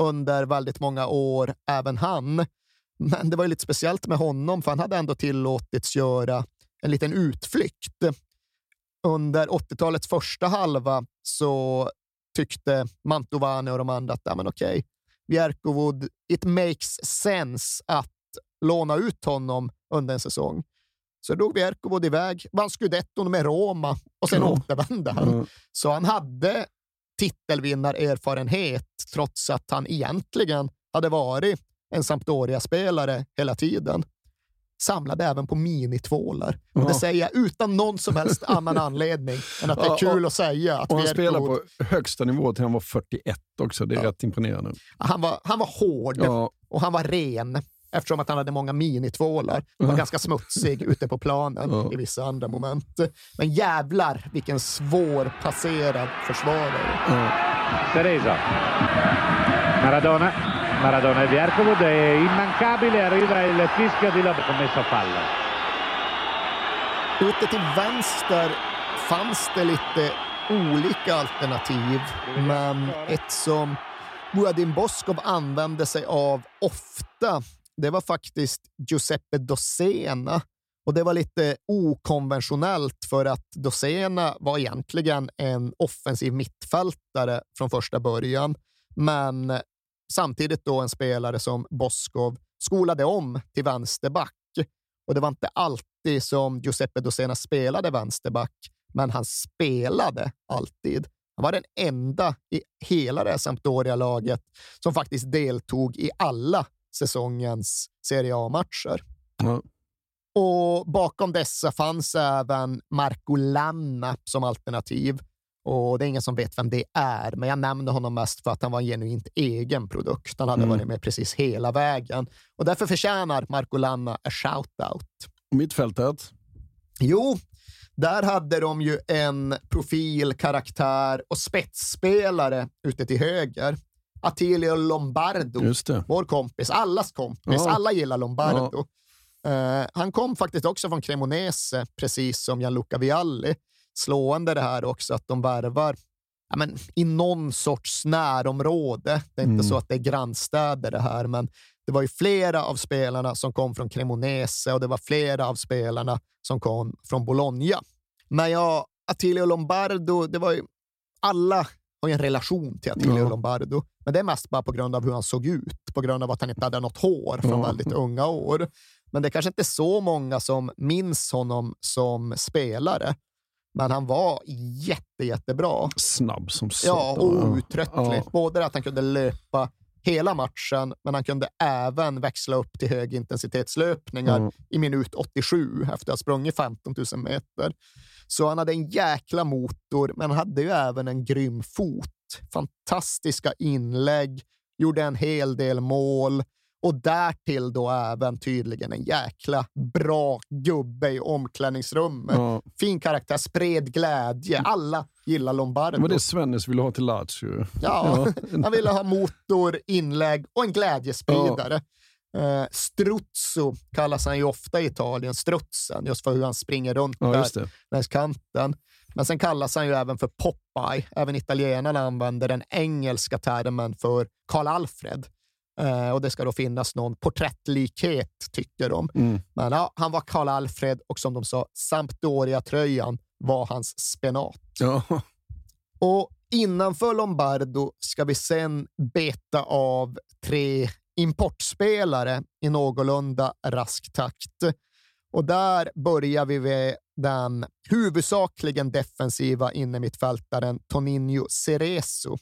[0.02, 2.46] under väldigt många år, även han.
[2.98, 6.44] Men det var ju lite speciellt med honom, för han hade ändå tillåtits göra
[6.82, 8.04] en liten utflykt.
[9.06, 11.90] Under 80-talets första halva så
[12.36, 14.84] tyckte Mantovani och de andra att ja, men okej,
[15.28, 18.10] Bjerkovod, it makes sense att
[18.60, 20.64] låna ut honom under en säsong.
[21.26, 24.48] Så drog Bjerkovod iväg, vann scudetton med Roma och sen Ja.
[24.48, 25.28] återvände han.
[25.28, 25.46] Mm.
[25.72, 26.66] Så han hade
[27.18, 31.60] titelvinnarerfarenhet trots att han egentligen hade varit
[31.94, 34.04] en Sampdoria-spelare hela tiden.
[34.82, 36.58] Samlade även på minitvålar.
[36.74, 36.88] Och Ja.
[36.88, 40.24] det säger jag utan någon som helst annan anledning än att det är Ja, kul
[40.24, 43.86] och- att säga att Och han spelade på högsta nivå till han var 41 också.
[43.86, 44.72] Det är rätt imponerande.
[44.98, 46.50] han, var, han var hård Ja.
[46.68, 47.62] och han var ren
[47.94, 49.64] eftersom att han hade många minitvålar.
[49.78, 53.00] Han var ganska smutsig ute på planen i vissa andra moment.
[53.38, 57.32] Men jävlar vilken svårpasserad försvarare.
[57.92, 58.36] Teresa.
[59.82, 60.32] Maradona.
[60.82, 65.20] Maradona e Bjerkovod è immancabile, arriva il fischio di la commessa falla.
[67.20, 68.50] Ute till vänster
[69.08, 70.12] fanns det lite
[70.50, 72.00] olika alternativ,
[72.36, 73.76] men ett som
[74.32, 77.42] Muadin Boskov använde sig av ofta,
[77.82, 78.60] det var faktiskt
[78.90, 80.42] Giuseppe Dosena.
[80.86, 88.00] Och det var lite okonventionellt för att Dosena var egentligen en offensiv mittfältare från första
[88.00, 88.54] början.
[88.96, 89.52] Men
[90.12, 94.32] samtidigt då en spelare som Boskov skolade om till vänsterback.
[95.06, 98.52] Och det var inte alltid som Giuseppe Dosena spelade vänsterback,
[98.94, 101.06] men han spelade alltid.
[101.36, 104.40] Han var den enda i hela det här Sampdoria-laget
[104.80, 109.02] som faktiskt deltog i alla säsongens Serie A-matcher.
[109.42, 109.62] Ja.
[110.36, 115.18] Och bakom dessa fanns även Marco Lanna som alternativ.
[115.64, 118.50] Och det är ingen som vet vem det är, men jag nämner honom mest för
[118.50, 120.38] att han var en genuint egen produkt.
[120.38, 120.76] Han hade Mm.
[120.76, 122.26] varit med precis hela vägen
[122.58, 125.06] och därför förtjänar Marco Lanna en shout-out.
[125.50, 126.30] Mittfältet?
[127.00, 127.36] Jo,
[127.96, 133.76] där hade de ju en profil, karaktär och spetsspelare ute till höger.
[134.26, 136.04] Attilio Lombardo, Just det.
[136.08, 137.44] vår kompis, allas kompis.
[137.64, 137.70] Ja.
[137.70, 138.84] Alla gillar Lombardo.
[139.46, 143.54] Eh, han kom faktiskt också från Cremonese, precis som Gianluca Vialli.
[143.94, 145.96] Slående det här också att de värvar
[146.50, 149.22] ja, men, i någon sorts närområde.
[149.34, 149.62] Det är inte Mm.
[149.68, 151.48] så att det är grannstäder det här, men
[151.86, 155.54] det var ju flera av spelarna som kom från Cremonese och det var flera av
[155.54, 157.80] spelarna som kom från Bologna.
[158.28, 160.62] Men ja, Attilio Lombardo, det var ju
[161.20, 161.66] alla
[162.04, 163.28] har ju en relation till Attilio Ja.
[163.28, 166.22] Lombardo, men det är mest bara på grund av hur han såg ut, på grund
[166.24, 167.62] av att han inte hade något hår från Ja.
[167.66, 168.68] väldigt unga år.
[169.12, 173.14] Men det är kanske inte så många som minns honom som spelare.
[173.78, 174.40] Men han var
[174.86, 175.88] jätte, jättebra.
[175.96, 177.18] Snabb som Ja, satan.
[177.28, 178.22] och outtröttlig.
[178.26, 178.30] Ja.
[178.32, 179.70] Både att han kunde löpa
[180.02, 184.50] hela matchen, men han kunde även växla upp till högintensitetslöpningar Ja.
[184.70, 187.72] i minut 87 efter att ha sprungit 15 000 meter.
[188.26, 192.10] Så han hade en jäkla motor, men han hade ju även en grym fot.
[192.52, 194.42] Fantastiska inlägg,
[194.78, 196.42] gjorde en hel del mål
[196.84, 202.36] och därtill då även tydligen en jäkla bra gubbe i omklädningsrummet.
[202.36, 202.62] Ja.
[202.80, 204.60] Fin karaktär, spred glädje.
[204.60, 205.96] Alla gillar Lombardo.
[205.96, 207.66] Det var det Svennis ville ha till Lazio.
[207.82, 208.26] Ja,
[208.62, 211.82] han ville ha motor, inlägg och en glädjespridare.
[212.34, 217.16] Eh, Struzzo kallas han ju ofta i Italien, strutsen, just för hur han springer runt
[217.20, 218.76] Ja, där längs kanten.
[219.14, 221.06] Men sen kallas han ju även för Popeye.
[221.16, 225.26] Även italienarna använder den engelska termen för Karl Alfred.
[225.80, 229.08] Eh, och det ska då finnas någon porträttlikhet, tycker de.
[229.14, 229.40] Mm.
[229.54, 234.60] Men ja, han var Karl Alfred och som de sa, Sampdoria-tröjan var hans spenat.
[234.80, 235.02] Ja.
[236.00, 244.62] Och innanför Lombardo ska vi sen beta av tre importspelare i någorlunda rask takt.
[245.32, 252.36] Och där börjar vi med den huvudsakligen defensiva innermittfältaren Toninho Cerezo.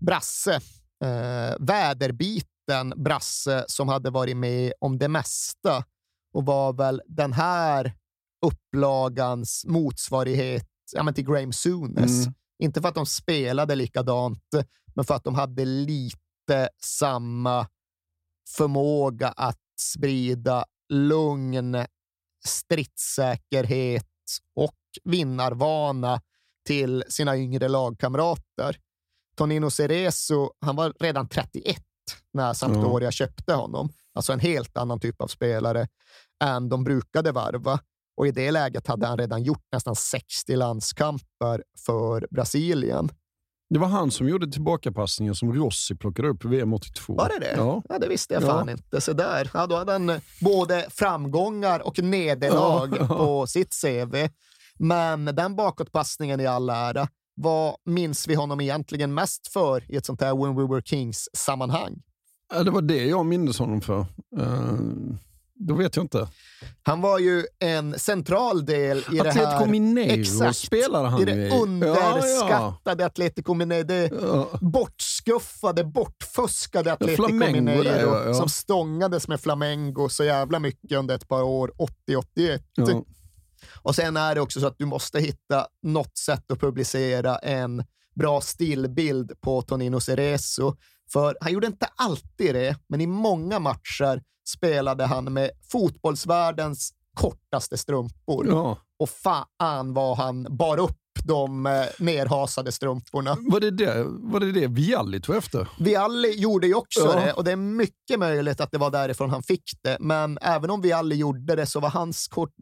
[0.00, 0.54] Brasse,
[1.04, 5.84] eh, väderbiten Brasse som hade varit med om det mesta
[6.32, 7.94] och var väl den här
[8.46, 12.26] upplagans motsvarighet ja, men till Graham Souness.
[12.26, 12.34] Mm.
[12.58, 14.44] Inte för att de spelade likadant,
[14.94, 16.29] men för att de hade lite
[16.82, 17.66] samma
[18.56, 21.84] förmåga att sprida lugn,
[22.44, 24.06] stridssäkerhet
[24.56, 26.20] och vinnarvana
[26.66, 28.76] till sina yngre lagkamrater.
[29.36, 31.82] Tonino Cerezo, han var redan 31
[32.32, 33.92] när Sampdoria köpte honom.
[34.12, 35.88] Alltså en helt annan typ av spelare
[36.44, 37.80] än de brukade varva.
[38.16, 43.08] Och i det läget hade han redan gjort nästan 60 landskamper för Brasilien.
[43.70, 47.14] Det var han som gjorde tillbakapassningen som Rossi plockade upp i VM 82.
[47.14, 47.54] Var det det?
[47.56, 47.82] Ja.
[47.88, 48.46] Ja, det visste jag Ja.
[48.46, 49.00] fan inte.
[49.00, 49.50] Så där.
[49.54, 53.06] Ja, då hade han eh, både framgångar och nederlag Ja, ja.
[53.06, 54.28] på sitt CV.
[54.78, 60.06] Men den bakåtpassningen i all ära, vad minns vi honom egentligen mest för i ett
[60.06, 62.02] sånt här When We Were Kings-sammanhang?
[62.54, 63.98] Ja, Det var det jag minns honom för.
[64.38, 64.74] Eh,
[65.60, 66.28] då vet jag inte.
[66.82, 69.46] Han var ju en central del i det här...
[69.46, 71.50] Atletico Mineiro Exakt, spelade han i det ju i.
[71.50, 73.84] underskattade Atletico Mineiro.
[73.84, 74.10] Det
[74.60, 78.34] bortskuffade, bortfuskade Atletico Flamengo Mineiro där, ja, ja.
[78.34, 81.72] som stångades med Flamengo så jävla mycket under ett par år,
[82.08, 82.60] 80-81.
[82.74, 83.04] Ja.
[83.82, 87.84] Och sen är det också så att du måste hitta något sätt att publicera en
[88.14, 90.76] bra stillbild på Tonino Cerezo.
[91.12, 97.78] För han gjorde inte alltid det, men i många matcher spelade han med fotbollsvärldens kortaste
[97.78, 98.46] strumpor.
[98.48, 98.78] Ja.
[98.98, 103.36] Och fan vad han bar upp de eh, nerhasade strumporna.
[103.40, 105.68] Var det det, var det, det Vialli tog efter?
[105.78, 107.20] Vialli gjorde ju också Ja.
[107.20, 109.96] det och det är mycket möjligt att det var därifrån han fick det.
[110.00, 112.54] Men även om Vialli gjorde det så var hans, kort,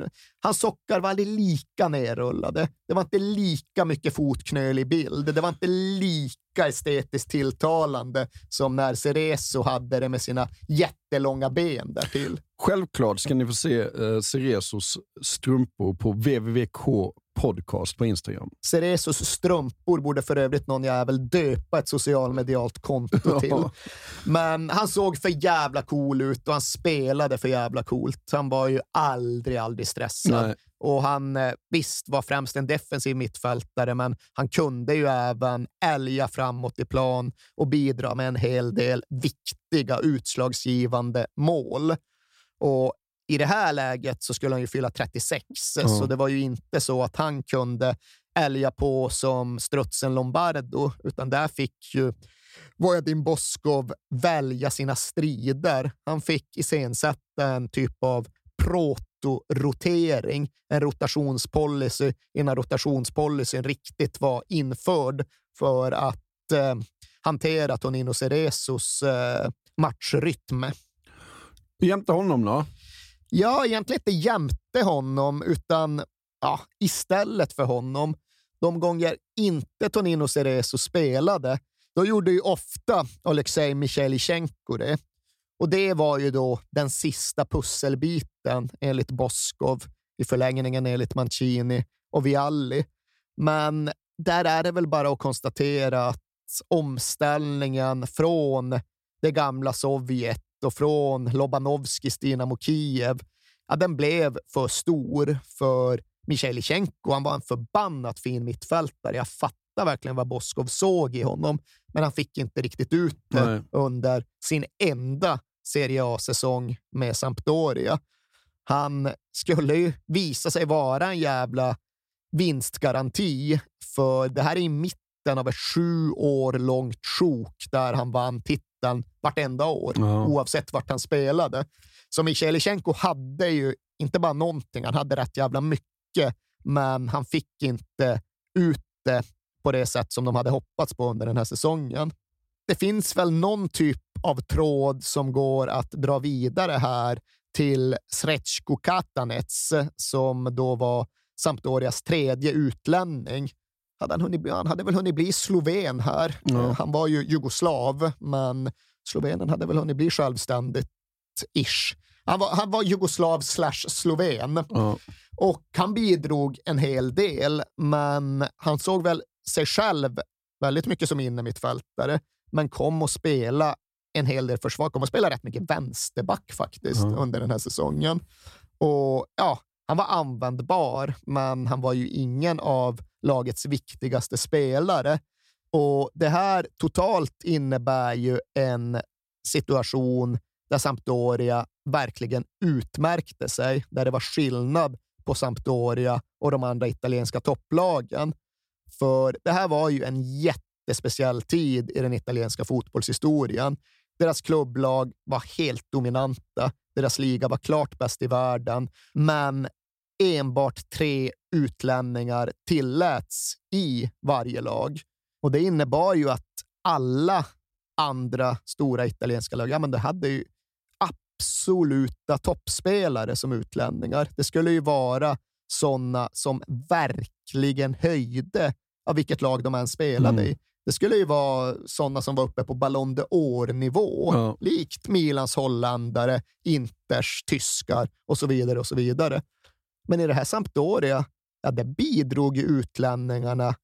[0.42, 2.68] hans sockar var aldrig lika nerrullade.
[2.88, 5.34] Det var inte lika mycket fotknöl i bild.
[5.34, 11.92] Det var inte lika estetiskt tilltalande som när Cerezo hade det med sina jättelånga ben
[11.92, 12.40] därtill.
[12.62, 16.12] Självklart ska ni få se eh, Cerezos strumpor på
[17.40, 18.50] podcast på Instagram.
[18.66, 23.64] Ceresos strumpor borde för övrigt någon jävel döpa ett socialmedialt konto till.
[24.24, 28.22] Men han såg för jävla cool ut och han spelade för jävla coolt.
[28.32, 30.46] Han var ju aldrig, aldrig stressad.
[30.46, 30.54] Nej.
[30.80, 36.28] Och han eh, visst var främst en defensiv mittfältare, men han kunde ju även älga
[36.28, 41.96] framåt i plan och bidra med en hel del viktiga utslagsgivande mål.
[42.60, 42.92] Och
[43.28, 45.44] i det här läget så skulle han ju fylla 36,
[45.76, 45.88] Ja.
[45.88, 47.96] så det var ju inte så att han kunde
[48.38, 52.12] älga på som strutsen Lombardo, utan där fick ju
[52.76, 55.92] Vojadin Boskov välja sina strider.
[56.06, 58.26] Han fick iscensätta en typ av
[59.22, 65.24] proto-rotering, en rotationspolicy innan rotationspolicyn riktigt var införd
[65.58, 66.74] för att eh,
[67.20, 70.64] hantera Tonino Ceresos eh, matchrytm.
[71.82, 72.64] Jämte honom då?
[73.30, 76.02] Ja, egentligen inte jämte honom, utan
[76.40, 78.14] ja, istället för honom.
[78.60, 81.58] De gånger inte Tonino Cerezo spelade,
[81.94, 84.98] då gjorde ju ofta Alexej Michailichenko det.
[85.58, 89.84] Och det var ju då den sista pusselbiten enligt Boskov,
[90.22, 92.84] i förlängningen enligt Mancini och Vialli.
[93.36, 96.22] Men där är det väl bara att konstatera att
[96.68, 98.80] omställningen från
[99.22, 103.18] det gamla Sovjet och från Lobanovskis Dynamo Kiev,
[103.68, 107.12] ja, den blev för stor för Michailichenko.
[107.12, 109.16] Han var en förbannat fin mittfältare.
[109.16, 111.58] Jag fattar verkligen vad Boskov såg i honom,
[111.94, 113.62] men han fick inte riktigt ut det Nej.
[113.72, 117.98] under sin enda Serie A-säsong med Sampdoria.
[118.64, 121.76] Han skulle ju visa sig vara en jävla
[122.58, 123.60] vinstgaranti,
[123.94, 128.42] för det här är i mitten av ett sju år långt sjok där han vann
[128.42, 130.26] titeln vartenda år, Ja.
[130.26, 131.64] oavsett vart han spelade.
[132.08, 136.34] Så Michailichenko hade ju inte bara någonting, han hade rätt jävla mycket,
[136.64, 138.22] men han fick inte
[138.58, 139.22] ut det
[139.62, 142.12] på det sätt som de hade hoppats på under den här säsongen.
[142.68, 147.20] Det finns väl någon typ av tråd som går att dra vidare här
[147.56, 151.06] till Srećko Katanec, som då var
[151.40, 153.50] Sampdorias tredje utlänning.
[154.00, 156.36] Hade han, hunnit han hade väl hunnit bli sloven här.
[156.50, 158.70] Eh, Han var ju jugoslav, men
[159.10, 160.88] Slovenen hade väl hunnit bli självständigt
[161.54, 161.96] ish.
[162.24, 164.98] Han var, han var jugoslav slash sloven Ja.
[165.36, 170.18] och han bidrog en hel del, men han såg väl sig själv
[170.60, 172.20] väldigt mycket som innermittfältare,
[172.50, 173.76] men kom att spela
[174.12, 177.08] en hel del försvar, kom att spela rätt mycket vänsterback faktiskt Ja.
[177.16, 178.20] under den här säsongen.
[178.78, 179.58] Och ja,
[179.88, 185.20] han var användbar, men han var ju ingen av lagets viktigaste spelare.
[185.72, 189.00] Och det här totalt innebär ju en
[189.48, 190.38] situation
[190.70, 197.40] där Sampdoria verkligen utmärkte sig, där det var skillnad på Sampdoria och de andra italienska
[197.40, 198.34] topplagen.
[198.98, 200.22] För det här var ju en
[200.88, 203.76] jättespeciell tid i den italienska fotbollshistorien.
[204.18, 206.72] Deras klubblag var helt dominanta.
[206.94, 209.68] Deras liga var klart bäst i världen, men
[210.22, 215.00] enbart tre utlänningar tilläts i varje lag.
[215.42, 216.44] Och det innebar ju att
[216.84, 217.46] alla
[218.00, 220.44] andra stora italienska lag, ja, men det hade ju
[221.04, 224.28] absoluta toppspelare som utlänningar.
[224.36, 225.36] Det skulle ju vara
[225.72, 228.74] sådana som verkligen höjde
[229.10, 230.44] av vilket lag de än spelade Mm.
[230.52, 230.56] i.
[230.88, 234.56] Det skulle ju vara sådana som var uppe på Ballon d'Or-nivå, Ja.
[234.60, 239.42] likt Milans holländare, Inters tyskar och så vidare och så vidare.
[240.08, 241.24] Men i det här Sampdoria,
[241.62, 243.74] ja, där bidrog ju utlänningarna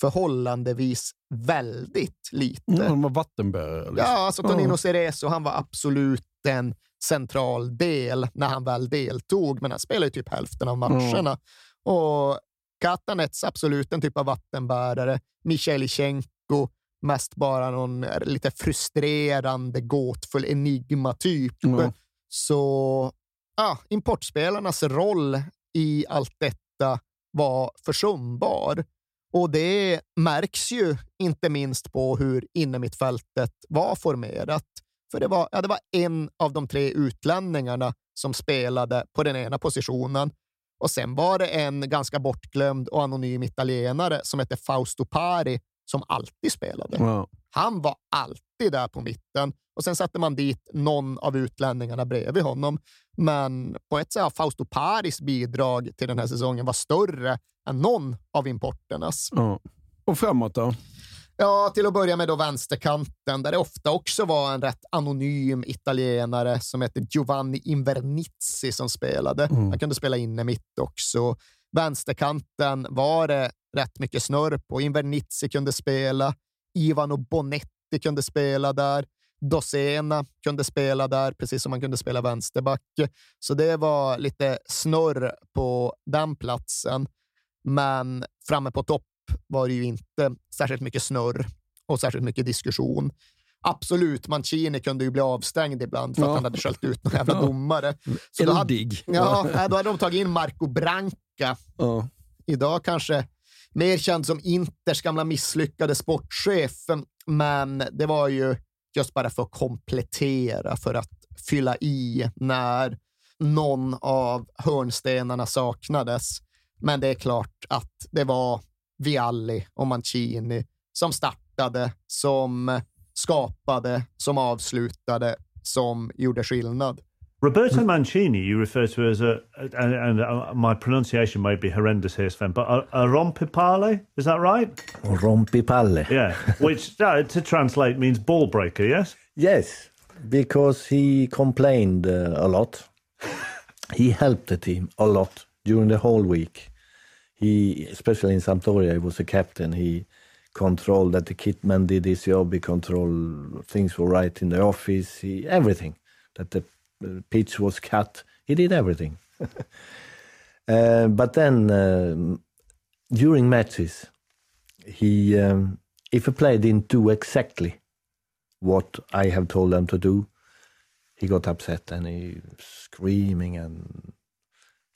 [0.00, 2.62] förhållandevis väldigt lite.
[2.66, 3.78] Ja, de var vattenbärare.
[3.80, 3.96] liksom.
[3.96, 4.76] Ja, alltså Tonino Ja.
[4.76, 6.74] Cerezo, han var absolut en
[7.04, 11.38] central del när han väl deltog, men han spelade ju typ hälften av matcherna.
[11.84, 12.38] Och
[12.80, 15.20] Katanets absolut en typ av vattenbärare.
[16.50, 16.68] Michailichenko,
[17.02, 21.56] mest bara någon lite frustrerande, gåtfull enigma-typ.
[21.60, 21.92] Ja.
[22.28, 23.12] Så
[23.56, 25.42] ja, importspelarnas roll
[25.74, 27.00] i allt detta
[27.32, 28.84] var försumbar.
[29.32, 34.66] Och det märks ju inte minst på hur innermittfältet var formerat.
[35.12, 39.36] För det var, ja, det var en av de tre utlänningarna som spelade på den
[39.36, 40.30] ena positionen.
[40.80, 45.60] Och sen var det en ganska bortglömd och anonym italienare som hette Fausto Pari
[45.90, 46.96] som alltid spelade.
[46.98, 47.28] Ja.
[47.50, 52.42] Han var alltid där på mitten och sen satte man dit någon av utlänningarna bredvid
[52.42, 52.78] honom.
[53.16, 57.38] Men på ett sätt har Fausto Paris bidrag till den här säsongen var större
[57.68, 59.28] än någon av importernas.
[59.32, 59.60] Ja.
[60.04, 60.74] Och framåt då?
[61.36, 65.64] Ja, till att börja med då vänsterkanten, där det ofta också var en rätt anonym
[65.66, 69.44] italienare som hette Giovanni Invernizzi som spelade.
[69.44, 69.68] Mm.
[69.68, 71.36] Han kunde spela inne mitt också.
[71.72, 74.80] Vänsterkanten var det rätt mycket snurr på.
[74.80, 76.34] Invernizzi kunde spela.
[76.74, 79.04] Ivano Bonetti kunde spela där.
[79.50, 82.80] Dosena kunde spela där, precis som man kunde spela vänsterback.
[83.38, 87.06] Så det var lite snurr på den platsen.
[87.64, 89.04] Men framme på topp
[89.46, 91.46] var det ju inte särskilt mycket snurr
[91.86, 93.10] och särskilt mycket diskussion.
[93.62, 96.34] Absolut, Mancini kunde ju bli avstängd ibland för att Ja.
[96.34, 97.94] han hade skällt ut någon jävla domare.
[98.30, 99.02] Så då hade, Eldig.
[99.06, 100.66] ja, då hade de tagit in Marco
[101.40, 101.56] Branca.
[101.76, 102.08] Ja.
[102.46, 103.26] Idag kanske
[103.72, 106.72] mer känd som Inters gamla misslyckade sportchef,
[107.26, 108.56] men det var ju
[108.96, 111.10] just bara för att komplettera, för att
[111.48, 112.98] fylla i när
[113.38, 116.38] någon av hörnstenarna saknades.
[116.80, 118.60] Men det är klart att det var
[118.98, 122.80] Vialli och Mancini som startade, som
[123.14, 127.00] skapade, som avslutade, som gjorde skillnad.
[127.42, 132.16] Roberto Mancini, you refer to as a, and, and uh, my pronunciation may be horrendous
[132.16, 134.74] here, Sven, but a, a rompipale, is that right?
[135.04, 136.08] Rompipalle.
[136.10, 139.16] Yeah, which uh, to translate means ball breaker, yes?
[139.36, 139.88] Yes,
[140.28, 142.86] because he complained uh, a lot.
[143.94, 146.70] he helped the team a lot during the whole week.
[147.34, 149.72] He, especially in Sampdoria, he was a captain.
[149.72, 150.04] He
[150.52, 152.52] controlled that the kitman did his job.
[152.52, 155.20] He controlled things were right in the office.
[155.20, 155.96] He, everything
[156.36, 156.64] that the
[157.04, 158.22] uh, pitch was cut.
[158.44, 159.18] He did everything.
[160.68, 162.36] uh, but then uh,
[163.12, 164.06] during matches,
[164.86, 165.78] he um,
[166.12, 167.80] if a player didn't do exactly
[168.60, 170.26] what I have told them to do,
[171.16, 174.12] he got upset and he screaming and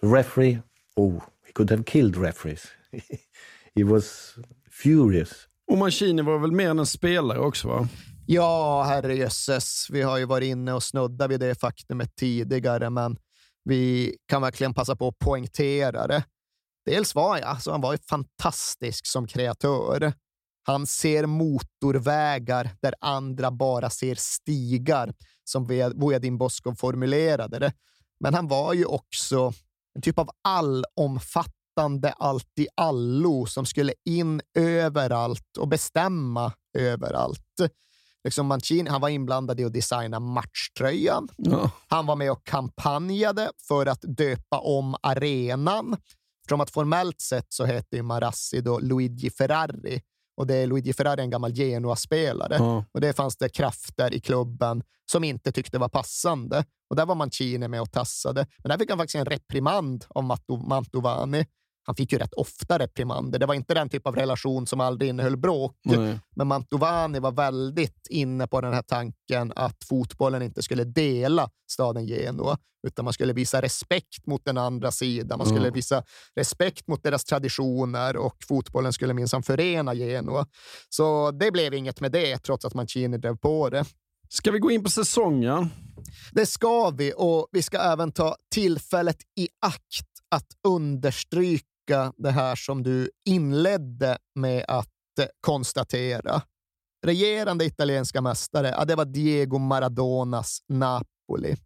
[0.00, 0.62] the referee,
[0.96, 2.70] oh, he could have killed referees.
[3.74, 4.38] he was
[4.70, 5.48] furious.
[5.66, 7.88] Och Mancini var väl mer än en spelare också va?
[8.26, 9.86] Ja, herrejösses.
[9.90, 13.16] Vi har ju varit inne och snuddat vid det faktumet tidigare, men
[13.64, 16.24] vi kan verkligen passa på att poängtera det.
[16.86, 20.12] Dels var jag, så han var ju fantastisk som kreatör.
[20.66, 25.14] Han ser motorvägar där andra bara ser stigar,
[25.44, 25.64] som
[25.94, 27.72] Vojadin Boskov formulerade det.
[28.20, 29.52] Men han var ju också
[29.94, 37.40] en typ av allomfattande allt-i-allo som skulle in överallt och bestämma överallt.
[38.24, 41.28] Liksom Mancini, han var inblandad i att designa matchtröjan.
[41.36, 41.70] Ja.
[41.88, 45.96] Han var med och kampanjade för att döpa om arenan.
[46.48, 50.02] Från att formellt sett så heter Marassi då Luigi Ferrari
[50.36, 52.56] och det är Luigi Ferrari en gammal Genoa-spelare.
[52.58, 52.84] Ja.
[52.92, 54.82] Och det fanns det krafter i klubben
[55.12, 56.64] som inte tyckte var passande.
[56.90, 58.46] Och där var Mancini med och tassade.
[58.58, 60.38] Men där fick han faktiskt en reprimand av
[60.68, 61.46] Mantovani.
[61.86, 63.38] Han fick ju rätt ofta reprimander.
[63.38, 65.76] Det var inte den typ av relation som aldrig innehöll bråk.
[65.84, 66.18] Nej.
[66.36, 72.06] Men Mantovani var väldigt inne på den här tanken att fotbollen inte skulle dela staden
[72.06, 75.38] Genua, utan man skulle visa respekt mot den andra sidan.
[75.38, 75.74] Man skulle Mm.
[75.74, 76.02] visa
[76.36, 80.46] respekt mot deras traditioner och fotbollen skulle minsann förena Genua.
[80.88, 83.84] Så det blev inget med det, trots att Mancini drev på det.
[84.28, 85.68] Ska vi gå in på säsongen?
[86.32, 91.64] Det ska vi och vi ska även ta tillfället i akt att understryka
[92.16, 94.88] det här som du inledde med att
[95.20, 96.42] eh, konstatera.
[97.06, 101.56] Regerande italienska mästare, ja, det var Diego Maradonas Napoli.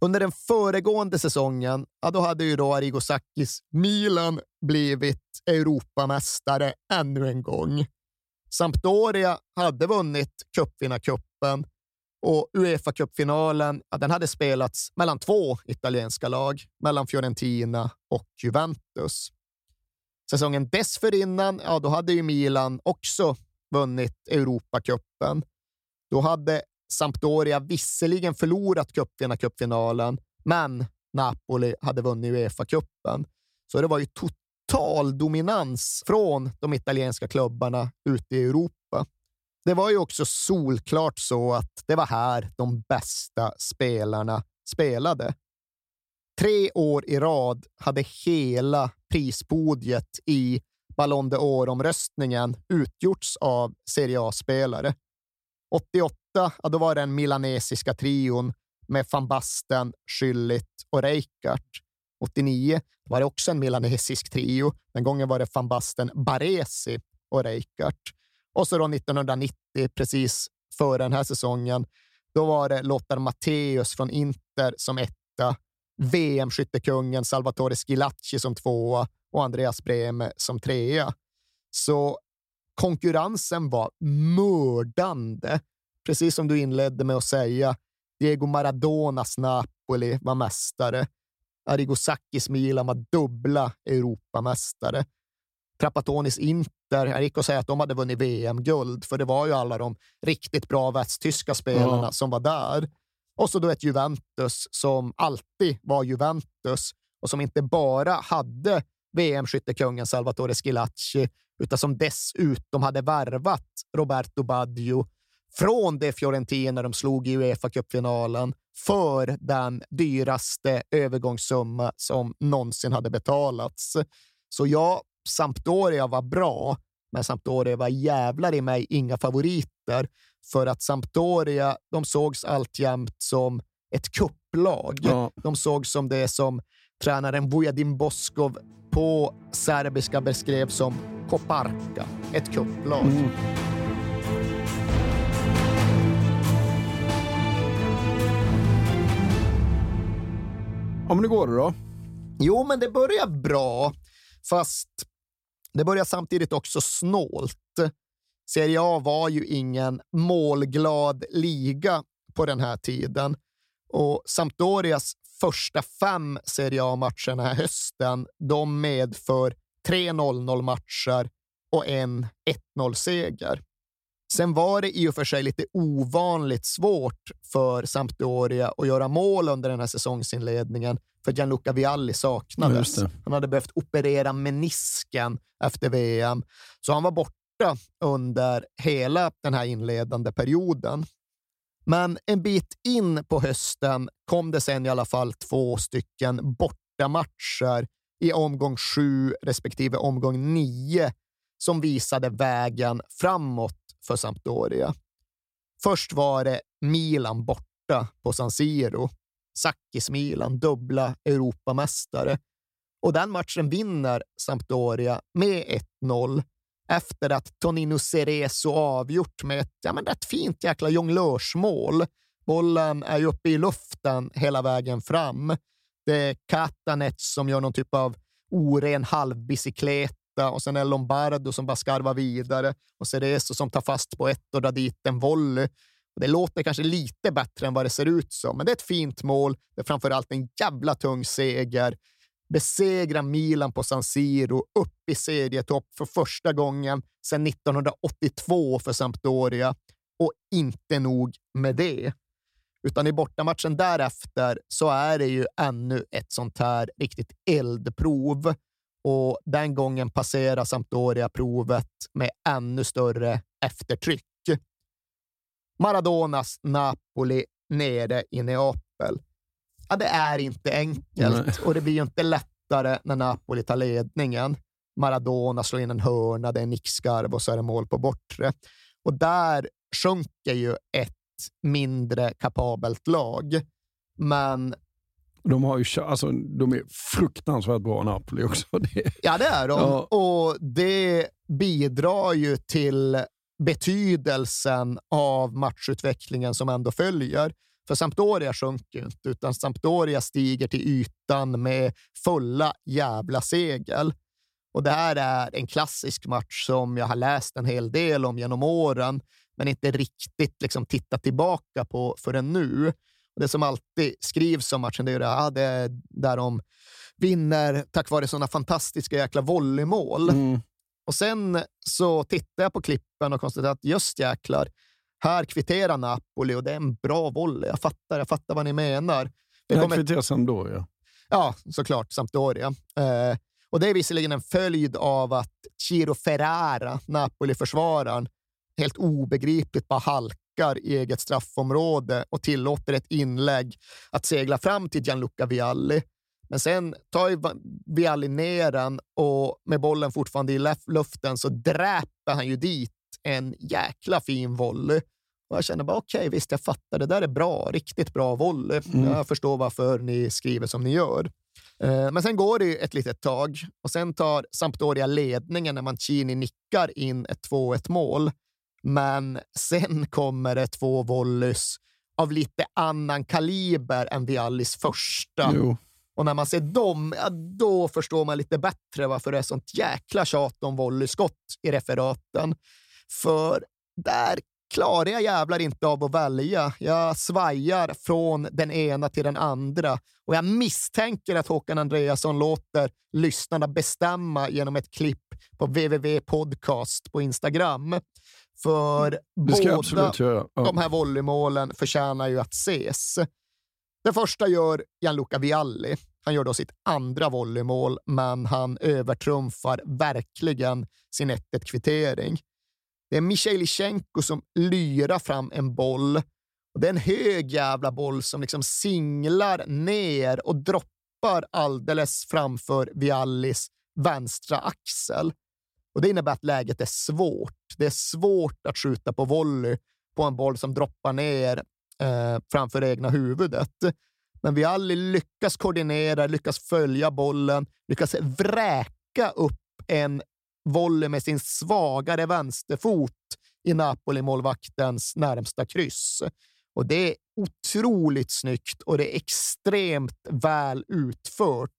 [0.00, 7.28] Under den föregående säsongen, ja, då hade ju då Arrigo Sacchis Milan blivit Europamästare ännu
[7.28, 7.86] en gång.
[8.50, 11.66] Sampdoria hade vunnit cupvinnarcupen
[12.26, 19.28] och Uefa-cupfinalen ja, den hade spelats mellan två italienska lag, mellan Fiorentina och Juventus.
[20.30, 23.36] Säsongen dessförinnan, ja, då hade ju Milan också
[23.74, 25.44] vunnit Europacupen.
[26.10, 26.62] Då hade
[26.92, 33.24] Sampdoria visserligen förlorat cupvinnarcupfinalen, men Napoli hade vunnit Uefa-cupen.
[33.72, 39.06] Så det var ju total dominans från de italienska klubbarna ute i Europa.
[39.64, 45.34] Det var ju också solklart så att det var här de bästa spelarna spelade.
[46.40, 50.60] Tre år i rad hade hela prispodiet i
[50.96, 54.94] Ballon d'Or-omröstningen utgjorts av Serie A-spelare.
[55.74, 58.52] 88, ja, då var det den milanesiska trion
[58.88, 61.62] med van Basten, Schüllit och Rijkaard.
[62.24, 64.72] 89 var det också en milanesisk trio.
[64.94, 66.98] Den gången var det van Basten, Baresi
[67.30, 67.94] och Rijkaard.
[68.54, 69.54] Och så då 1990,
[69.94, 70.46] precis
[70.78, 71.86] före den här säsongen,
[72.34, 75.56] då var det Lothar Matthäus från Inter som etta,
[76.00, 81.14] VM-skyttekungen Salvatore Schilacci som tvåa och Andreas Brehme som trea.
[81.70, 82.18] Så
[82.74, 83.90] konkurrensen var
[84.36, 85.60] mördande.
[86.06, 87.76] Precis som du inledde med att säga,
[88.20, 91.06] Diego Maradonas Napoli var mästare.
[91.70, 95.04] Arrigo Sacchis Milan var dubbla Europamästare.
[95.80, 99.52] Trappatonis Inter, jag gick och säga att de hade vunnit VM-guld, för det var ju
[99.52, 99.96] alla de
[100.26, 102.12] riktigt bra västtyska spelarna Ja.
[102.12, 102.90] som var där.
[103.40, 106.90] Och så då ett Juventus som alltid var Juventus
[107.22, 108.82] och som inte bara hade
[109.16, 111.28] VM-skyttekungen Salvatore Schillaci,
[111.62, 115.06] utan som dessutom hade värvat Roberto Baggio
[115.54, 123.96] från det Fiorentina de slog i Uefa-cupfinalen för den dyraste övergångssumma som någonsin hade betalats.
[124.48, 126.76] Så ja, Sampdoria var bra,
[127.12, 130.08] men Sampdoria var jävlar i mig inga favoriter
[130.52, 133.60] för att Sampdoria, de sågs alltjämt som
[133.94, 134.98] ett kupplag.
[135.02, 135.30] Ja.
[135.42, 136.60] De såg som det som
[137.04, 138.58] tränaren Vujadin Boskov
[138.90, 140.94] på serbiska beskrev som
[141.30, 143.06] Koparka, ett kupplag.
[151.08, 151.74] Ja, men hur går det då?
[152.40, 153.92] Jo, men det börjar bra,
[154.50, 154.88] fast
[155.72, 157.56] det börjar samtidigt också snålt.
[158.52, 162.02] Serie A var ju ingen målglad liga
[162.34, 163.36] på den här tiden
[163.92, 169.54] och Sampdorias första fem Serie A-matcher den här hösten, de medför
[169.86, 171.30] tre 0-0 matcher
[171.72, 172.26] och en
[172.78, 173.62] 1-0-seger.
[174.32, 179.48] Sen var det i och för sig lite ovanligt svårt för Sampdoria att göra mål
[179.48, 182.98] under den här säsongsinledningen, för Gianluca Vialli saknades.
[183.24, 186.42] Han hade behövt operera menisken efter VM,
[186.80, 187.34] så han var borta
[188.04, 191.06] under hela den här inledande perioden.
[191.84, 197.86] Men en bit in på hösten kom det sen i alla fall två stycken bortamatcher
[198.20, 201.12] i omgång sju respektive omgång nio
[201.58, 204.94] som visade vägen framåt för Sampdoria.
[205.82, 209.08] Först var det Milan borta på San Siro.
[209.58, 212.38] Sakis-Milan, dubbla Europamästare.
[213.02, 216.42] Och den matchen vinner Sampdoria med 1-0
[216.90, 222.04] efter att Tonino Cerezo avgjort med ett ja, men rätt fint jäkla jonglörsmål.
[222.46, 225.56] Bollen är ju uppe i luften hela vägen fram.
[226.06, 228.16] Det är Katanets som gör någon typ av
[228.50, 233.80] oren halvbicykleta och sen är det Lombardo som bara skarvar vidare och Cerezo som tar
[233.80, 235.68] fast på ett och drar dit en volley.
[236.20, 238.82] Det låter kanske lite bättre än vad det ser ut som, men det är ett
[238.82, 239.56] fint mål.
[239.74, 241.96] Det är framför allt en jävla tung seger.
[242.52, 249.74] Besegra Milan på San Siro, upp i serietopp för första gången sedan 1982 för Sampdoria.
[250.18, 252.12] Och inte nog med det.
[252.88, 258.54] Utan i bortamatchen därefter så är det ju ännu ett sånt här riktigt eldprov.
[259.04, 264.24] Och den gången passerar Sampdoria provet med ännu större eftertryck.
[265.78, 269.20] Maradonas Napoli nere i Neapel.
[269.90, 271.54] Ja, det är inte enkelt Nej.
[271.64, 274.56] och det blir ju inte lättare när Napoli tar ledningen.
[275.00, 278.52] Maradona slår in en hörna, det är nickskarv och så är det mål på bortre.
[279.04, 279.68] Och där
[280.02, 281.14] sjunker ju ett
[281.62, 283.60] mindre kapabelt lag.
[284.18, 284.74] Men
[285.44, 286.82] De, har ju, alltså, de är
[287.16, 288.66] fruktansvärt bra Napoli också.
[288.78, 289.80] Det, Ja, det är de.
[289.80, 290.00] Ja.
[290.10, 291.26] Och det
[291.58, 293.18] bidrar ju till
[293.64, 297.52] betydelsen av matchutvecklingen som ändå följer.
[297.90, 301.92] För Sampdoria sjunker ju inte, utan Sampdoria stiger till ytan med
[302.24, 304.14] fulla jävla segel.
[304.74, 308.38] Och det här är en klassisk match som jag har läst en hel del om
[308.38, 309.20] genom åren,
[309.56, 312.88] men inte riktigt liksom tittat tillbaka på förrän nu.
[313.34, 316.60] Och det som alltid skrivs om matchen, det är ju det, är där de
[317.16, 320.30] vinner tack vare sådana fantastiska jäkla volleymål.
[321.06, 324.68] Och sen så tittar jag på klippen och konstaterar att just jäklar,
[325.20, 327.68] här kvitterar Napoli och det är en bra volley.
[327.68, 329.30] Jag fattar, jag fattar vad ni menar.
[329.68, 330.86] Det här kvitterar Sampdoria.
[331.28, 332.12] Ja, såklart.
[332.12, 332.66] Sampdoria.
[332.96, 333.38] Eh,
[333.70, 335.52] och det är visserligen en följd av att
[335.82, 338.28] Ciro Ferrara, Napoli-försvararen,
[338.78, 343.76] helt obegripligt bara halkar i eget straffområde och tillåter ett inlägg
[344.10, 346.02] att segla fram till Gianluca Vialli.
[346.48, 347.38] Men sen tar ju
[347.86, 352.92] Vialli ner den och med bollen fortfarande i luften så dräper han ju dit
[353.22, 355.00] en jäkla fin volley.
[355.50, 356.98] Och jag känner bara okej, visst, jag fattar.
[356.98, 357.68] Det där är bra.
[357.72, 358.80] Riktigt bra volley.
[358.92, 359.10] Mm.
[359.10, 361.30] Jag förstår varför ni skriver som ni gör.
[361.82, 365.82] Eh, Men sen går det ju ett litet tag och sen tar Sampdoria ledningen när
[365.82, 368.30] Mancini nickar in ett 2-1 mål.
[368.82, 371.76] Men sen kommer det två volleys
[372.16, 375.52] av lite annan kaliber än Viallis första.
[375.54, 375.76] Jo.
[376.16, 379.74] Och när man ser dem, ja, då förstår man lite bättre varför det är sånt
[379.74, 381.32] jäkla tjat om volleyskott
[381.62, 382.54] i referaten.
[383.10, 383.64] För
[383.96, 384.38] där
[384.74, 386.72] klarar jag jävlar inte av att välja.
[386.78, 392.90] Jag svajar från den ena till den andra och jag misstänker att Håkan Andreasson låter
[393.12, 398.00] lyssnarna bestämma genom ett klipp på www podcast på Instagram.
[398.62, 400.12] För jag båda.
[400.54, 400.64] Ja.
[400.64, 403.18] de här volleymålen förtjänar ju att ses.
[404.04, 405.96] Det första gör Gianluca Vialli.
[406.24, 412.38] Han gör då sitt andra volleymål, men han övertrumfar verkligen sin 1-1-kvittering.
[413.10, 416.16] Det är Michailichenko som lyrar fram en boll.
[416.74, 422.92] Och det är en hög jävla boll som liksom singlar ner och droppar alldeles framför
[422.94, 423.68] Viallis
[424.00, 425.32] vänstra axel.
[425.94, 427.56] Och Det innebär att läget är svårt.
[427.76, 429.78] Det är svårt att skjuta på volley
[430.16, 431.62] på en boll som droppar ner
[432.02, 433.74] eh, framför egna huvudet.
[434.42, 440.22] Men Vialli lyckas koordinera, lyckas följa bollen, lyckas vräka upp en
[440.64, 443.12] volley med sin svagare vänsterfot
[443.68, 446.22] i Napoli-målvaktens närmsta kryss.
[446.74, 451.70] Och det är otroligt snyggt och det är extremt väl utfört.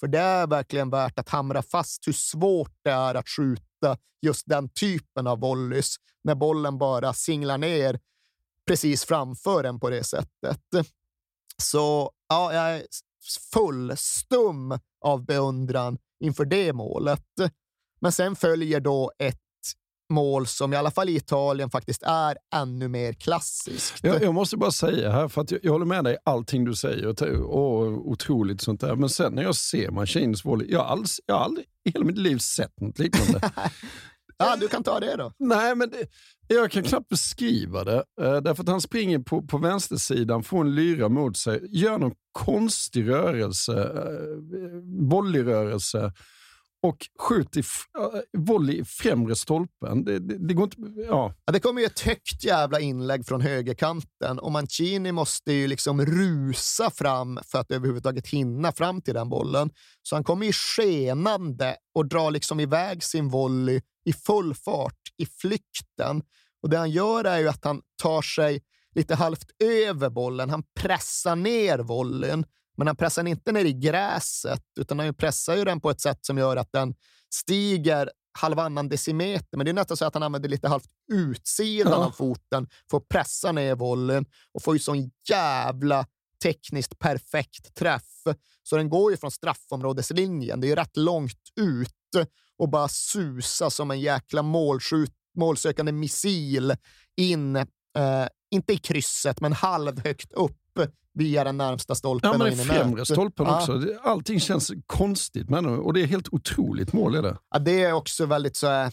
[0.00, 4.42] För det är verkligen värt att hamra fast hur svårt det är att skjuta just
[4.46, 8.00] den typen av volleys när bollen bara singlar ner
[8.66, 10.62] precis framför en på det sättet.
[11.62, 12.82] Så ja, jag är
[13.52, 17.24] full stum av beundran inför det målet.
[18.00, 19.38] Men sen följer då ett
[20.10, 24.04] mål som i alla fall i Italien faktiskt är ännu mer klassiskt.
[24.04, 26.64] Jag, jag måste bara säga här, för att jag, jag håller med dig i allting
[26.64, 27.22] du säger.
[27.42, 28.94] Och, otroligt sånt där.
[28.96, 32.18] Men sen när jag ser Machines volley, jag har, alls, jag aldrig i hela mitt
[32.18, 33.50] liv sett något liknande.
[34.40, 35.32] Ja, du kan ta det då.
[35.38, 36.06] Nej, men det,
[36.48, 38.04] jag kan knappt beskriva det.
[38.20, 42.14] Eh, därför att han springer på, på vänstersidan, får en lyra mot sig, gör någon
[42.32, 46.12] konstig rörelse, eh, volleyrörelse
[46.82, 47.64] och skjuter i
[48.38, 50.04] volley i främre stolpen.
[50.04, 50.76] Det, det, det går inte...
[50.96, 51.34] Ja.
[51.44, 56.06] Ja, det kommer ju ett högt jävla inlägg från högerkanten och Mancini måste ju liksom
[56.06, 59.70] rusa fram för att överhuvudtaget hinna fram till den bollen.
[60.02, 65.26] Så han kommer ju skenande och drar liksom iväg sin volley i full fart i
[65.26, 66.22] flykten.
[66.62, 68.62] Och det han gör är ju att han tar sig
[68.94, 70.50] lite halvt över bollen.
[70.50, 72.44] Han pressar ner volleyn,
[72.78, 76.00] men han pressar den inte ner i gräset, utan han pressar ju den på ett
[76.00, 76.94] sätt som gör att den
[77.34, 79.56] stiger halvannan decimeter.
[79.56, 82.06] Men det är nästan så att han använder lite halvt utsidan Ja.
[82.06, 86.06] av foten för att pressa ner volleyn och får ju sån jävla
[86.42, 88.02] tekniskt perfekt träff.
[88.62, 90.60] Så den går ju från straffområdeslinjen.
[90.60, 92.26] Det är ju rätt långt ut
[92.58, 96.74] och bara susa som en jäkla målskjut, målsökande missil
[97.16, 97.66] in, eh,
[98.50, 100.56] inte i krysset, men halvhögt upp
[101.18, 102.30] via den närmsta stolpen.
[102.32, 103.58] Ja, men den främre stolpen Ja.
[103.60, 103.82] också.
[104.02, 107.14] Allting känns konstigt med och det är helt otroligt mål.
[107.14, 107.38] Är det.
[107.50, 108.92] Ja, det är också väldigt så här,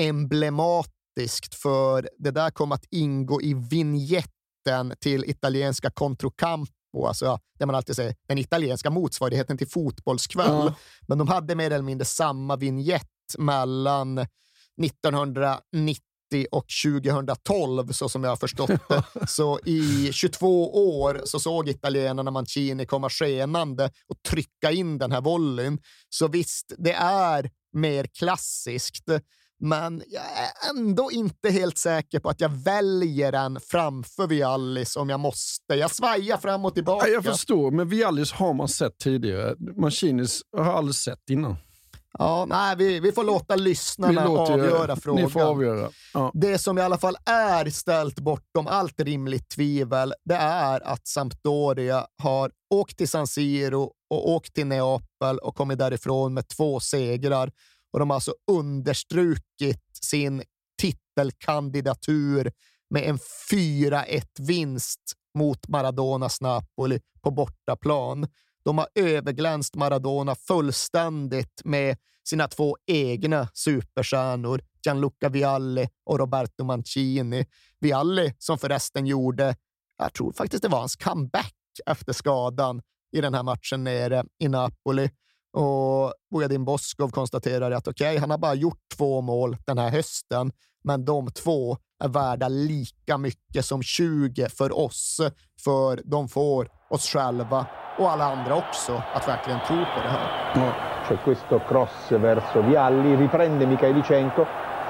[0.00, 7.66] emblematiskt för det där kommer att ingå i vignetten till italienska Controcampo, alltså ja, det
[7.66, 10.46] man alltid säger, den italienska motsvarigheten till Fotbollskväll.
[10.48, 10.74] Ja.
[11.08, 14.18] Men de hade mer eller mindre samma vignett mellan
[14.82, 16.02] 1990
[16.50, 19.26] och 2012, så som jag har förstått det.
[19.28, 25.20] Så i 22 år så såg italienarna Mancini komma skenande och trycka in den här
[25.20, 25.78] volleyn.
[26.08, 29.08] Så visst, det är mer klassiskt,
[29.60, 35.08] men jag är ändå inte helt säker på att jag väljer den framför Viallis om
[35.08, 35.74] jag måste.
[35.74, 37.08] Jag svajar fram och tillbaka.
[37.08, 39.54] Ja, jag förstår, men Viallis har man sett tidigare.
[39.76, 41.56] Machinis har jag aldrig sett innan.
[42.18, 45.24] Ja, nej, vi, vi får låta lyssnarna avgöra frågan.
[45.24, 45.90] Ni får avgöra.
[46.14, 46.30] Ja.
[46.34, 52.06] Det som i alla fall är ställt bortom allt rimligt tvivel, det är att Sampdoria
[52.22, 57.50] har åkt till San Siro och åkt till Neapel och kommit därifrån med två segrar.
[57.92, 60.42] Och de har alltså understrukit sin
[60.80, 62.52] titelkandidatur
[62.90, 63.18] med en
[63.50, 65.00] 4-1-vinst
[65.38, 68.26] mot Maradonas Napoli på bortaplan.
[68.64, 71.96] De har överglänst Maradona fullständigt med
[72.28, 77.46] sina två egna superstjärnor, Gianluca Vialli och Roberto Mancini.
[77.80, 79.56] Vialli som förresten gjorde,
[79.98, 81.54] jag tror faktiskt det var hans comeback
[81.86, 82.82] efter skadan
[83.16, 85.10] i den här matchen nere i Napoli.
[85.52, 90.52] Och Bojadin Boskov konstaterar att okej, han har bara gjort två mål den här hösten,
[90.84, 95.20] men de två är värda lika mycket som 20 för oss,
[95.64, 97.66] för de får oss själva
[97.98, 100.44] och alla andra också att verkligen tro på det här.
[101.08, 104.46] C'è questo cross verso Vialli, riprende Mikhailichenko,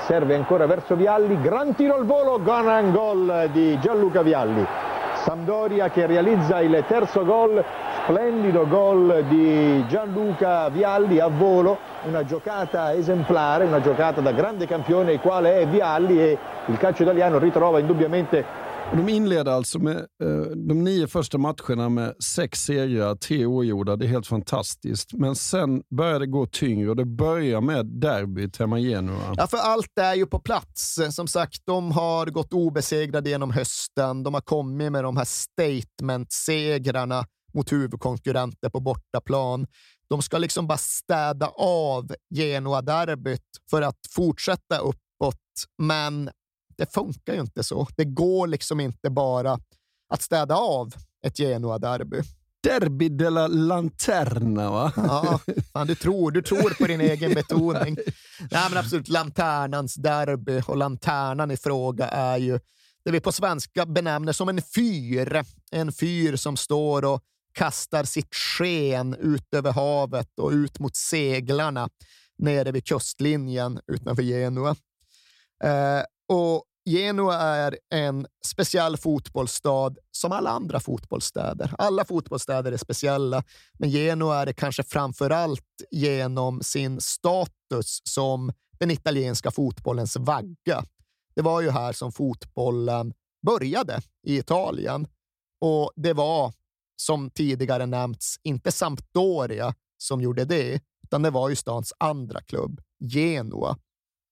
[0.09, 4.67] serve ancora verso Vialli, gran tiro al volo, gran gol di Gianluca Vialli.
[5.25, 7.65] Sampdoria che realizza il terzo gol
[8.05, 15.19] splendido gol di Gianluca Vialli a volo, una giocata esemplare, una giocata da grande campione
[15.19, 18.63] quale è Vialli e il calcio italiano ritrova indubbiamente
[18.93, 23.97] De inleder alltså med eh, de nio första matcherna med sex segrar, tre oavgjorda.
[23.97, 25.13] Det är helt fantastiskt.
[25.13, 29.35] Men sen börjar det gå tyngre och det börjar med derbyt hemma i Genua.
[29.37, 30.99] Ja, för allt är ju på plats.
[31.11, 34.23] Som sagt, de har gått obesegrade genom hösten.
[34.23, 37.25] De har kommit med de här statement-segrarna
[37.55, 39.67] mot huvudkonkurrenter på bortaplan.
[40.09, 43.41] De ska liksom bara städa av Genoa-derbyt
[43.71, 45.41] för att fortsätta uppåt,
[45.79, 46.31] men
[46.77, 47.89] det funkar ju inte så.
[47.97, 49.59] Det går liksom inte bara
[50.15, 50.95] att städa av
[51.27, 52.23] ett Genoa-derby.
[52.63, 54.93] Derby de la Lanterna, va?
[54.97, 55.41] Ja,
[55.73, 57.97] fan, du, tror, du tror på din egen betoning.
[58.51, 62.61] Nej, men absolut, Lanternans derby och lanternan i fråga är ju
[63.05, 65.45] det vi på svenska benämner som en fyr.
[65.71, 67.23] En fyr som står och
[67.55, 71.89] kastar sitt sken ut över havet och ut mot seglarna
[72.39, 74.77] nere vid kustlinjen utanför Genua.
[75.65, 81.75] Eh, och Genua är en speciell fotbollsstad som alla andra fotbollsstäder.
[81.79, 83.43] Alla fotbollsstäder är speciella,
[83.79, 90.85] men Genua är det kanske framför allt genom sin status som den italienska fotbollens vagga.
[91.35, 93.13] Det var ju här som fotbollen
[93.47, 95.07] började i Italien
[95.61, 96.53] och det var
[96.97, 102.81] som tidigare nämnts inte Sampdoria som gjorde det, utan det var ju stans andra klubb,
[103.13, 103.77] Genua,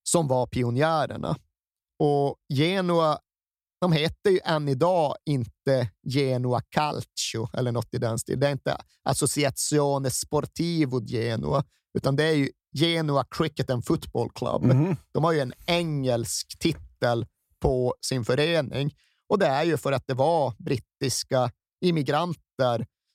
[0.03, 1.37] som var pionjärerna.
[1.99, 3.19] Och Genua,
[3.81, 8.41] de heter ju än idag inte Genua Calcio eller något i den stilen.
[8.41, 11.65] Det är inte Associazione Sportivo Genua,
[11.95, 14.65] utan det är ju Genua Cricket and Football Club.
[14.65, 14.97] Mm.
[15.13, 17.27] De har ju en engelsk titel
[17.61, 18.95] på sin förening
[19.29, 22.41] och det är ju för att det var brittiska immigranter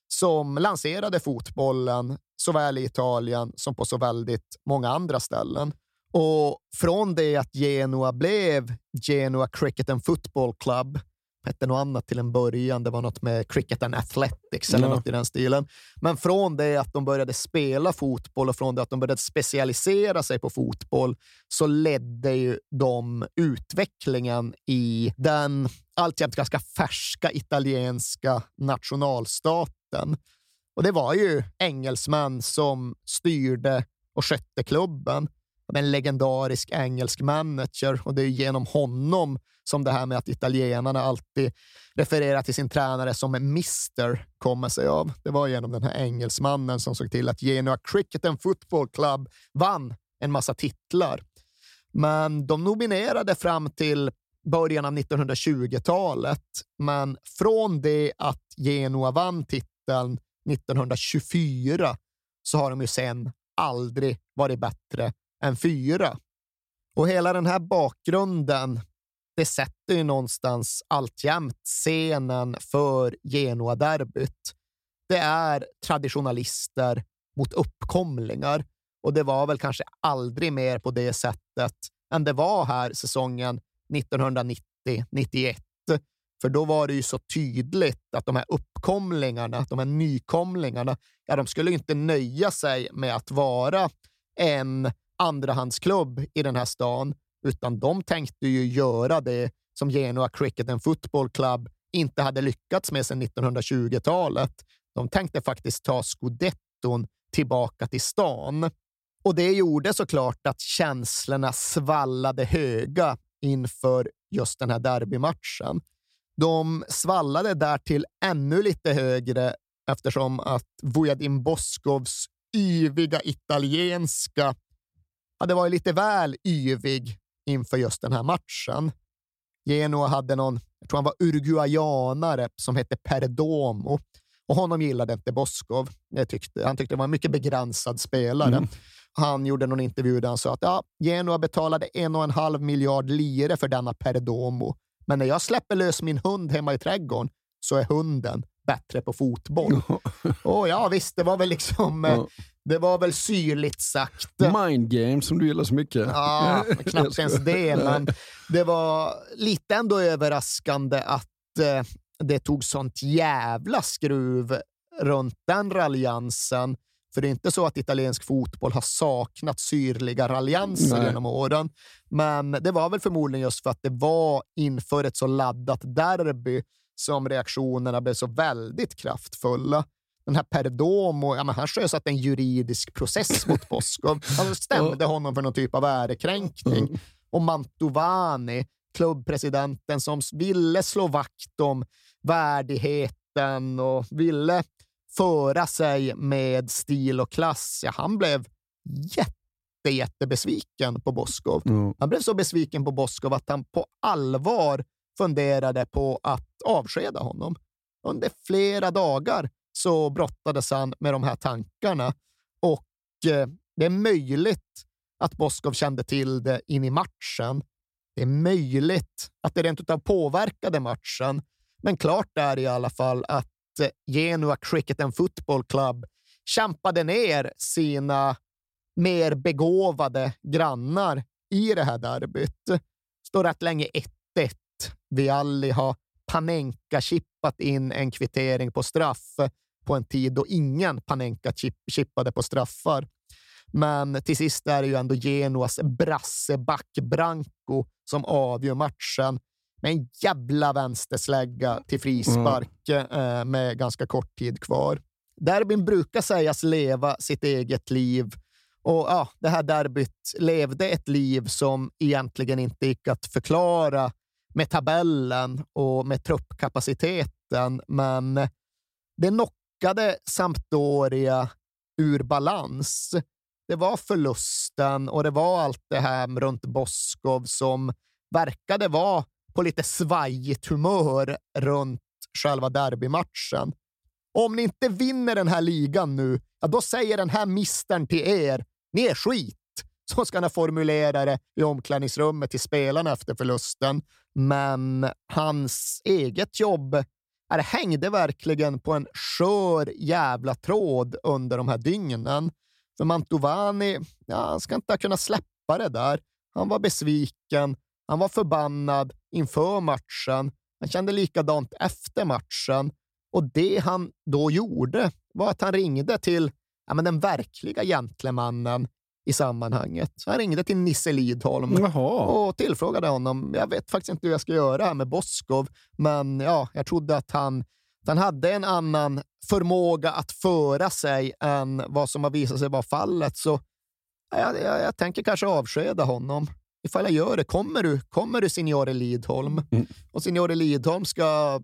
[0.08, 5.74] som lanserade fotbollen såväl i Italien som på så väldigt många andra ställen.
[6.14, 11.00] Och från det att Genoa blev Genoa Cricket and Football Club,
[11.48, 14.96] hette något annat till en början, det var något med Cricket and Athletics eller ja.
[14.96, 15.68] något i den stilen.
[16.02, 20.24] Men från det att de började spela fotboll och från det att de började specialisera
[20.24, 21.16] sig på fotboll
[21.48, 30.18] så ledde ju de utvecklingen i den alltjämt ganska färska italienska nationalstaten.
[30.76, 35.28] Och det var ju engelsmän som styrde och skötte klubben
[35.76, 41.02] en legendarisk engelsk manager och det är genom honom som det här med att italienarna
[41.02, 41.54] alltid
[41.96, 45.12] refererar till sin tränare som en mister kommer sig av.
[45.24, 49.30] Det var genom den här engelsmannen som såg till att Genoa Cricket and Football Club
[49.54, 51.24] vann en massa titlar.
[51.94, 54.12] Men de nominerade fram till
[54.52, 56.44] början av 1920-talet,
[56.78, 60.20] men från det att Genoa vann titeln
[60.50, 61.98] 1924
[62.44, 66.18] så har de ju sen aldrig varit bättre än fyra.
[66.96, 68.80] Och hela den här bakgrunden,
[69.36, 74.54] det sätter ju någonstans alltjämt scenen för Genoa-derbyt.
[75.10, 77.04] Det är traditionalister
[77.38, 78.66] mot uppkomlingar
[79.04, 81.74] och det var väl kanske aldrig mer på det sättet
[82.14, 83.62] än det var här säsongen
[83.94, 85.58] 1990-91.
[86.42, 91.36] För då var det ju så tydligt att de här uppkomlingarna, de här nykomlingarna, ja,
[91.36, 93.90] de skulle inte nöja sig med att vara
[94.40, 97.14] en andrahandsklubb i den här stan,
[97.48, 102.92] utan de tänkte ju göra det som Genoa Cricket and Football Club inte hade lyckats
[102.92, 104.52] med sedan 1920-talet.
[104.96, 108.72] De tänkte faktiskt ta scudetton tillbaka till stan.
[109.24, 115.82] Och det gjorde såklart att känslorna svallade höga inför just den här derbymatchen.
[116.42, 119.54] De svallade därtill ännu lite högre
[119.92, 122.26] eftersom att Vujadim Boskovs
[122.56, 124.56] yviga italienska
[125.40, 127.18] hade varit lite väl yvig
[127.50, 128.92] inför just den här matchen.
[129.66, 134.00] Genoa hade någon, jag tror han var uruguayanare, som hette Perdomo
[134.48, 135.90] och honom gillade inte Boskov.
[136.28, 138.56] Tyckte, han tyckte det var en mycket begränsad spelare.
[138.56, 138.68] Mm.
[139.14, 142.62] Han gjorde någon intervju där han sa att ja, Genoa betalade en och en halv
[142.62, 144.76] miljard lire för denna Perdomo.
[145.06, 149.14] Men när jag släpper lös min hund hemma i trädgården så är hunden bättre på
[149.14, 149.82] fotboll.
[150.44, 152.24] och ja, visst, det var väl liksom eh,
[152.68, 154.30] det var väl syrligt sagt.
[154.40, 156.08] Mind game som du gillar så mycket.
[156.08, 158.08] Ja, knappt ens det, men
[158.50, 161.84] det var lite ändå överraskande att eh,
[162.24, 164.58] det tog sånt jävla skruv
[165.02, 166.78] runt den raljansen.
[167.14, 171.70] För det är inte så att italiensk fotboll har saknat syrliga raljanser genom åren.
[172.10, 176.64] Men det var väl förmodligen just för att det var inför ett så laddat derby
[176.96, 179.84] som reaktionerna blev så väldigt kraftfulla.
[180.28, 184.20] Den här Perdomo, ja, men han sjösatte en juridisk process mot Boskov.
[184.38, 187.00] Han stämde honom för någon typ av ärekränkning.
[187.30, 191.86] Och Mantovani, klubbpresidenten som ville slå vakt om
[192.24, 194.64] värdigheten och ville
[195.18, 197.82] föra sig med stil och klass.
[197.84, 198.46] Ja, han blev
[199.18, 201.62] jätte, jättebesviken på Boskov.
[201.66, 201.94] Mm.
[202.00, 204.84] Han blev så besviken på Boskov att han på allvar
[205.18, 207.56] funderade på att avskeda honom.
[208.08, 212.14] Under flera dagar så brottades han med de här tankarna
[212.62, 214.86] och eh, det är möjligt
[215.20, 217.64] att Boskov kände till det in i matchen.
[218.16, 221.42] Det är möjligt att det rent utav påverkade matchen,
[221.84, 226.06] men klart är i alla fall att eh, Genua Cricket and Football Club
[226.46, 228.36] kämpade ner sina
[228.96, 231.24] mer begåvade grannar
[231.54, 232.82] i det här derbyt.
[233.28, 234.52] Står rätt länge 1-1.
[235.10, 235.96] Vialli har
[236.32, 239.36] Panenka-chippat in en kvittering på straff
[239.88, 241.54] på en tid då ingen Panenka
[241.92, 243.08] chippade på straffar.
[243.72, 249.40] Men till sist är det ju ändå Genuas brasseback Branco som avgör matchen
[249.82, 255.02] med en jävla vänsterslägga till frispark eh, med ganska kort tid kvar.
[255.42, 258.26] Derbyn brukar sägas leva sitt eget liv
[258.82, 264.12] och ja, det här derbyt levde ett liv som egentligen inte gick att förklara
[264.54, 268.36] med tabellen och med truppkapaciteten, men
[269.18, 269.67] det knockade
[270.30, 271.50] Sampdoria
[272.02, 273.16] ur balans.
[273.68, 277.94] Det var förlusten och det var allt det här runt Boskov som
[278.36, 279.26] verkade vara
[279.56, 282.02] på lite svajigt humör runt
[282.44, 283.74] själva derbymatchen.
[284.34, 288.28] Om ni inte vinner den här ligan nu, ja, då säger den här mistern till
[288.28, 289.56] er, ni är skit.
[290.16, 294.02] Så ska han formulera det i omklädningsrummet till spelarna efter förlusten.
[294.36, 296.96] Men hans eget jobb
[297.50, 302.52] är, hängde verkligen på en skör jävla tråd under de här dygnen.
[302.98, 306.20] För Mantovani, ja, han ska inte ha kunnat släppa det där.
[306.54, 307.76] Han var besviken,
[308.08, 310.52] han var förbannad inför matchen.
[310.80, 312.92] Han kände likadant efter matchen.
[313.32, 316.52] Och det han då gjorde var att han ringde till
[316.88, 318.88] ja, men den verkliga gentlemannen
[319.28, 320.12] i sammanhanget.
[320.16, 322.26] Så han ringde till Nisse Lidholm Jaha.
[322.26, 323.54] och tillfrågade honom.
[323.56, 325.68] Jag vet faktiskt inte hur jag ska göra här med Boskov,
[325.98, 327.60] men ja, jag trodde att han,
[328.02, 332.70] att han hade en annan förmåga att föra sig än vad som har visat sig
[332.70, 333.38] vara fallet.
[333.38, 333.60] Så
[334.36, 336.48] jag, jag, jag tänker kanske avskeda honom.
[336.84, 339.62] Ifall jag gör det, kommer du, kommer du signore Lidholm?
[340.12, 341.60] Och signore Lidholm ska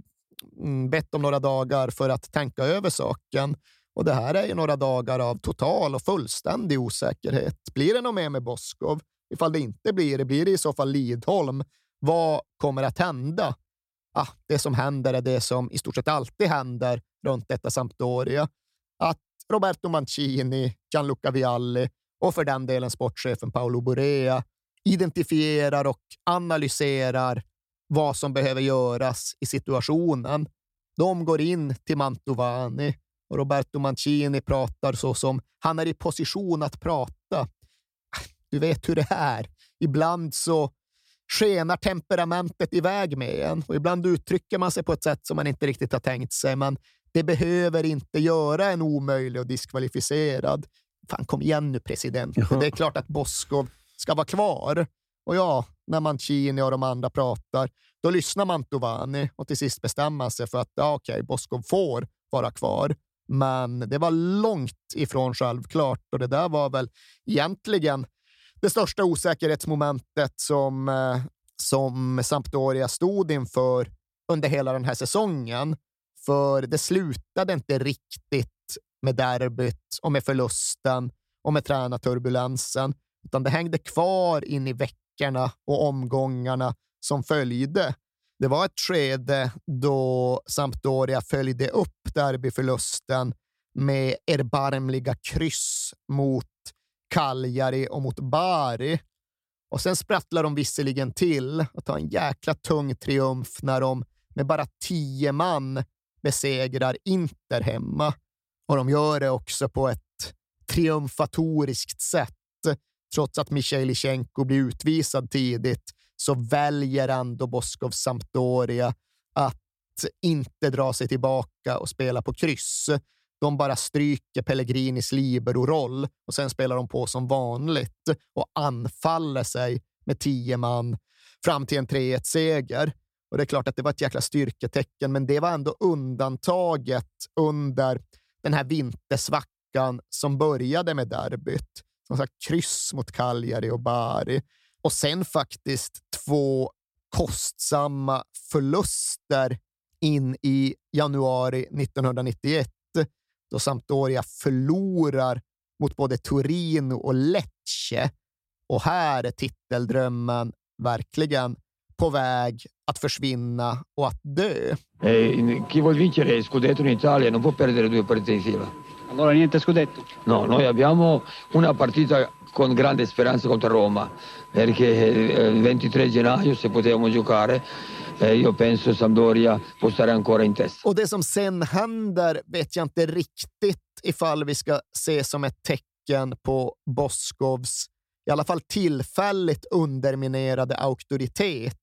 [0.60, 3.56] mm, bett om några dagar för att tänka över saken.
[3.96, 7.58] Och det här är ju några dagar av total och fullständig osäkerhet.
[7.74, 9.02] Blir det något mer med Boskov?
[9.34, 11.64] Ifall det inte blir det, blir det i så fall Lidholm.
[12.00, 13.56] Vad kommer att hända?
[14.14, 18.50] Ah, det som händer är det som i stort sett alltid händer runt detta Sampdoria.
[19.00, 19.20] Att
[19.54, 21.90] Roberto Mancini, Gianluca Vialli
[22.20, 24.44] och för den delen sportchefen Paolo Borea
[24.90, 27.44] identifierar och analyserar
[27.88, 30.48] vad som behöver göras i situationen.
[30.98, 32.96] De går in till Mantovani
[33.30, 37.48] och Roberto Mancini pratar så som han är i position att prata.
[38.50, 39.48] Du vet hur det är.
[39.80, 40.72] Ibland så
[41.32, 45.48] skenar temperamentet iväg med en och ibland uttrycker man sig på ett sätt som man
[45.48, 46.56] inte riktigt har tänkt sig.
[46.56, 46.78] Men
[47.12, 50.66] det behöver inte göra en omöjlig och diskvalificerad.
[51.10, 52.38] Fan, kom igen nu president.
[52.38, 52.58] Ja.
[52.60, 54.88] Det är klart att Boskov ska vara kvar.
[55.26, 57.70] Och ja, när Mancini och de andra pratar,
[58.04, 62.52] då lyssnar Mantovani och till sist bestämmer sig för att ja, okej, Boskov får vara
[62.52, 62.96] kvar.
[63.28, 66.90] Men det var långt ifrån självklart och det där var väl
[67.26, 68.06] egentligen
[68.62, 71.22] det största osäkerhetsmomentet som, eh,
[71.62, 73.92] som Sampdoria stod inför
[74.32, 75.78] under hela den här säsongen.
[76.26, 81.12] För det slutade inte riktigt med derbyt och med förlusten
[81.44, 82.94] och med tränarturbulensen,
[83.26, 87.96] utan det hängde kvar in i veckorna och omgångarna som följde.
[88.40, 89.52] Det var ett skede
[89.82, 93.34] då Sampdoria följde upp derbyförlusten
[93.76, 96.46] med erbarmliga kryss mot
[97.14, 99.00] Cagliari och mot Bari.
[99.70, 104.06] Och sen sprattlar de visserligen till och tar en jäkla tung triumf när de
[104.36, 105.84] med bara tio man
[106.24, 108.14] besegrar Inter hemma.
[108.68, 110.00] Och de gör det också på ett
[110.68, 112.30] triumfatoriskt sätt.
[113.16, 115.92] Trots att Michail Lichenko blir utvisad tidigt
[116.26, 118.94] så väljer ändå Boskov Sampdoria
[119.36, 122.90] att inte dra sig tillbaka och spela på kryss.
[123.42, 129.82] De bara stryker Pellegrinis libero-roll och sen spelar de på som vanligt och anfaller sig
[130.06, 130.98] med tio man
[131.46, 132.94] fram till en 3-1-seger.
[133.32, 137.12] Och det är klart att det var ett jäkla styrketecken, men det var ändå undantaget
[137.40, 138.02] under
[138.44, 141.82] den här vintersvackan som började med derbyt.
[142.08, 144.42] Som sagt, kryss mot Cagliari och Bari.
[144.84, 146.72] Och sen faktiskt två
[147.10, 149.60] kostsamma förluster
[150.02, 152.70] in i januari 1991
[153.54, 155.42] då Sampdoria förlorar
[155.80, 158.12] mot både Torino och Lecce.
[158.70, 160.54] Och här är titeldrömmen
[160.84, 161.56] verkligen
[161.98, 164.76] på väg att försvinna och att dö.
[165.02, 168.68] Eh, chi vuol vincere scudetto in Italia non può perdere due partite in fila.
[169.14, 170.04] Allora niente scudetto?
[170.24, 174.12] No, noi abbiamo una partita con grande speranza contro Roma,
[174.52, 177.64] perché eh, il 23 gennaio se potevamo giocare
[178.20, 180.88] eh, io penso Sampdoria può stare ancora in testa.
[180.88, 185.58] Och det som sen händer vet jag inte riktigt ifall vi ska se som ett
[185.64, 187.86] tecken på Boskovs
[188.26, 191.74] i alla fall tillfälligt underminerade auktoritet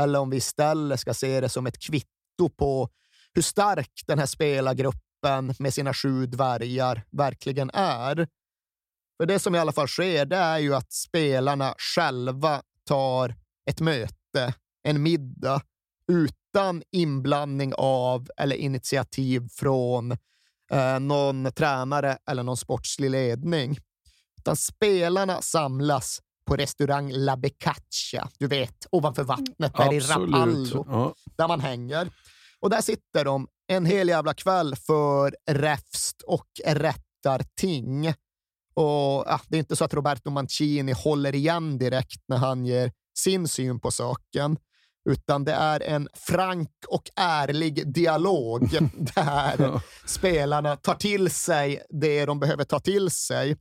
[0.00, 2.88] eller om vi istället ska se det som ett kvitto på
[3.34, 5.05] hur stark den här spelargruppen
[5.58, 8.28] med sina sju dvärgar verkligen är.
[9.20, 13.34] För det som i alla fall sker, det är ju att spelarna själva tar
[13.70, 15.60] ett möte, en middag,
[16.12, 20.12] utan inblandning av eller initiativ från
[20.72, 23.78] eh, någon tränare eller någon sportslig ledning.
[24.38, 30.34] Utan spelarna samlas på restaurang La Becaccia, du vet, ovanför vattnet där i Absolut.
[30.34, 31.14] Rapallo, Ja.
[31.36, 32.10] där man hänger.
[32.60, 38.08] Och där sitter de en hel jävla kväll för räfst och rättarting.
[38.74, 42.92] Och ja, Det är inte så att Roberto Mancini håller igen direkt när han ger
[43.18, 44.58] sin syn på saken,
[45.10, 48.68] utan det är en frank och ärlig dialog
[49.14, 53.56] där spelarna tar till sig det de behöver ta till sig.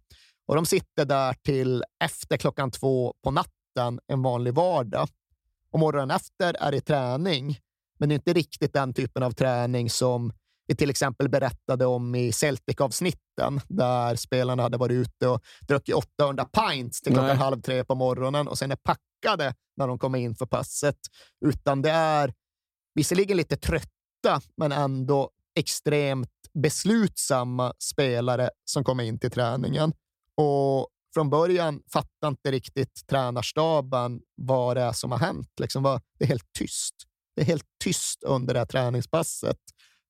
[0.48, 5.08] Och de sitter där till efter klockan två på natten en vanlig vardag.
[5.72, 7.60] Och morgonen efter är det träning,
[8.00, 10.34] men det är inte riktigt den typen av träning som
[10.68, 16.46] vi till exempel berättade om i Celtic-avsnitten, där spelarna hade varit ute och druckit 800
[16.46, 17.38] pints till klockan Nej.
[17.38, 20.98] halv tre på morgonen och sen är packade när de kommer in för passet.
[21.46, 22.34] Utan det är
[22.94, 29.94] visserligen lite trötta, men ändå extremt beslutsamma spelare som kommer in till träningen.
[30.38, 35.50] Och från början fattar inte riktigt tränarstaben vad det är som har hänt.
[35.60, 36.96] Liksom vad, det är helt tyst.
[37.36, 39.58] Det är helt tyst under det här träningspasset.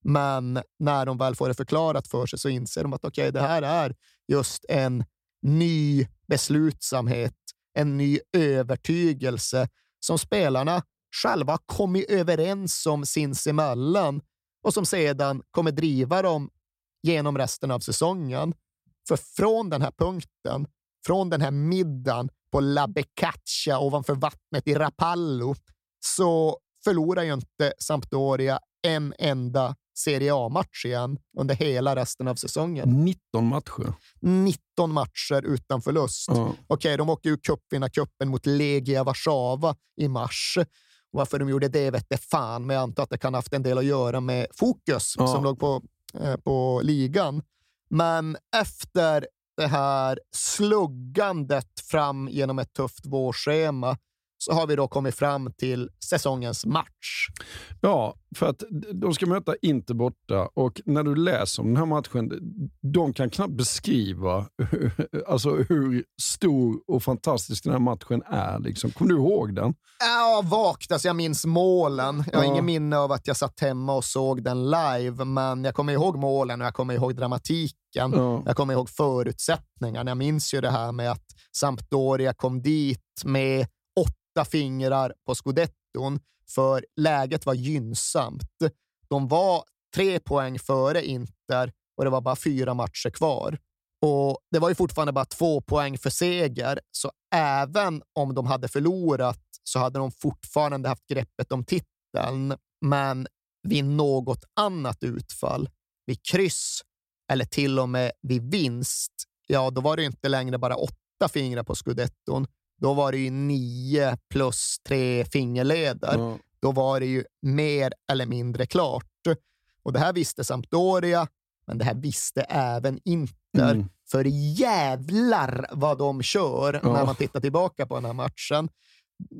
[0.04, 3.42] Men när de väl får det förklarat för sig så inser de att okej, det
[3.42, 3.96] här är
[4.28, 5.06] just en
[5.42, 7.36] ny beslutsamhet,
[7.74, 9.70] en ny övertygelse
[10.00, 10.84] som spelarna
[11.24, 14.22] själva kommit överens om sinsemellan
[14.64, 16.50] och som sedan kommer driva dem
[17.04, 18.54] genom resten av säsongen.
[19.08, 20.68] För från den här punkten,
[21.06, 25.56] från den här middagen på La Becaccia ovanför vattnet i Rapallo,
[26.06, 32.90] så förlorar ju inte Sampdoria en enda Serie A-match igen under hela resten av säsongen.
[33.06, 33.94] 19 matcher.
[34.22, 36.26] 19 matcher utan förlust.
[36.28, 36.54] Ja.
[36.68, 40.58] Okej, de åker ju cupvinnarcupen mot Legia Warszawa i mars.
[41.12, 43.54] Varför de gjorde det vet jag fan, men jag antar att det kan ha haft
[43.54, 45.28] en del att göra med fokus Ja.
[45.28, 45.82] som låg på,
[46.20, 47.42] eh, på ligan.
[47.90, 53.98] Men efter det här sluggandet fram genom ett tufft vårschema
[54.38, 57.28] så har vi då kommit fram till säsongens match.
[57.82, 61.86] Ja, för att de ska möta Inter borta och när du läser om den här
[61.86, 62.32] matchen,
[62.94, 64.46] de kan knappt beskriva
[65.28, 68.60] alltså hur stor och fantastisk den här matchen är.
[68.60, 68.92] Liksom.
[68.92, 69.74] Kommer du ihåg den?
[70.00, 70.92] Ja, vagt.
[70.92, 72.24] Alltså jag minns målen.
[72.32, 72.52] Jag har Ja.
[72.52, 76.18] ingen minne av att jag satt hemma och såg den live, men jag kommer ihåg
[76.18, 78.12] målen och jag kommer ihåg dramatiken.
[78.14, 78.44] Ja.
[78.46, 80.12] Jag kommer ihåg förutsättningarna.
[80.12, 81.24] Jag minns ju det här med att
[81.58, 83.68] Sampdoria kom dit med
[84.36, 88.44] åtta fingrar på scudetton, för läget var gynnsamt.
[89.10, 89.64] De var
[89.96, 93.58] tre poäng före Inter och det var bara fyra matcher kvar.
[94.02, 98.68] Och Det var ju fortfarande bara två poäng för seger, så även om de hade
[98.68, 102.54] förlorat så hade de fortfarande haft greppet om titeln.
[102.82, 103.28] Men
[103.68, 105.70] vid något annat utfall,
[106.06, 106.82] vid kryss
[107.32, 109.12] eller till och med vid vinst,
[109.48, 112.48] ja, då var det ju inte längre bara åtta fingrar på scudetton.
[112.82, 116.18] Då var det ju nio plus tre fingerleder.
[116.18, 116.38] Ja.
[116.60, 119.06] Då var det ju mer eller mindre klart.
[119.84, 121.28] Och det här visste Sampdoria,
[121.68, 123.72] men det här visste även Inter.
[123.74, 123.90] Mm.
[124.12, 124.26] För
[124.60, 126.94] jävlar vad de kör Ja.
[126.94, 128.70] när man tittar tillbaka på den här matchen.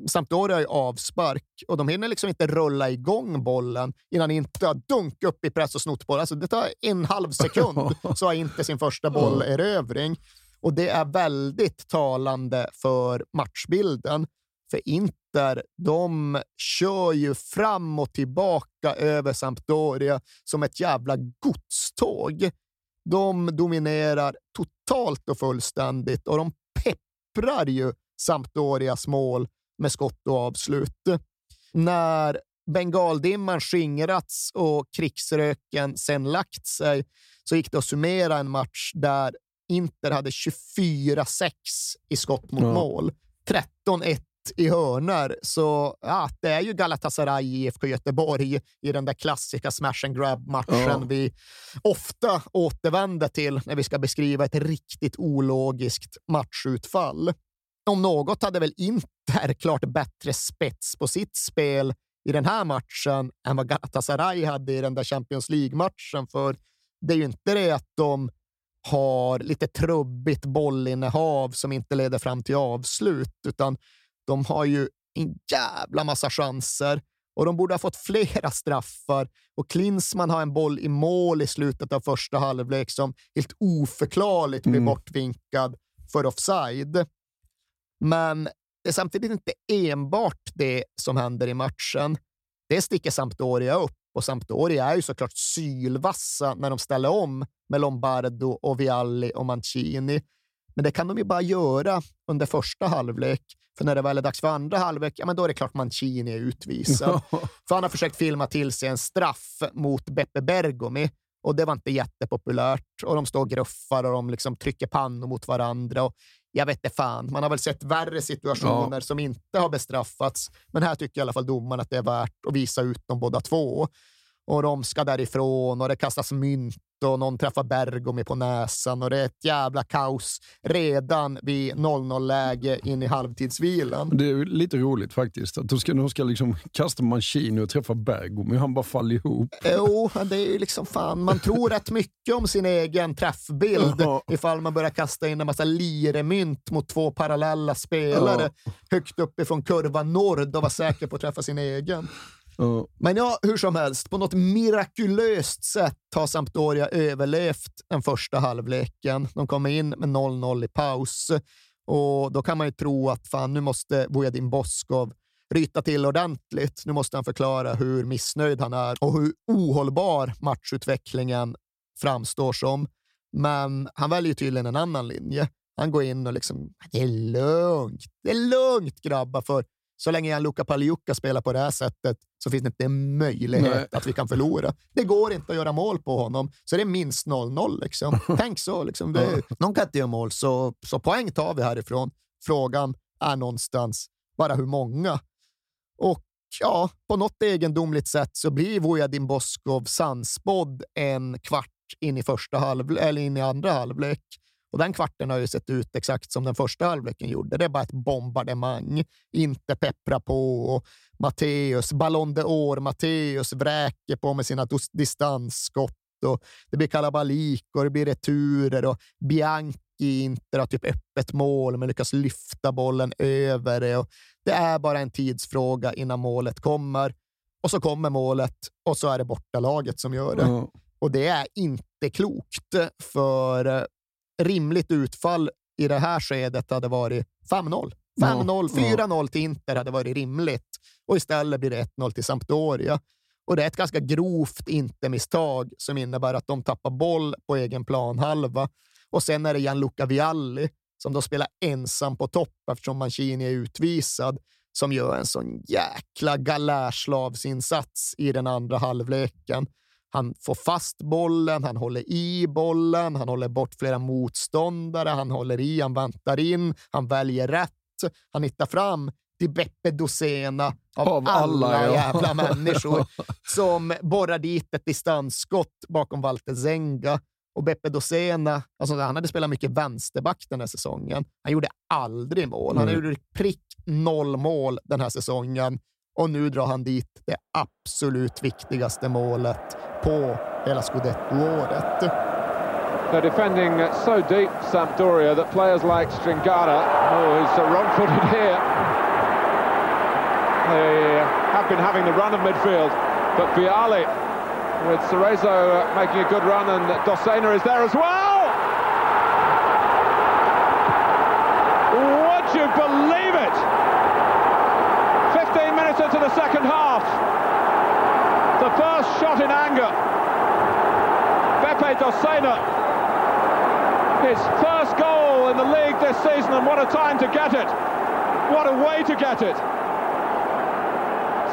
[0.08, 4.74] Sampdoria har ju avspark och de hinner liksom inte rulla igång bollen innan inte har
[4.74, 6.20] dunk upp i press och snott boll.
[6.20, 10.16] Alltså det tar en halv sekund så har inte sin första bollerövring.
[10.60, 14.26] Och det är väldigt talande för matchbilden.
[14.70, 22.50] För Inter, de kör ju fram och tillbaka över Sampdoria som ett jävla godståg.
[23.04, 26.52] De dominerar totalt och fullständigt och de
[26.84, 31.02] pepprar ju Sampdorias mål med skott och avslut.
[31.72, 37.04] När bengaldimman skingrats och krigsröken sen lagt sig
[37.44, 39.36] så gick det att summera en match där
[39.68, 41.50] Inter hade 24-6
[42.08, 42.72] i skott mot Ja.
[42.72, 43.12] mål,
[43.48, 44.20] 13-1
[44.56, 45.36] i hörner.
[45.42, 50.78] Så ja, det är ju Galatasaray IFK Göteborg i den där klassiska smash and grab-matchen
[50.88, 50.98] Ja.
[50.98, 51.32] vi
[51.82, 57.32] ofta återvänder till när vi ska beskriva ett riktigt ologiskt matchutfall.
[57.90, 61.94] Om något hade väl Inter klart bättre spets på sitt spel
[62.28, 66.26] i den här matchen än vad Galatasaray hade i den där Champions League-matchen.
[66.32, 66.56] För
[67.06, 68.30] det är ju inte det att de
[68.86, 73.76] har lite trubbigt bollinnehav som inte leder fram till avslut, utan
[74.26, 77.02] de har ju en jävla massa chanser
[77.36, 79.28] och de borde ha fått flera straffar.
[79.56, 84.62] Och Klinsmann har en boll i mål i slutet av första halvlek som helt oförklarligt
[84.62, 84.84] blir Mm.
[84.84, 85.76] bortvinkad
[86.12, 87.06] för offside.
[88.00, 88.44] Men
[88.84, 92.18] det är samtidigt inte enbart det som händer i matchen.
[92.68, 97.80] Det sticker Sampdoria upp och Sampdoria är ju såklart sylvassa när de ställer om med
[97.80, 100.22] Lombardo, och Vialli och Mancini.
[100.74, 103.42] Men det kan de ju bara göra under första halvlek.
[103.78, 105.74] För när det väl är dags för andra halvlek, ja, men då är det klart
[105.74, 107.20] Mancini är utvisad.
[107.68, 111.10] för han har försökt filma till sig en straff mot Beppe Bergomi
[111.42, 113.02] och det var inte jättepopulärt.
[113.04, 116.02] Och de står och gruffar och de liksom trycker pannor mot varandra.
[116.02, 116.14] Och
[116.56, 120.50] jag vet inte fan, man har väl sett värre situationer som inte har bestraffats.
[120.72, 123.20] Men här tycker i alla fall domaren att det är värt att visa ut dem
[123.20, 123.88] båda två.
[124.46, 129.10] Och de ska därifrån och det kastas mynt och någon träffar Bergomi på näsan och
[129.10, 134.10] det är ett jävla kaos redan vid 0-0-läge in i halvtidsvilan.
[134.16, 135.58] Det är lite roligt faktiskt.
[135.58, 138.56] Att de ska, de ska liksom kasta Mancini och träffa Bergomi.
[138.56, 139.48] Han bara faller ihop.
[139.64, 144.22] Jo, det är ju liksom fan, man tror rätt mycket om sin egen träffbild Ja.
[144.32, 148.50] ifall man börjar kasta in en massa liremynt mot två parallella spelare
[148.90, 152.08] högt uppifrån kurva nord och vara säker på att träffa sin egen.
[152.62, 152.84] Uh.
[152.98, 159.28] Men ja, hur som helst, på något mirakulöst sätt har Sampdoria överlevt den första halvleken.
[159.34, 161.30] De kommer in med 0-0 i paus
[161.86, 165.12] och då kan man ju tro att fan, nu måste Vojadin Boskov
[165.54, 166.82] ryta till ordentligt.
[166.86, 171.56] Nu måste han förklara hur missnöjd han är och hur ohållbar matchutvecklingen
[172.00, 172.88] framstår som.
[173.32, 175.48] Men han väljer tydligen en annan linje.
[175.76, 178.02] Han går in och liksom, det är lugnt.
[178.22, 179.64] Det är lugnt grabbar, för
[179.96, 183.74] så länge Gianluca Pagliuca spelar på det här sättet så finns det inte en möjlighet
[183.74, 183.86] Nej.
[183.92, 184.74] att vi kan förlora.
[184.92, 187.80] Det går inte att göra mål på honom, så det är minst 0-0.
[187.82, 188.18] Liksom.
[188.38, 188.84] Tänk så.
[188.84, 189.12] Liksom.
[189.12, 192.10] Det, någon kan inte göra mål, så, så poäng tar vi härifrån.
[192.44, 194.06] Frågan är någonstans
[194.38, 195.20] bara hur många.
[195.98, 196.22] Och
[196.60, 202.58] ja, på något egendomligt sätt så blir Vujadin Boskov sannspådd en kvart in i, första
[202.58, 204.22] halv, eller in i andra halvlek.
[204.76, 207.56] Och den kvarten har ju sett ut exakt som den första halvleken gjorde.
[207.56, 209.04] Det är bara ett bombardemang.
[209.32, 210.64] Inte peppra på.
[210.74, 210.86] Och
[211.18, 216.24] Matteus, Ballon d'Or, Matteus vräker på med sina distansskott.
[216.26, 218.98] Och det blir kalabalik och det blir returer och
[219.28, 223.96] Bianchi inte har typ öppet mål men lyckas lyfta bollen över det.
[223.96, 224.08] Och
[224.44, 227.14] det är bara en tidsfråga innan målet kommer.
[227.62, 230.42] Och så kommer målet och så är det bortalaget som gör det.
[230.42, 230.70] Ja.
[230.98, 233.82] Och det är inte klokt, för eh,
[234.42, 237.92] rimligt utfall i det här skedet hade varit 5-0.
[238.22, 240.68] 5-0, Ja, 4-0 till Inter hade varit rimligt
[241.06, 243.00] och istället blir det 1-0 till Sampdoria.
[243.46, 247.84] Och det är ett ganska grovt inte-misstag som innebär att de tappar boll på egen
[247.84, 248.68] planhalva.
[249.10, 250.68] Och sen är det Gianluca Vialli
[251.02, 254.38] som då spelar ensam på topp eftersom Mancini är utvisad
[254.72, 259.66] som gör en sån jäkla galärslavsinsats i den andra halvleken.
[260.10, 265.60] Han får fast bollen, han håller i bollen, han håller bort flera motståndare, han håller
[265.60, 267.72] i, han väntar in, han väljer rätt,
[268.32, 271.92] han hittar fram till Beppe Dosena av, Av alla, alla, ja.
[271.92, 273.06] jävla människor
[273.54, 277.20] som borrar dit ett distansskott bakom Walter Zenga.
[277.54, 281.24] Och Beppe Dosena, alltså han hade spelat mycket vänsterback den här säsongen.
[281.42, 282.76] Han gjorde aldrig mål.
[282.76, 282.94] Han Nej.
[282.94, 285.78] gjorde prick noll mål den här säsongen
[286.16, 290.36] och nu drar han dit det absolut viktigaste målet på
[290.66, 292.02] hela scudetto-året.
[293.12, 293.72] They're defending
[294.04, 296.78] so deep, Sampdoria, that players like Stringata,
[297.12, 298.58] oh, who's uh, wrong-footed here,
[300.70, 301.22] they
[301.52, 302.90] have been having the run of midfield,
[303.38, 304.04] but Viali,
[304.88, 308.50] with Cerezo uh, making a good run, and Dosena is there as well!
[311.94, 313.56] Would you believe it?
[315.96, 317.02] 15 minutes into the second half,
[318.60, 319.90] the first shot in anger.
[321.62, 322.54] Beppe Dosena
[324.22, 327.68] His first goal in the league this season, and what a time to get it!
[328.54, 329.56] What a way to get it!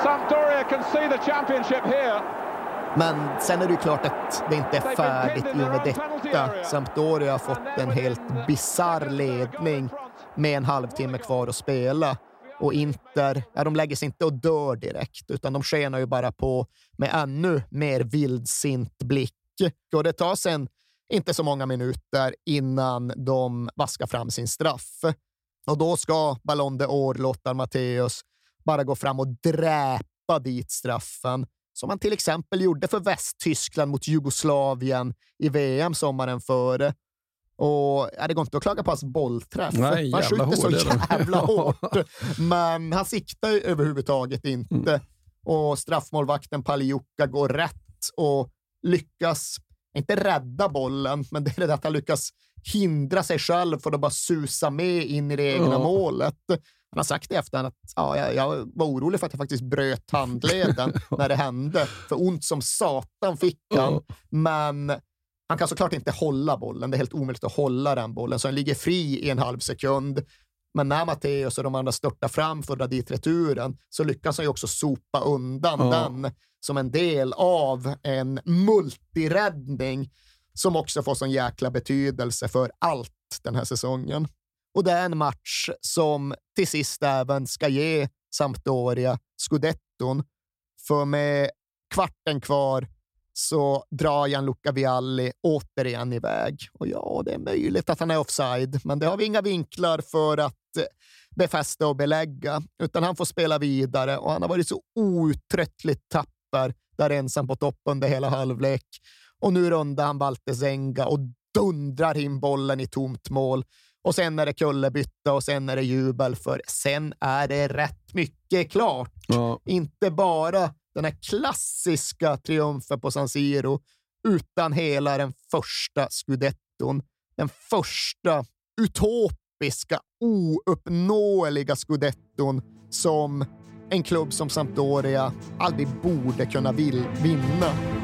[0.04, 2.22] Sampdoria can see the championship here.
[2.96, 6.64] Men sen är det ju klart att det inte är färdigt i och med detta.
[6.64, 9.90] Sampdoria har fått en helt bizarr ledning
[10.36, 12.18] med en halvtimme kvar att spela.
[12.60, 16.32] Och Inter, ja, de lägger sig inte och dör direkt, utan de skenar ju bara
[16.32, 16.68] på
[16.98, 19.34] med ännu mer vildsint blick.
[19.96, 20.68] Och det tar sen
[21.14, 25.02] inte så många minuter innan de vaskar fram sin straff.
[25.68, 28.22] Och då ska Ballon d'Or, Lothar Matteus,
[28.66, 34.08] bara gå fram och dräpa dit straffen som han till exempel gjorde för Västtyskland mot
[34.08, 36.94] Jugoslavien i VM sommaren före.
[37.58, 39.74] Och, ja, det går inte att klaga på hans bollträff.
[39.74, 41.96] Nej, han skjuter så jävla hårt,
[42.40, 44.92] men han siktar ju överhuvudtaget inte.
[44.92, 45.02] Mm.
[45.46, 47.76] Och straffmålvakten Pagliuca går rätt
[48.18, 48.50] och
[48.88, 49.56] lyckas,
[49.98, 52.30] inte rädda bollen, men det är det att han lyckas
[52.74, 55.84] hindra sig själv för att bara susa med in i det egna oh.
[55.84, 56.36] målet.
[56.50, 59.64] Han har sagt i efterhand att ja, jag, jag, var orolig för att jag faktiskt
[59.64, 61.86] bröt handleden när det hände.
[61.86, 64.02] För ont som satan fick han.
[64.30, 64.92] Men
[65.48, 66.92] han kan såklart inte hålla bollen.
[66.92, 69.60] Det är helt omöjligt att hålla den bollen, så han ligger fri i en halv
[69.60, 70.22] sekund.
[70.74, 74.38] Men när Matteus och de andra störtar fram för att dra dit returen så lyckas
[74.38, 76.00] han ju också sopa undan ja.
[76.00, 80.12] den som en del av en multiräddning
[80.54, 83.12] som också får sån jäkla betydelse för allt
[83.44, 84.28] den här säsongen.
[84.76, 90.24] Och det är en match som till sist även ska ge Sampdoria scudetton.
[90.88, 91.50] För med
[91.94, 92.88] kvarten kvar
[93.34, 96.60] så drar Gianluca Vialli återigen iväg.
[96.74, 100.02] Och ja, det är möjligt att han är offside, men det har vi inga vinklar
[100.12, 100.84] för att eh,
[101.36, 106.74] befästa och belägga, utan han får spela vidare och han har varit så outtröttligt tapper
[106.98, 108.86] där ensam på topp under hela halvlek.
[109.40, 111.20] Och nu rundar han Baltesenga och
[111.54, 113.66] dundrar in bollen i tomt mål.
[114.04, 118.14] Och sen är det kullerbytta och sen är det jubel, för sen är det rätt
[118.14, 119.14] mycket klart.
[119.28, 119.60] Ja.
[119.66, 123.80] Inte bara den här klassiska triumfen på San Siro,
[124.28, 127.02] utan hela den första scudetton.
[127.36, 128.46] Den första
[128.82, 133.46] utopiska, ouppnåeliga scudetton som
[133.90, 138.03] en klubb som Sampdoria aldrig borde kunna vinna.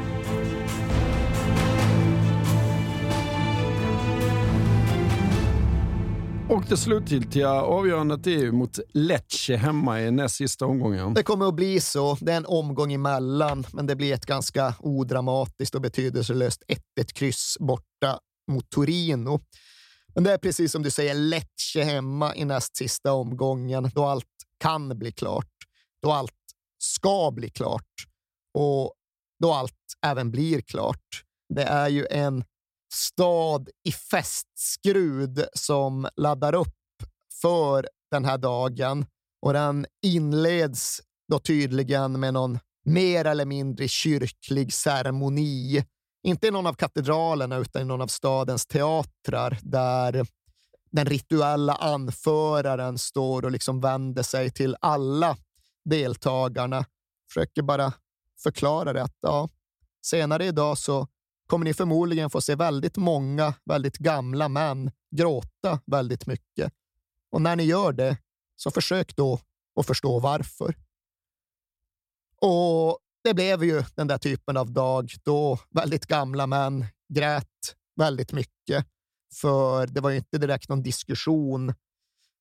[6.49, 11.13] Och det slutgiltiga avgörandet är ju mot Lecce hemma i näst sista omgången.
[11.13, 12.17] Det kommer att bli så.
[12.21, 16.63] Det är en omgång emellan, men det blir ett ganska odramatiskt och betydelselöst
[16.99, 18.19] 1-1 kryss borta
[18.51, 19.39] mot Torino.
[20.15, 24.25] Men det är precis som du säger, Lecce hemma i näst sista omgången, då allt
[24.59, 25.53] kan bli klart,
[26.01, 26.31] då allt
[26.77, 27.93] ska bli klart
[28.53, 28.93] och
[29.39, 29.73] då allt
[30.05, 31.23] även blir klart.
[31.55, 32.43] Det är ju en
[32.93, 36.75] stad i festskrud som laddar upp
[37.41, 39.05] för den här dagen
[39.41, 45.85] och den inleds då tydligen med någon mer eller mindre kyrklig ceremoni.
[46.23, 50.27] Inte i någon av katedralerna utan i någon av stadens teatrar där
[50.91, 55.37] den rituella anföraren står och liksom vänder sig till alla
[55.85, 56.85] deltagarna.
[57.27, 57.93] Försöker bara
[58.43, 59.49] förklara det att ja,
[60.05, 61.07] senare idag så
[61.49, 66.73] kommer ni förmodligen få se väldigt många väldigt gamla män gråta väldigt mycket.
[67.31, 68.17] Och när ni gör det,
[68.55, 69.39] så försök då
[69.79, 70.75] att förstå varför.
[72.41, 78.31] Och det blev ju den där typen av dag då väldigt gamla män grät väldigt
[78.31, 78.85] mycket.
[79.41, 81.73] För det var ju inte direkt någon diskussion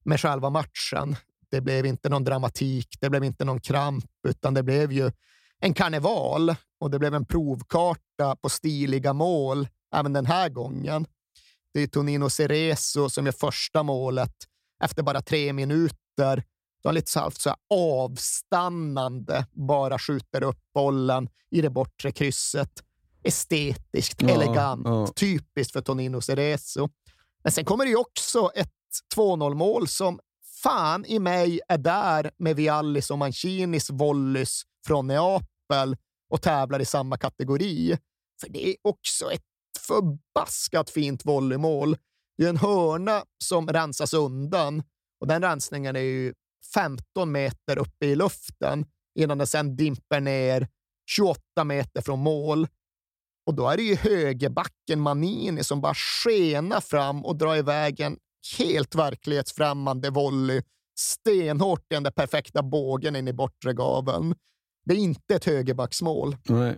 [0.05, 1.17] med själva matchen.
[1.51, 5.13] Det blev inte någon dramatik, det blev inte någon kramp, utan det blev ju
[5.61, 11.07] en karneval och det blev en provkarta på stiliga mål även den här gången.
[11.75, 14.35] Det är Tonino Cerezo som gör första målet
[14.85, 16.45] efter bara tre minuter.
[16.85, 22.71] Han lite så så avstannande bara skjuter upp bollen i det bortre krysset.
[23.23, 25.07] Estetiskt, ja, elegant, ja.
[25.07, 26.89] typiskt för Tonino Cerezo.
[27.43, 28.71] Men sen kommer det ju också ett
[29.17, 30.21] 2-0 mål som
[30.63, 35.97] fan i mig är där med Viallis och Mancinis volleys från Neapel
[36.31, 37.99] och tävlar i samma kategori.
[38.41, 39.43] För det är också ett
[39.79, 41.97] förbaskat fint volleymål.
[42.39, 44.83] Det är en hörna som rensas undan
[45.21, 46.35] och den rensningen är ju
[46.75, 48.87] 15 meter uppe i luften
[49.19, 50.69] innan den sedan dimper ner
[51.11, 52.67] 28 meter från mål.
[53.47, 58.19] Och då är det ju högerbacken Manini som bara skenar fram och drar iväg en
[58.59, 60.63] helt verklighetsfrämmande volley
[60.99, 64.35] stenhårt i den där perfekta bågen in i bortre gaveln.
[64.89, 66.37] Det är inte ett högerbacksmål.
[66.45, 66.77] Nej.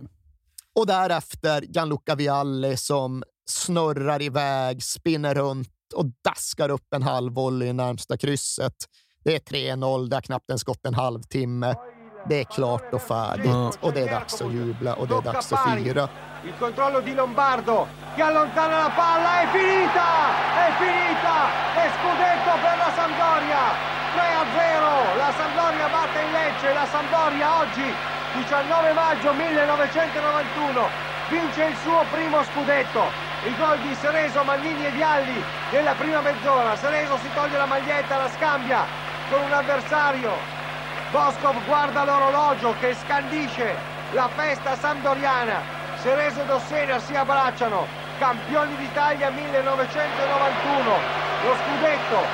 [0.75, 7.73] Och därefter Gianluca Vialli som snurrar iväg, spinner runt och daskar upp en halvvolley i
[7.73, 8.73] närmsta krysset.
[9.23, 11.75] Det är 3-0, det har knappt ens gått en halvtimme.
[12.29, 13.73] Det är klart och färdigt Ja.
[13.81, 16.09] och det är dags att jubla och det är dags att fira.
[16.45, 20.07] Il controllo di Lombardo che allontana la palla, è finita!
[20.65, 21.35] È finita!
[21.83, 22.51] È scudetto
[26.73, 27.93] la Sampdoria oggi,
[28.33, 30.87] 19 maggio 1991,
[31.27, 33.29] vince il suo primo scudetto.
[33.43, 36.75] Il gol di Sereso, Mannini e Vialli nella prima mezz'ora.
[36.75, 38.85] Sereso si toglie la maglietta, la scambia
[39.29, 40.31] con un avversario.
[41.09, 43.75] Boscov guarda l'orologio che scandisce
[44.11, 45.61] la festa sampdoriana.
[46.01, 47.87] Cereso e Dossena si abbracciano,
[48.19, 50.99] campioni d'Italia 1991.
[51.43, 52.25] Lo scudetto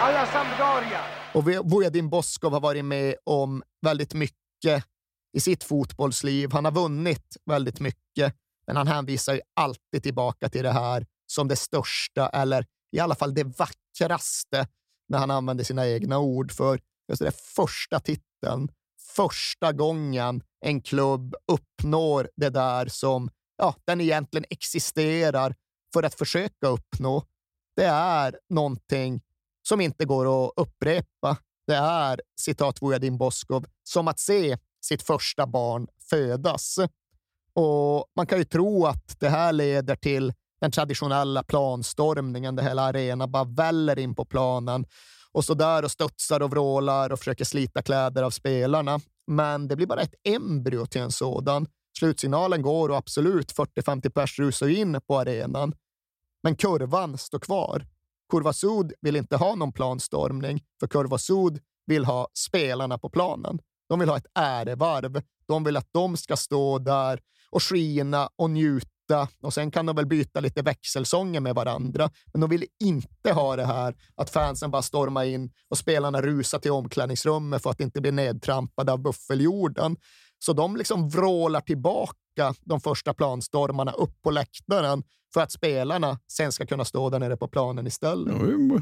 [0.00, 1.21] alla Sampdoria.
[1.34, 4.84] Och Vojadin Boskov har varit med om väldigt mycket
[5.32, 6.52] i sitt fotbollsliv.
[6.52, 8.34] Han har vunnit väldigt mycket,
[8.66, 13.14] men han hänvisar ju alltid tillbaka till det här som det största, eller i alla
[13.14, 14.66] fall det vackraste,
[15.08, 16.52] när han använder sina egna ord.
[16.52, 18.68] För just det första titeln,
[19.16, 25.54] första gången en klubb uppnår det där som ja, den egentligen existerar
[25.92, 27.24] för att försöka uppnå.
[27.76, 29.20] Det är någonting
[29.68, 31.36] som inte går att upprepa.
[31.66, 36.78] Det är, citat Vujadin Boskov, som att se sitt första barn födas.
[37.54, 42.82] Och man kan ju tro att det här leder till den traditionella planstormningen, där hela
[42.82, 44.86] arenan bara väller in på planen
[45.32, 49.00] och så där och studsar och vrålar och försöker slita kläder av spelarna.
[49.26, 51.66] Men det blir bara ett embryo till en sådan.
[51.98, 55.74] Slutsignalen går och absolut 40-50 pers rusar in på arenan.
[56.42, 57.86] Men kurvan står kvar.
[58.32, 63.58] Kurva Sud vill inte ha någon planstormning, för Kurva Sud vill ha spelarna på planen.
[63.88, 65.22] De vill ha ett ärevarv.
[65.48, 67.20] De vill att de ska stå där
[67.50, 72.10] och skina och njuta och sen kan de väl byta lite växelsånger med varandra.
[72.32, 76.58] Men de vill inte ha det här att fansen bara stormar in och spelarna rusar
[76.58, 79.96] till omklädningsrummet för att inte bli nedtrampade av buffeljorden.
[80.38, 82.18] Så de liksom vrålar tillbaka
[82.60, 85.02] de första planstormarna upp på läktaren
[85.34, 88.34] för att spelarna sen ska kunna stå där nere på planen istället.
[88.42, 88.80] Ju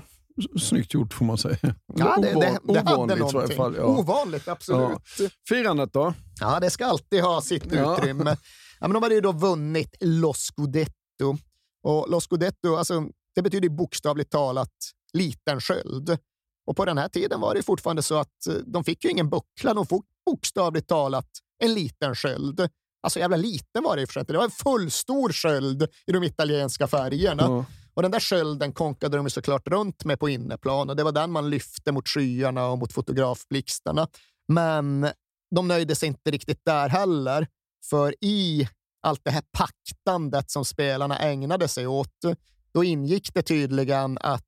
[0.58, 1.74] snyggt gjort får man säga.
[1.96, 3.56] Ja, det, det, det Ovanligt i någonting.
[3.56, 3.74] fall.
[3.76, 3.84] Ja.
[3.84, 4.98] Ovanligt, absolut.
[5.18, 5.28] Ja.
[5.48, 6.14] Firandet då?
[6.40, 8.36] Ja, det ska alltid ha sitt utrymme.
[8.80, 11.36] Ja, men de hade ju då vunnit Lo Scudetto.
[11.82, 14.72] Och Lo Scudetto, alltså, det betyder bokstavligt talat
[15.12, 16.18] liten sköld.
[16.66, 19.30] Och på den här tiden var det fortfarande så att eh, de fick ju ingen
[19.30, 22.68] buckla, de fick bokstavligt talat en liten sköld.
[23.02, 24.32] Alltså jävla liten var det i för sig inte.
[24.32, 27.42] Det var en fullstor sköld i de italienska färgerna.
[27.42, 27.64] Ja.
[27.94, 31.30] Och den där skölden konkade de såklart runt med på inneplan och det var den
[31.30, 34.08] man lyfte mot skyarna och mot fotografblixtarna.
[34.48, 35.08] Men
[35.54, 37.46] de nöjde sig inte riktigt där heller,
[37.90, 38.68] för i
[39.02, 42.16] allt det här paktandet som spelarna ägnade sig åt,
[42.72, 44.44] då ingick det tydligen att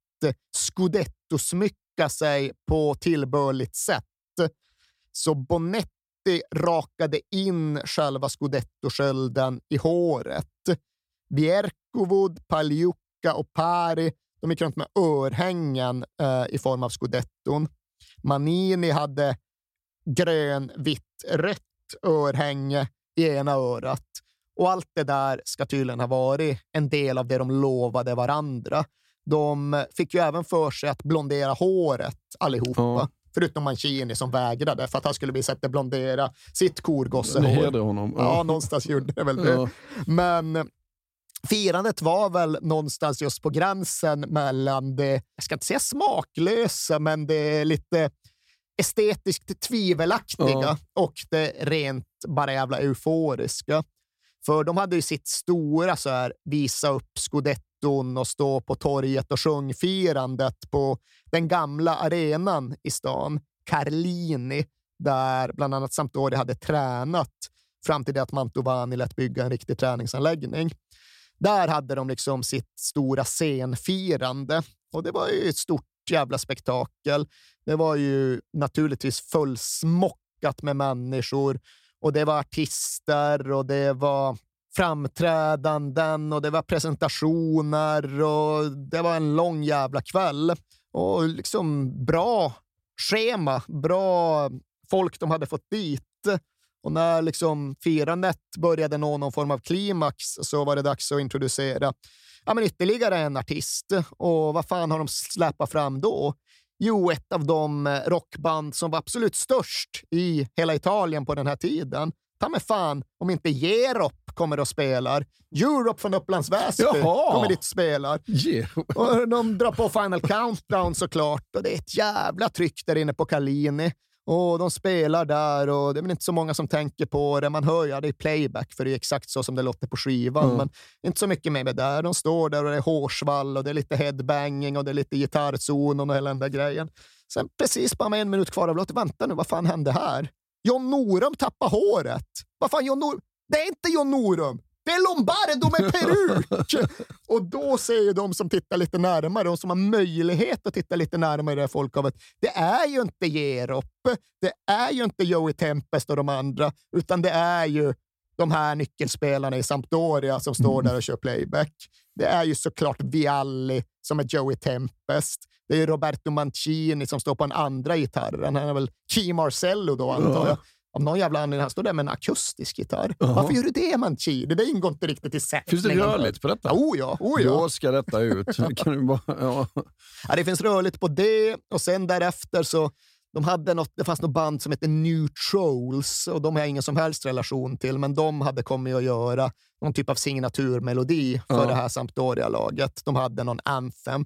[0.57, 4.05] scudetto-smycka sig på tillbörligt sätt.
[5.13, 5.89] Så Bonetti
[6.55, 10.47] rakade in själva scudetto-skölden i håret.
[11.31, 17.69] Bjerkovud, Paljuka och Pari de gick runt med örhängen eh, i form av scudetton.
[18.23, 19.37] Manini hade
[20.05, 21.59] grön, vitt, rött
[22.07, 24.07] örhänge i ena örat.
[24.57, 28.85] Och allt det där ska tydligen ha varit en del av det de lovade varandra.
[29.25, 32.83] De fick ju även för sig att blondera håret allihopa.
[32.83, 33.09] Ja.
[33.35, 37.79] Förutom Mancini som vägrade för att han skulle bli sett blondera sitt korgossehår.
[37.79, 38.15] honom.
[38.17, 39.53] Ja, någonstans gjorde det väl det.
[39.53, 39.69] Ja.
[40.07, 40.71] Men
[41.49, 47.27] firandet var väl någonstans just på gränsen mellan det, jag ska inte säga smaklösa, men
[47.27, 48.11] det lite
[48.81, 50.79] estetiskt tvivelaktiga Ja.
[50.95, 53.85] och det rent bara jävla euforiska.
[54.47, 59.33] För de hade ju sitt stora så här, visa upp scudetton och stå på torget
[59.33, 60.99] och sjungfirandet på
[61.33, 64.67] den gamla arenan i stan, Carlini,
[64.99, 67.33] där bland annat Sampdoria hade tränat
[67.87, 70.71] fram till det att Mantovani lät bygga en riktig träningsanläggning.
[71.39, 74.63] Där hade de liksom sitt stora scenfirande
[74.93, 77.27] och det var ju ett stort jävla spektakel.
[77.67, 81.61] Det var ju naturligtvis fullsmockat med människor
[82.01, 84.39] och det var artister och det var
[84.77, 90.53] framträdanden och det var presentationer och det var en lång jävla kväll.
[90.93, 92.55] Och liksom bra
[93.11, 94.51] schema, bra
[94.91, 96.03] folk de hade fått dit.
[96.83, 101.21] Och när liksom firandet började nå någon form av klimax så var det dags att
[101.21, 101.93] introducera
[102.45, 103.87] ja, men ytterligare en artist.
[104.11, 106.35] Och vad fan har de släpat fram då?
[106.79, 111.47] Jo, ett av de eh, rockband som var absolut störst i hela Italien på den
[111.47, 112.13] här tiden.
[112.41, 115.27] Ta mig fan om inte Jerop kommer och spelar.
[115.57, 117.33] Europe från Upplands Väsby Jaha.
[117.33, 118.21] kommer dit och spelar.
[118.47, 118.79] Yeah.
[118.95, 123.15] Och de drar på Final Countdown såklart och det är ett jävla tryck där inne
[123.15, 123.93] på Kalini.
[124.27, 127.51] Och de spelar där och det är väl inte så många som tänker på det.
[127.51, 129.87] Man hör ju, ja, det är playback för det är exakt så som det låter
[129.87, 130.45] på skivan.
[130.45, 130.57] Mm.
[130.57, 130.71] Men
[131.07, 132.03] inte så mycket med det där.
[132.03, 134.95] De står där och det är hårsvall och det är lite headbanging och det är
[134.95, 136.89] lite gitarrzonen och hela den där grejen.
[137.33, 140.31] Sen precis bara med en minut kvar av låten, vänta nu, vad fan hände här?
[140.69, 142.27] John Norum tappar håret.
[142.59, 143.21] Vad fan, John Norum?
[143.53, 144.61] Det är inte John Norum!
[144.85, 146.91] Det är Lombardo med peruk!
[147.29, 151.19] och då säger de som tittar lite närmare, de som har möjlighet att titta lite
[151.19, 153.85] närmare i det här folkhavet, det är ju inte Jerop,
[154.41, 157.95] det är ju inte Joey Tempest och de andra, utan det är ju
[158.37, 161.73] de här nyckelspelarna i Sampdoria som står där och kör playback.
[162.15, 165.41] Det är ju såklart Vialli som är Joey Tempest.
[165.69, 168.57] Det är Roberto Mancini som står på en andra gitarren.
[168.57, 170.49] Han är väl Key Marcello då, antar Ja.
[170.49, 170.59] jag.
[170.95, 173.15] Av någon jävla anledning han står där med en akustisk gitarr.
[173.19, 173.33] Jaha.
[173.35, 174.55] Varför gör du det, Mancini?
[174.55, 175.83] Det ingår inte riktigt i sättningen.
[175.83, 176.73] Finns det rörligt på detta?
[176.73, 177.51] Oh ja, oh ja.
[177.51, 178.47] Då ska detta ut.
[178.77, 179.67] Kan du bara, ja.
[180.29, 182.91] Ja, det finns rörligt på det och sen därefter så
[183.35, 186.69] de hade något, det fanns något band som heter New Trolls och de har jag
[186.69, 189.51] ingen som helst relation till, men de hade kommit att göra
[189.83, 191.67] någon typ av signaturmelodi för Ja.
[191.67, 193.03] det här Sampdoria-laget.
[193.05, 194.25] De hade någon anthem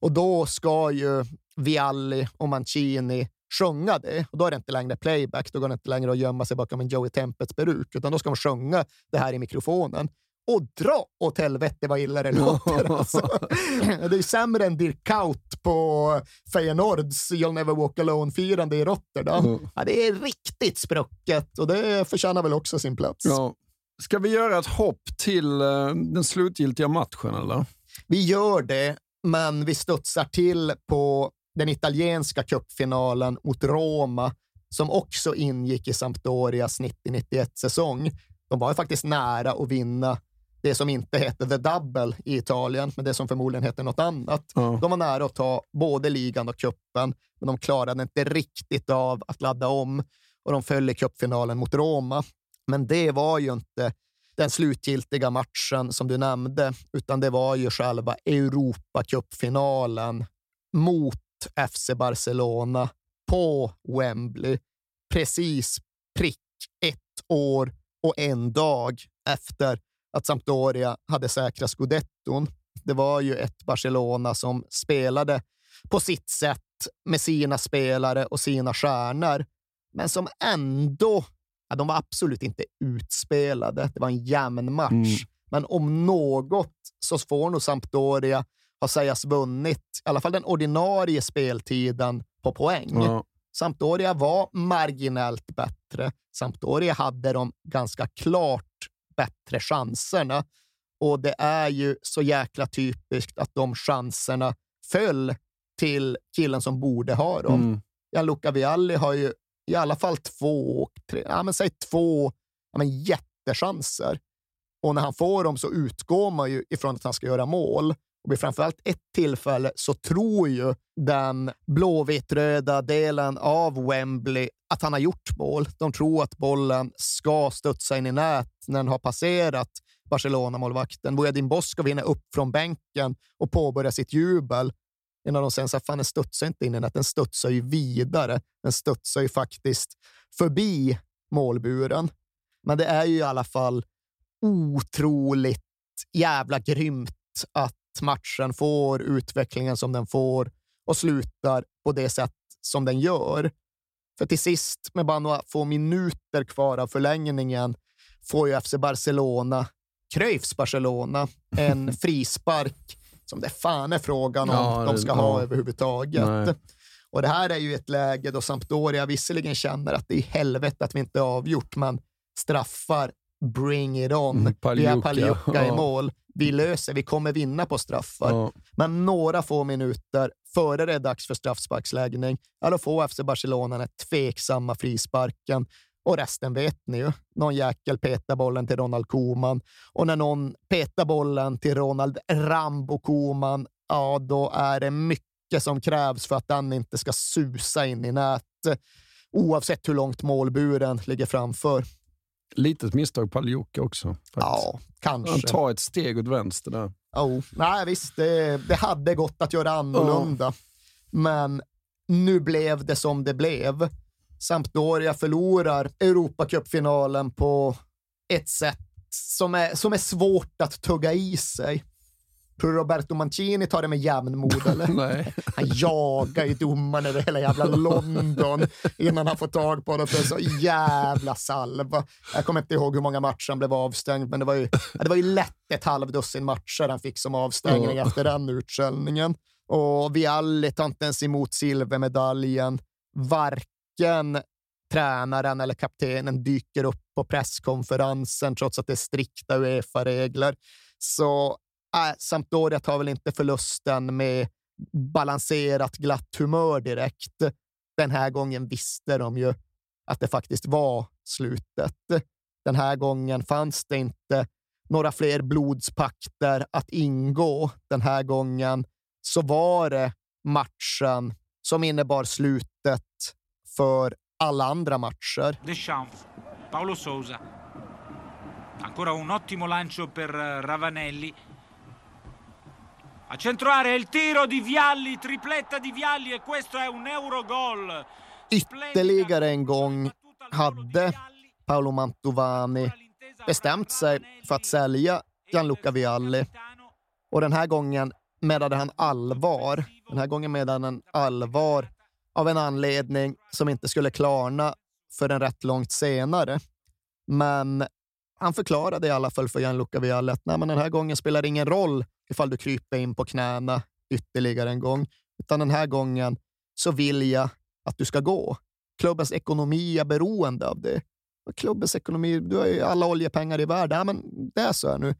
[0.00, 1.24] och då ska ju
[1.56, 4.26] Vialli och Mancini sjunga det.
[4.30, 6.56] Och då är det inte längre playback, då går det inte längre att gömma sig
[6.56, 10.08] bakom en Joey Tempest peruk, utan då ska de sjunga det här i mikrofonen.
[10.46, 12.98] Och dra åt helvete vad illa det låter.
[12.98, 13.28] Alltså.
[14.10, 16.20] Det är sämre än Dirk Kuyt på
[16.52, 19.46] Feyenoords You'll Never Walk Alone-firande i Rotterdam.
[19.46, 19.68] Mm.
[19.74, 23.24] Ja, det är riktigt sprucket och det förtjänar väl också sin plats.
[23.24, 23.54] Ja.
[24.02, 27.64] Ska vi göra ett hopp till eh, den slutgiltiga matchen eller?
[28.06, 34.34] Vi gör det, men vi studsar till på den italienska cupfinalen mot Roma
[34.68, 38.10] som också ingick i Sampdorias 90-91 säsong.
[38.50, 40.18] De var ju faktiskt nära att vinna
[40.62, 44.44] det som inte hette The Double i Italien, men det som förmodligen heter något annat.
[44.54, 44.78] Ja.
[44.80, 49.22] De var nära att ta både ligan och kuppen, men de klarade inte riktigt av
[49.26, 50.04] att ladda om
[50.44, 52.22] och de föll i cupfinalen mot Roma.
[52.66, 53.92] Men det var ju inte
[54.36, 60.26] den slutgiltiga matchen som du nämnde, utan det var ju själva Europacupfinalen
[60.72, 61.21] mot
[61.70, 62.88] FC Barcelona
[63.30, 64.58] på Wembley.
[65.14, 65.78] Precis
[66.18, 66.38] prick
[66.86, 66.98] ett
[67.28, 69.80] år och en dag efter
[70.12, 72.46] att Sampdoria hade säkrat scudetton.
[72.84, 75.42] Det var ju ett Barcelona som spelade
[75.90, 76.60] på sitt sätt
[77.04, 79.46] med sina spelare och sina stjärnor,
[79.92, 81.24] men som ändå
[81.72, 83.90] Ja, de var absolut inte utspelade.
[83.94, 84.92] Det var en jämn match.
[84.92, 85.28] Mm.
[85.50, 88.44] Men om något så får nog Sampdoria
[88.82, 92.90] ha sägas vunnit i alla fall den ordinarie speltiden på poäng.
[92.94, 93.24] Ja.
[93.56, 96.12] Sampdoria var marginellt bättre.
[96.36, 100.44] Sampdoria hade de ganska klart bättre chanserna
[101.00, 104.54] och det är ju så jäkla typiskt att de chanserna
[104.86, 105.34] föll
[105.78, 107.62] till killen som borde ha dem.
[107.62, 107.80] Mm.
[108.12, 109.32] Gianluca Vialli har ju
[109.66, 112.32] i alla fall två, tre, ja, men säg två
[112.72, 114.18] ja, men jättechanser.
[114.82, 117.94] Och när han får dem så utgår man ju ifrån att han ska göra mål.
[118.24, 124.92] Och vid framförallt ett tillfälle så tror ju den blåvitt-röda delen av Wembley att han
[124.92, 125.68] har gjort mål.
[125.78, 129.70] De tror att bollen ska studsa in i nät när den har passerat
[130.10, 131.16] Barcelona-målvakten.
[131.16, 134.72] Boyadin Bosko vinner upp från bänken och påbörjar sitt jubel
[135.28, 138.40] innan de sen säger fan den studsar inte in i nät, den studsar ju vidare.
[138.62, 139.92] Den studsar ju faktiskt
[140.38, 140.98] förbi
[141.34, 142.10] målburen.
[142.66, 143.84] Men det är ju i alla fall
[144.46, 145.62] otroligt
[146.12, 150.50] jävla grymt att matchen får utvecklingen som den får
[150.86, 153.50] och slutar på det sätt som den gör.
[154.18, 157.74] För till sist, med bara några få minuter kvar av förlängningen,
[158.24, 159.66] får ju FC Barcelona,
[160.14, 165.42] Cruyffs Barcelona, en frispark som det fan är frågan om Ja, de ska ha ja.
[165.42, 166.26] överhuvudtaget.
[166.26, 166.54] Nej.
[167.10, 170.84] Och det här är ju ett läge då Sampdoria visserligen känner att det är helvete
[170.84, 172.00] att vi inte är avgjort, men
[172.38, 173.12] straffar,
[173.42, 174.38] bring it on.
[174.38, 176.12] Mm, vi har Pagliuca i mål.
[176.34, 178.30] Vi löser, vi kommer vinna på straffar.
[178.30, 178.52] Ja.
[178.76, 183.78] Men några få minuter före det är dags för straffsparksläggning, ja, då får FC Barcelona
[183.78, 185.66] den tveksamma frisparken.
[186.04, 187.12] Och resten vet ni ju.
[187.34, 189.60] Någon jäkel petar bollen till Ronald Koeman
[189.92, 195.80] och när någon petar bollen till Ronald Rambo Koeman, ja, då är det mycket som
[195.80, 198.42] krävs för att den inte ska susa in i nät,
[199.32, 201.84] oavsett hur långt målburen ligger framför.
[202.54, 204.08] Litet misstag på Aljoka också.
[204.08, 204.34] Faktiskt.
[204.36, 205.30] Ja, kanske.
[205.30, 206.92] Han tar ett steg åt vänster där.
[207.16, 210.52] Oh, nej, visst, det, det hade gått att göra annorlunda.
[211.10, 211.62] Men
[212.08, 213.88] nu blev det som det blev.
[214.38, 217.76] Sampdoria förlorar Europacupfinalen på
[218.32, 218.78] ett sätt
[219.10, 221.84] som är, som är svårt att tugga i sig.
[222.62, 224.88] Tror du Roberto Mancini tar det med jämnmod eller?
[225.08, 225.34] Nej.
[225.56, 228.66] Han jagar ju domaren över hela jävla London
[228.98, 232.04] innan han får tag på det för så jävla salva.
[232.34, 235.08] Jag kommer inte ihåg hur många matcher han blev avstängd, men det var ju, det
[235.08, 238.06] var ju lätt ett halvdussin matcher han fick som avstängning Ja.
[238.06, 239.34] efter den utskällningen.
[239.68, 242.78] Och Vialli tar inte ens emot silvermedaljen.
[243.16, 244.38] Varken
[244.92, 250.54] tränaren eller kaptenen dyker upp på presskonferensen trots att det är strikta Uefa-regler.
[250.98, 251.56] Så
[251.96, 254.48] äh, Sampdoria tar väl inte förlusten med
[254.92, 257.36] balanserat glatt humör direkt.
[257.96, 259.54] Den här gången visste de ju
[260.06, 261.96] att det faktiskt var slutet.
[262.64, 264.46] Den här gången fanns det inte
[264.88, 267.70] några fler blodspakter att ingå.
[267.90, 268.84] Den här gången
[269.20, 270.12] så var det
[270.44, 273.02] matchen som innebar slutet
[273.76, 275.66] för alla andra matcher.
[275.66, 276.26] Deschamps,
[276.70, 277.38] Paolo Sousa.
[278.80, 281.34] Ancora un ottimo lancio per eh, Ravanelli.
[283.32, 288.04] A centro area il tiro di Vialli, tripletta di Vialli e questo è un Eurogol.
[288.50, 290.10] Ytterligare en gång
[290.50, 291.12] hade
[291.64, 292.92] Paolo Mantovani
[293.46, 296.46] bestämt sig för att sälja Gianluca Vialli.
[297.30, 299.84] Och den här gången menade han allvar.
[300.08, 301.88] Den här gången menade han allvar
[302.34, 304.74] av en anledning som inte skulle klarna
[305.18, 306.58] förrän rätt långt senare.
[307.26, 307.86] Men
[308.42, 311.42] han förklarade i alla fall för Gianluca Vialli att Nej, men den här gången spelar
[311.42, 313.82] det ingen roll ifall du kryper in på knäna
[314.14, 315.06] ytterligare en gång,
[315.42, 316.36] utan den här gången
[316.74, 317.48] så vill jag
[317.84, 318.56] att du ska gå.
[318.98, 321.02] Klubbens ekonomi är beroende av det.
[321.46, 323.98] Och klubbens ekonomi, du har ju alla oljepengar i världen.
[323.98, 324.22] Ja, men
[324.54, 325.14] det är så här nu.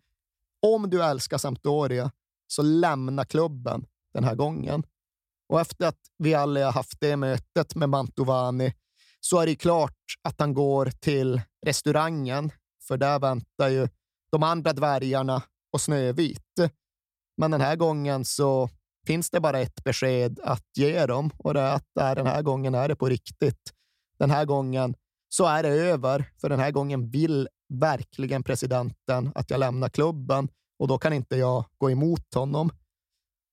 [0.63, 2.11] Om du älskar Sampdoria,
[2.47, 4.83] så lämna klubben den här gången.
[5.49, 8.75] Och efter att vi alla har haft det mötet med Mantovani
[9.21, 12.53] så är det klart att han går till restaurangen,
[12.89, 13.89] för där väntar ju
[14.33, 16.61] de andra dvärgarna och Snövit.
[17.37, 18.71] Men den här gången så
[19.07, 22.43] finns det bara ett besked att ge dem och det är att äh, den här
[22.43, 23.73] gången är det på riktigt.
[24.19, 24.95] Den här gången
[25.29, 30.49] så är det över, för den här gången vill verkligen presidenten att jag lämnar klubben
[30.79, 32.71] och då kan inte jag gå emot honom.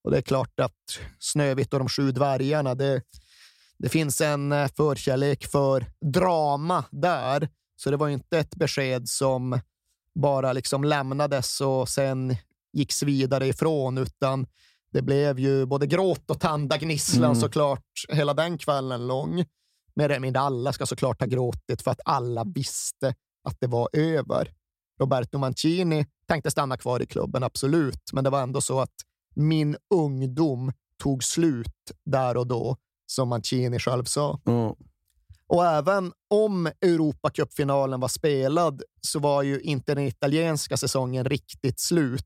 [0.04, 3.02] Och det är klart att Snövit och de sju dvärgarna, det,
[3.78, 7.50] det finns en eh, förkärlek för drama där.
[7.80, 9.60] Så det var inte ett besked som
[10.16, 12.36] bara liksom lämnades och sen
[12.74, 14.48] gicks vidare ifrån, utan
[14.92, 17.36] det blev ju både gråt och tandagnisslan Mm.
[17.42, 19.46] såklart hela den kvällen lång.
[19.96, 23.90] Mer eller mindre alla ska såklart ha gråtit för att alla visste att det var
[23.94, 24.54] över.
[25.00, 28.96] Roberto Mancini tänkte stanna kvar i klubben, absolut, men det var ändå så att
[29.36, 30.72] min ungdom
[31.04, 34.40] tog slut där och då, som Mancini själv sa.
[35.50, 42.26] Och även om Europacupfinalen var spelad så var ju inte den italienska säsongen riktigt slut.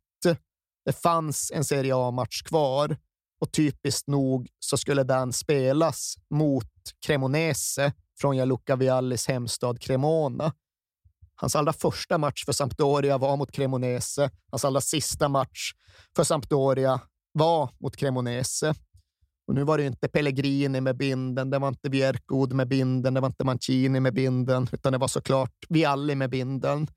[0.86, 2.98] Det fanns en Serie A-match kvar
[3.42, 6.72] och typiskt nog så skulle den spelas mot
[7.06, 10.54] Cremonese från Gianluca Viallis hemstad Cremona.
[11.36, 14.32] Hans allra första match för Sampdoria var mot Cremonese.
[14.52, 15.72] Hans allra sista match
[16.16, 18.74] för Sampdoria var mot Cremonese.
[19.48, 23.20] Och nu var det inte Pellegrini med binden, det var inte Vierkod med binden, det
[23.20, 26.88] var inte Mancini med binden, utan det var såklart Vialli med binden.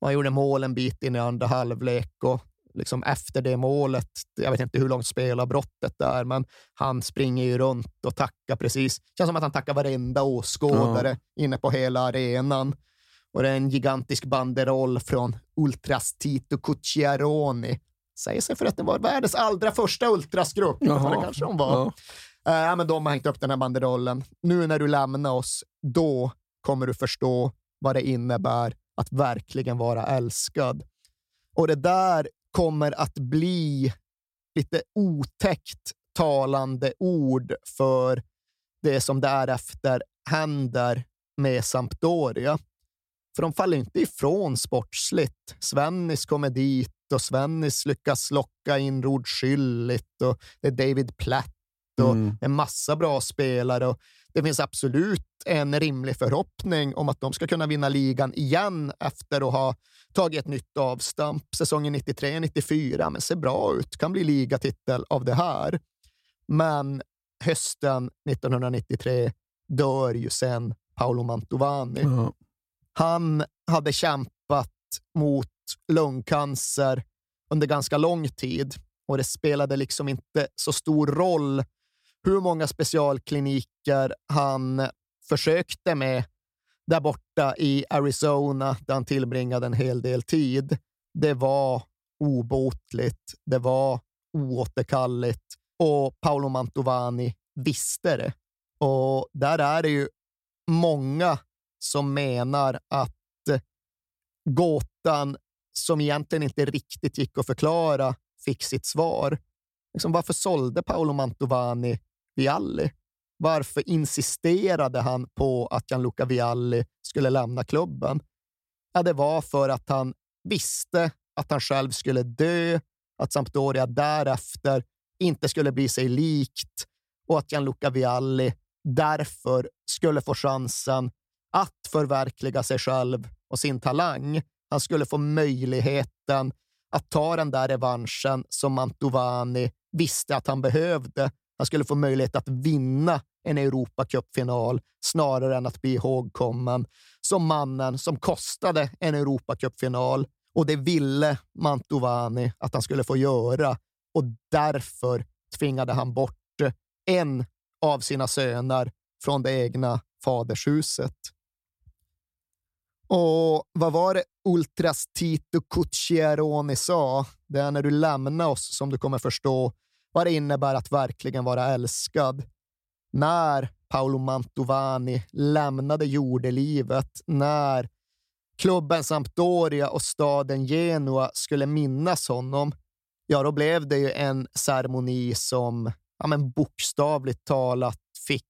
[0.00, 2.40] Och han gjorde mål en bit in i andra halvlek och
[2.74, 4.08] liksom efter det målet,
[4.40, 8.98] jag vet inte hur långt spelarbrottet är, men han springer ju runt och tackar precis.
[9.18, 12.74] känns som att han tackar varenda åskådare inne på hela arenan.
[13.32, 17.80] Och det är en gigantisk banderoll från Ultras Tito Cucciaroni.
[18.18, 20.76] Säger sig för att det var världens allra första ultrasgrupp.
[20.80, 21.16] Jaha.
[21.16, 21.92] Det kanske de var.
[22.44, 22.76] Ja.
[22.76, 24.24] men de har hängt upp den här banderollen.
[24.42, 30.06] Nu när du lämnar oss, då kommer du förstå vad det innebär att verkligen vara
[30.06, 30.82] älskad.
[31.56, 33.92] Och det där kommer att bli
[34.54, 38.22] lite otäckt talande ord för
[38.82, 41.04] det som därefter händer
[41.36, 42.58] med Sampdoria.
[43.36, 45.56] För de faller inte ifrån sportsligt.
[45.58, 51.50] Svennis kommer dit och Svennis lyckas locka in Rod Schüllit och det är David Platt
[52.02, 52.38] och Mm.
[52.40, 53.86] en massa bra spelare.
[53.86, 53.98] Och
[54.32, 59.48] det finns absolut en rimlig förhoppning om att de ska kunna vinna ligan igen efter
[59.48, 59.74] att ha
[60.12, 63.10] tagit ett nytt avstamp säsongen 93-94.
[63.10, 65.80] Men ser bra ut, kan bli ligatitel av det här.
[66.48, 67.02] Men
[67.44, 69.32] hösten 1993
[69.68, 72.02] dör ju sen Paolo Mantovani.
[72.92, 74.70] Han hade kämpat
[75.14, 75.48] mot
[75.92, 77.04] lungcancer
[77.50, 78.74] under ganska lång tid
[79.08, 81.64] och det spelade liksom inte så stor roll
[82.24, 84.88] hur många specialkliniker han
[85.28, 86.24] försökte med
[86.86, 90.78] där borta i Arizona, där han tillbringade en hel del tid,
[91.14, 91.82] det var
[92.20, 93.34] obotligt.
[93.46, 94.00] Det var
[94.32, 98.32] oåterkalleligt och Paolo Mantovani visste det.
[98.80, 100.08] Och där är det ju
[100.70, 101.38] många
[101.78, 103.14] som menar att
[104.50, 105.36] gåtan
[105.78, 109.38] som egentligen inte riktigt gick att förklara fick sitt svar.
[109.94, 111.98] Liksom, varför sålde Paolo Mantovani
[112.36, 112.92] Vialli?
[113.36, 118.20] Varför insisterade han på att Gianluca Vialli skulle lämna klubben?
[118.92, 120.14] Ja, det var för att han
[120.48, 122.80] visste att han själv skulle dö,
[123.18, 124.84] att Sampdoria därefter
[125.18, 126.86] inte skulle bli sig likt
[127.28, 128.54] och att Gianluca Vialli
[128.84, 131.10] därför skulle få chansen
[131.52, 134.42] att förverkliga sig själv och sin talang.
[134.74, 136.52] Han skulle få möjligheten
[136.92, 141.30] att ta den där revanschen som Mantovani visste att han behövde.
[141.58, 146.86] Han skulle få möjlighet att vinna en Europacupfinal snarare än att bli ihågkommen
[147.20, 153.76] som mannen som kostade en Europacupfinal och det ville Mantovani att han skulle få göra
[154.14, 155.24] och därför
[155.58, 156.62] tvingade han bort
[157.06, 157.44] en
[157.82, 158.92] av sina söner
[159.24, 161.33] från det egna fadershuset.
[163.08, 167.26] Och vad var det Ultras Tito Cucciaroni sa?
[167.48, 169.72] Det är när du lämnar oss som du kommer förstå
[170.12, 172.42] vad det innebär att verkligen vara älskad.
[173.12, 177.88] När Paolo Mantovani lämnade jordelivet, när
[178.58, 182.72] klubben Sampdoria och staden Genua skulle minnas honom,
[183.26, 188.44] ja, då blev det ju en ceremoni som ja, men bokstavligt talat fick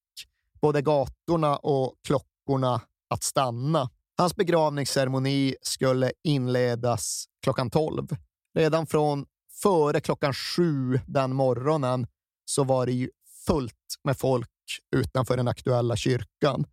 [0.61, 3.91] både gatorna och klockorna att stanna.
[4.19, 8.09] Hans begravningsceremoni skulle inledas klockan 12.
[8.55, 9.27] Redan från
[9.63, 12.07] före klockan sju den morgonen
[12.45, 13.11] så var det ju
[13.47, 14.51] fullt med folk
[14.97, 16.65] utanför den aktuella kyrkan.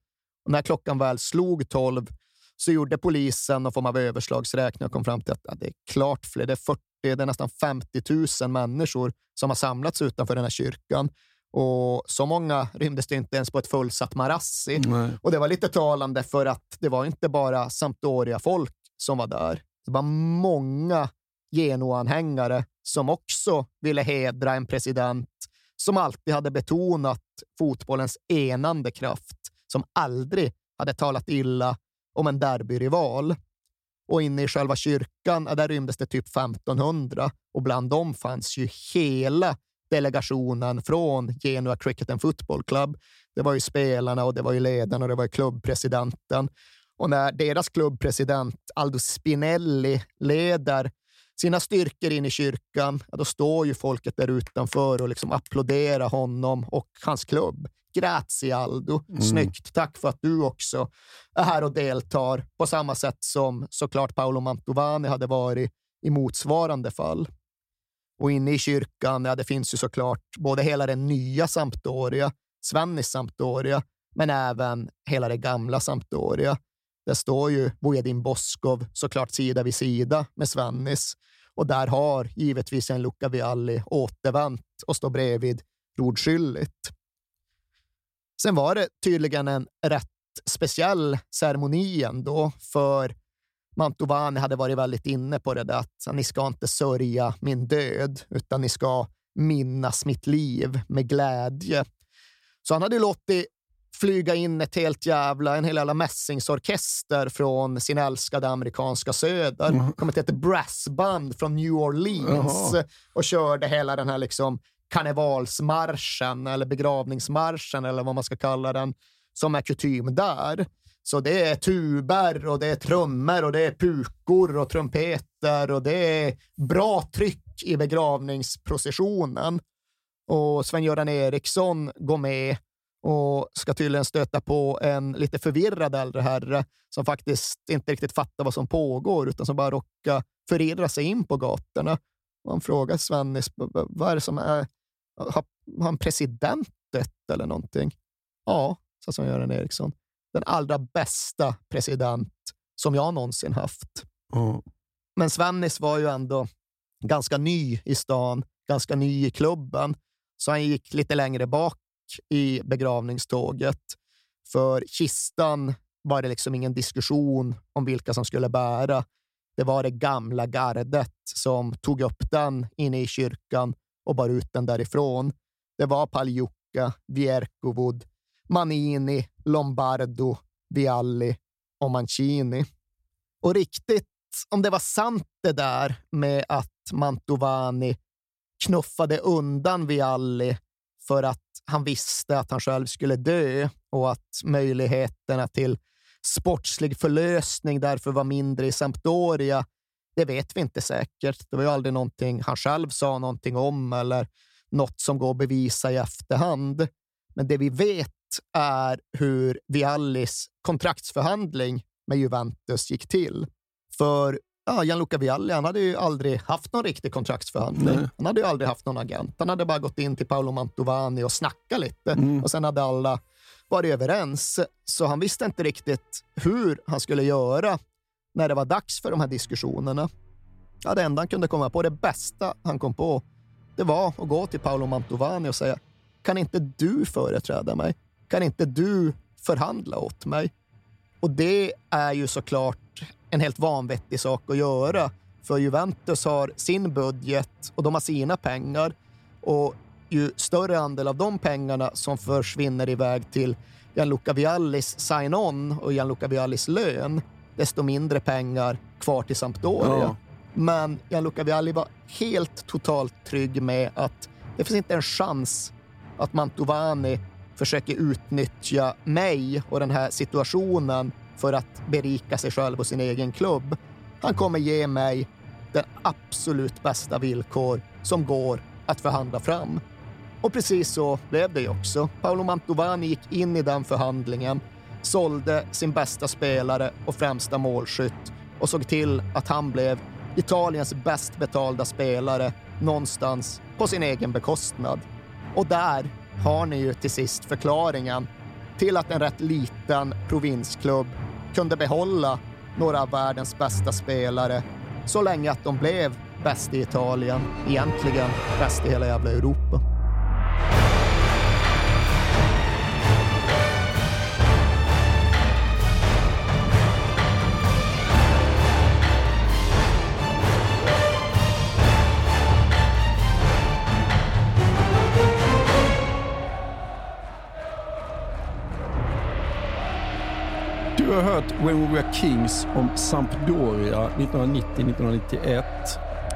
[0.46, 2.08] Och när klockan väl slog 12
[2.56, 5.74] så gjorde polisen någon form av överslagsräkning och kom fram till att ja, det är
[5.92, 6.46] klart fler.
[6.46, 8.02] Det är 40, det är nästan 50
[8.42, 11.10] 000 människor som har samlats utanför den här kyrkan.
[11.54, 14.80] Och så många rymdes det inte ens på ett fullsatt Marassi.
[14.80, 15.10] Nej.
[15.22, 19.62] Och det var lite talande för att det var inte bara Sampdoria-folk som var där.
[19.86, 21.10] Det var många
[21.52, 25.30] Genoa-anhängare som också ville hedra en president
[25.78, 27.24] som alltid hade betonat
[27.58, 31.78] fotbollens enande kraft, som aldrig hade talat illa
[32.14, 33.36] om en derbyrival.
[34.12, 38.70] Och inne i själva kyrkan, där rymdes det typ 1500 och bland dem fanns ju
[38.94, 39.58] hela
[39.92, 42.98] delegationen från Genoa Cricket and Football Club.
[43.36, 46.50] Det var ju spelarna och det var ju ledarna och det var ju klubbpresidenten.
[46.98, 50.92] Och när deras klubbpresident Aldo Spinelli leder
[51.42, 56.10] sina styrkor in i kyrkan, ja, då står ju folket där utanför och liksom applåderar
[56.10, 57.68] honom och hans klubb.
[57.94, 59.04] Grazie Aldo.
[59.10, 59.22] Mm.
[59.22, 59.74] Snyggt.
[59.74, 60.90] Tack för att du också
[61.36, 65.72] är här och deltar på samma sätt som såklart Paolo Mantovani hade varit
[66.02, 67.28] i motsvarande fall.
[68.22, 73.08] Och inne i kyrkan, ja, det finns ju såklart både hela den nya Sampdoria, Svennis
[73.08, 73.84] Sampdoria,
[74.16, 76.58] men även hela det gamla Sampdoria.
[77.06, 81.14] Där står ju Vojedin Boskov såklart sida vid sida med Svennis
[81.56, 85.62] och där har givetvis en Luca Vialli återvänt och står bredvid
[85.98, 86.92] Rodskylligt.
[88.42, 90.08] Sen var det tydligen en rätt
[90.50, 93.16] speciell ceremoni ändå, för
[93.82, 98.22] Mantovani hade varit väldigt inne på det där att ni ska inte sörja min död,
[98.30, 101.86] utan ni ska minnas mitt liv med glädje.
[102.64, 103.46] Så han hade låtit
[104.00, 109.70] flyga in ett helt jävla, en hel jävla mässingsorkester från sin älskade amerikanska söder.
[109.70, 109.94] Mm.
[109.94, 112.84] Kommit ett brassband från New Orleans Jaha.
[113.14, 118.94] och körde hela den här liksom karnevalsmarschen eller begravningsmarschen eller vad man ska kalla den
[119.34, 120.66] som är kutym där.
[121.04, 125.84] Så det är tuber och det är trummor och det är pukor och trumpeter och
[125.84, 129.60] det är bra tryck i begravningsprocessionen.
[130.28, 132.58] Och Sven-Göran Eriksson går med
[133.04, 138.44] och ska tydligen stöta på en lite förvirrad äldre herre som faktiskt inte riktigt fattar
[138.44, 141.98] vad som pågår utan som bara råkar förirra sig in på gatorna.
[142.46, 144.68] Man han frågar Svennis, vad är det som är,
[145.18, 145.44] har,
[145.82, 147.96] han president dött eller någonting?
[148.46, 149.92] Ja, sa Sven-Göran Eriksson.
[150.34, 152.34] Den allra bästa president
[152.76, 154.04] som jag någonsin haft.
[155.16, 156.48] Men Svennis var ju ändå
[157.04, 159.96] ganska ny i stan, ganska ny i klubben,
[160.38, 161.78] så han gick lite längre bak
[162.30, 163.82] i begravningståget.
[164.52, 169.06] För kistan var det liksom ingen diskussion om vilka som skulle bära.
[169.58, 173.74] Det var det gamla gardet som tog upp den inne i kyrkan
[174.06, 175.34] och bar ut den därifrån.
[175.78, 178.06] Det var Pagliuca, Vierkovod,
[178.52, 180.38] Manini, Lombardo,
[180.70, 181.38] Vialli
[181.80, 182.66] och Mancini.
[183.42, 184.08] Och riktigt
[184.50, 187.98] om det var sant det där med att Mantovani
[188.66, 190.58] knuffade undan Vialli
[191.08, 195.78] för att han visste att han själv skulle dö och att möjligheterna till
[196.26, 199.66] sportslig förlösning därför var mindre i Sampdoria.
[200.16, 201.50] Det vet vi inte säkert.
[201.50, 204.28] Det var ju aldrig någonting han själv sa någonting om eller
[204.72, 206.88] något som går att bevisa i efterhand.
[207.36, 208.14] Men det vi vet
[208.54, 213.48] är hur Viallis kontraktsförhandling med Juventus gick till.
[213.98, 217.96] För ja, Gianluca Vialli han hade ju aldrig haft någon riktig kontraktsförhandling.
[217.96, 218.10] Nej.
[218.18, 219.36] Han hade ju aldrig haft någon agent.
[219.40, 222.44] Han hade bara gått in till Paolo Mantovani och snackat lite mm.
[222.44, 223.20] och sen hade alla
[223.68, 224.60] varit överens.
[224.86, 227.80] Så han visste inte riktigt hur han skulle göra
[228.34, 230.10] när det var dags för de här diskussionerna.
[230.84, 233.22] Ja, det enda han kunde komma på, det bästa han kom på,
[233.76, 235.78] det var att gå till Paolo Mantovani och säga
[236.22, 237.96] kan inte du företräda mig?
[238.32, 240.54] Kan inte du förhandla åt mig?
[241.20, 245.12] Och det är ju såklart en helt vanvettig sak att göra.
[245.44, 248.94] För Juventus har sin budget och de har sina pengar.
[249.42, 249.76] Och
[250.10, 253.56] ju större andel av de pengarna som försvinner iväg till
[253.96, 257.22] Gianluca Viallis sign-on och Gianluca Viallis lön,
[257.56, 259.98] desto mindre pengar kvar till Sampdoria.
[259.98, 260.16] Ja.
[260.54, 265.74] Men Gianluca Vialli var helt totalt trygg med att det finns inte en chans
[266.18, 267.20] att Mantovani
[267.62, 273.32] försöker utnyttja mig och den här situationen för att berika sig själv och sin egen
[273.32, 273.78] klubb.
[274.22, 275.28] Han kommer ge mig
[275.72, 279.80] den absolut bästa villkor som går att förhandla fram.
[280.42, 282.10] Och precis så blev det ju också.
[282.22, 284.60] Paolo Mantovani gick in i den förhandlingen,
[285.02, 290.00] sålde sin bästa spelare och främsta målskytt och såg till att han blev
[290.36, 295.00] Italiens bäst betalda spelare någonstans på sin egen bekostnad.
[295.56, 296.10] Och där
[296.44, 298.28] har ni ju till sist förklaringen
[298.78, 301.08] till att en rätt liten provinsklubb
[301.56, 302.40] kunde behålla
[302.78, 304.64] några av världens bästa spelare
[305.06, 308.30] så länge att de blev bäst i Italien, egentligen
[308.60, 309.91] bäst i hela jävla Europa.
[331.12, 335.64] Du har hört When We Were Kings om Sampdoria 1990-1991.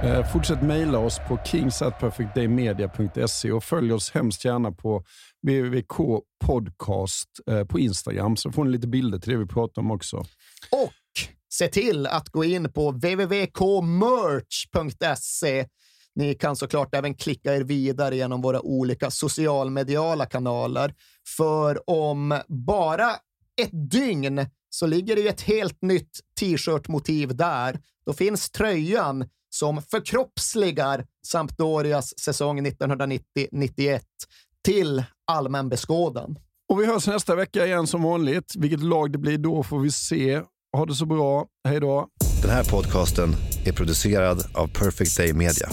[0.03, 5.03] Eh, fortsätt mejla oss på kingsatperfectdaymedia.se och följ oss hemskt gärna på
[5.47, 9.91] wwk podcast eh, på Instagram så får ni lite bilder till det vi pratar om
[9.91, 10.17] också.
[10.17, 10.93] Och
[11.53, 15.67] se till att gå in på www.kmerch.se
[16.15, 20.93] ni kan såklart även klicka er vidare genom våra olika socialmediala kanaler.
[21.37, 23.09] För om bara
[23.61, 24.45] ett dygn
[24.75, 27.79] så ligger det ett helt nytt t-shirt-motiv där.
[28.05, 33.99] Då finns tröjan som förkroppsligar Sampdorias säsong 1990-91
[34.65, 36.39] till allmän beskådan.
[36.69, 38.53] Och vi hörs nästa vecka igen som vanligt.
[38.57, 40.41] Vilket lag det blir då får vi se.
[40.77, 41.45] Ha det så bra.
[41.67, 42.07] Hej då.
[42.41, 43.29] Den här podcasten
[43.65, 45.69] är producerad av Perfect Day Media.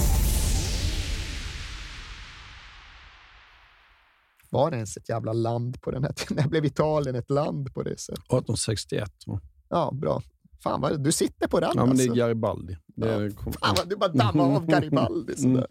[4.53, 6.37] Var det ens ett jävla land på den här tiden?
[6.43, 8.25] När blev Italien ett land på det sättet?
[8.25, 9.11] 1861.
[9.27, 9.41] Va?
[9.69, 10.23] Ja, bra.
[10.63, 12.19] Fan vad du sitter på den Ja, men det är alltså.
[12.21, 12.77] Garibaldi.
[12.87, 15.37] Det är, Fan vad du bara dammar av Garibaldi.
[15.37, 15.67] Sådär.